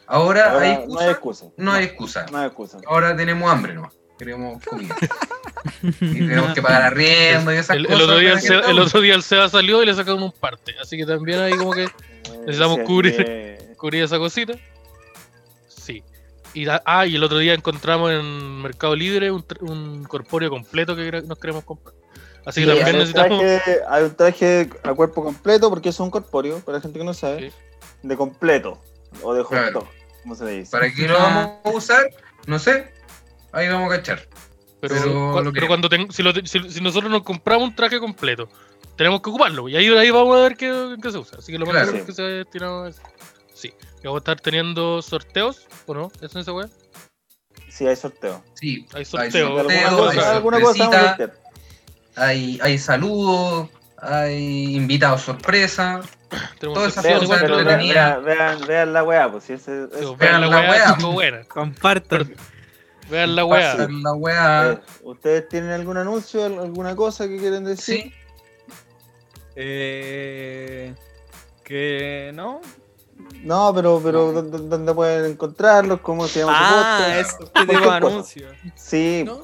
[0.08, 1.04] Ahora, Ahora, hay no excusa.
[1.04, 1.46] hay excusa.
[1.58, 2.26] No hay excusa.
[2.32, 2.78] No hay excusa.
[2.88, 3.92] Ahora tenemos hambre, ¿no?
[4.18, 4.96] Queremos comida.
[5.84, 8.04] y tenemos que pagar arriendo y esas El, el cosas.
[8.04, 10.74] otro día el, Seba, el otro día el Seba salió y le sacaron un parte.
[10.82, 11.88] Así que también ahí como que
[12.46, 13.16] Necesitamos Sí, cubrir.
[13.78, 14.54] Cubrir esa cosita.
[15.68, 16.04] Sí.
[16.54, 21.22] Y, ah, y el otro día encontramos en Mercado Libre un, un corpóreo completo que
[21.24, 21.94] nos queremos comprar.
[22.46, 23.40] Así que Sí, también hay, un necesitamos.
[23.42, 27.06] traje, hay un traje a cuerpo completo, porque es un corpóreo, para la gente que
[27.06, 27.52] no sabe,
[28.04, 28.82] de completo.
[29.22, 29.72] O de Claro.
[29.82, 29.88] dog,
[30.24, 30.72] como se le dice.
[30.72, 32.10] ¿Para qué lo vamos a usar?
[32.46, 32.92] No sé.
[33.52, 34.28] Ahí vamos a cachar.
[34.80, 38.00] Pero, Pero lo cuando ten- si, lo te- si- si nosotros nos compramos un traje
[38.00, 38.48] completo,
[38.96, 39.68] tenemos que ocuparlo.
[39.68, 40.68] Y ahí, ahí vamos a ver qué,
[41.12, 41.40] se usa.
[41.40, 41.98] Así que lo más Claro.
[41.98, 43.02] es que se haya destinado a eso.
[44.02, 46.12] Y vamos a estar teniendo sorteos, ¿o no?
[46.22, 46.68] ¿Es en esa weá?
[47.70, 48.44] Sí, hay sorteo.
[48.54, 49.56] Sí, Hay hay sorteo.
[49.56, 51.18] De sorteo, alguna hay cosa, alguna cosa
[52.16, 53.70] hay, hay saludos,
[54.00, 56.02] hay invitados sorpresa.
[56.60, 58.24] Todas esas cosas entretenidas.
[58.24, 61.44] vean, vean, vean la weá, pues si ese, Sí, vean la weá, buena.
[61.46, 62.36] Compartan.
[63.10, 63.76] Vean la weá.
[63.88, 64.72] La weá.
[64.72, 68.02] eh, ¿Ustedes tienen algún anuncio, al- alguna cosa que quieren decir?
[68.04, 68.14] Sí.
[69.56, 70.94] Eh,
[71.64, 72.62] que no.
[73.44, 76.00] No, pero, pero ¿dónde, dónde pueden encontrarlos?
[76.02, 77.30] ¿Cómo se llama su Ah, podcast?
[77.30, 78.08] eso, tipo de Cualquier cosa.
[78.16, 78.48] anuncio.
[78.76, 79.40] Sí, ¿No?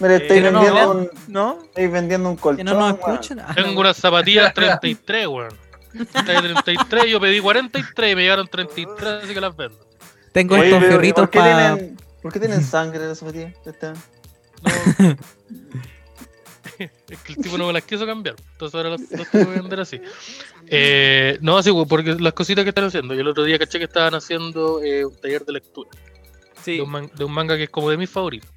[0.00, 0.90] mira, estáis Eh, vendiendo, no.
[0.90, 1.58] un, ¿No?
[1.64, 2.66] estáis vendiendo un Que colchón.
[2.66, 3.40] no nos escuchan.
[3.40, 5.50] Ah, Tengo unas zapatillas 33, weón.
[6.12, 9.78] Talla 33, yo pedí 43 y me llegaron 33, así que las vendo.
[10.32, 11.74] Tengo Oye, estos pero, ¿y fierritos ¿por qué, para.
[11.76, 13.52] tienen, ¿Por qué tienen sangre las zapatillas?
[14.62, 15.16] No.
[16.78, 18.36] Es que el tipo no me las quiso cambiar.
[18.52, 20.00] Entonces ahora las, las tengo que vender así.
[20.66, 23.14] Eh, no, así, porque las cositas que están haciendo.
[23.14, 25.90] Y el otro día caché que estaban haciendo eh, un taller de lectura.
[26.62, 28.50] Sí, De, un man- de un manga que es como de mis favoritos.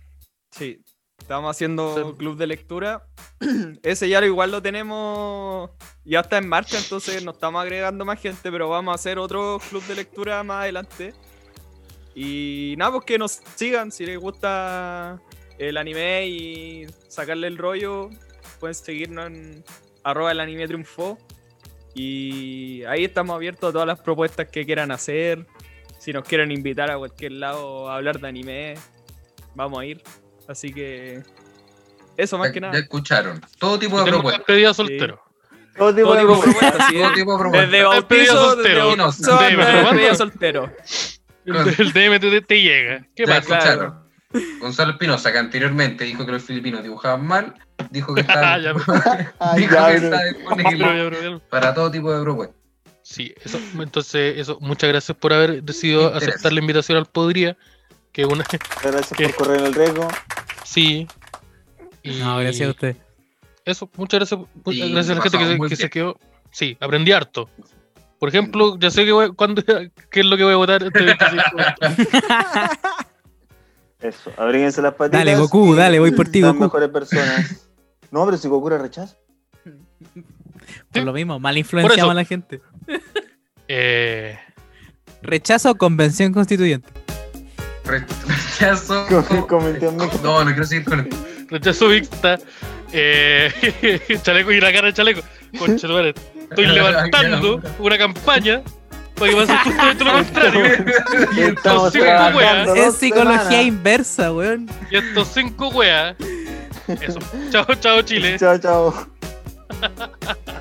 [0.52, 0.82] sí.
[1.18, 2.18] Estamos haciendo Sí.
[2.20, 3.08] club de lectura.
[3.84, 5.72] Ese ya lo igual lo tenemos.
[6.04, 9.60] Ya está en marcha, entonces no estamos agregando más gente, pero vamos a hacer otro
[9.70, 11.14] club de lectura más adelante.
[12.14, 15.20] Y nada, pues que nos sigan si les gusta
[15.60, 18.10] el anime y sacarle el rollo.
[18.60, 19.64] Pueden seguirnos en
[20.04, 21.18] arroba el anime triunfó.
[21.94, 25.46] Y ahí estamos abiertos a todas las propuestas que quieran hacer.
[25.98, 28.74] Si nos quieren invitar a cualquier lado a hablar de anime,
[29.56, 30.02] vamos a ir.
[30.48, 31.24] Así que
[32.18, 32.80] eso más Ya, que ya nada.
[32.80, 33.42] escucharon.
[33.58, 34.40] Todo tipo de propuestas.
[34.40, 35.22] despedida soltero.
[35.78, 36.88] Todo tipo Todo de tipo de propuestas.
[36.90, 36.96] sí.
[37.00, 37.72] Todo tipo de propuestas.
[37.72, 38.96] Desde bautizo, soltero.
[39.94, 40.74] desde soltero.
[41.46, 43.08] El, DM te, llega.
[43.16, 43.58] ¿Qué Ya pasa?
[43.58, 44.05] escucharon.
[44.60, 47.56] Gonzalo Espinosa, que anteriormente dijo que los filipinos dibujaban mal,
[47.92, 48.58] dijo que está,
[49.56, 51.40] dijo que disponible ya, pero, ya.
[51.50, 52.58] para todo tipo de propuestas.
[53.02, 56.30] Sí, eso, entonces, eso, muchas gracias por haber decidido Interés.
[56.30, 57.56] aceptar la invitación al Podría.
[58.12, 58.46] Que una,
[58.84, 59.30] Gracias ¿Qué?
[59.30, 60.08] por correr el riesgo.
[60.64, 61.08] sí.
[62.02, 62.96] Y No, gracias a usted.
[63.66, 66.18] Eso, muchas gracias, muchas gracias a la gente que, se, que quedó.
[66.52, 67.50] Sí, aprendí harto.
[68.20, 71.04] Por ejemplo, ya sé que voy, cuándo, qué es lo que voy a votar este
[71.04, 71.58] 25.
[74.00, 75.20] Eso, abríguense las patitas.
[75.22, 76.60] Dale, Goku, y dale, voy por ti, Goku.
[76.60, 77.68] mejores personas.
[78.12, 79.16] No, pero si Goku era rechazo.
[80.92, 82.62] Por lo mismo, mal influenciamos a la gente.
[83.68, 84.38] Eh,
[85.22, 86.88] Rechazo convención constituyente.
[87.84, 89.06] Re- Rechazo.
[89.28, 90.20] Con- convención mixta.
[90.24, 91.18] No, no quiero seguir con esto.
[91.50, 92.38] rechazo mixta.
[92.92, 93.52] Eh,
[94.22, 95.22] chaleco y la cara de chaleco.
[95.58, 95.88] Concha,
[96.50, 98.62] Estoy levantando una campaña
[99.16, 100.66] para que pase justamente lo contrario.
[101.36, 102.06] Y Estamos cinco
[102.38, 102.68] weas.
[102.78, 103.66] Es psicología semanas.
[103.66, 104.70] inversa, weón.
[104.92, 106.16] Y estos cinco weas.
[106.88, 107.20] Eso.
[107.52, 108.38] Chao, chao, Chile.
[108.40, 108.94] Chao, chao.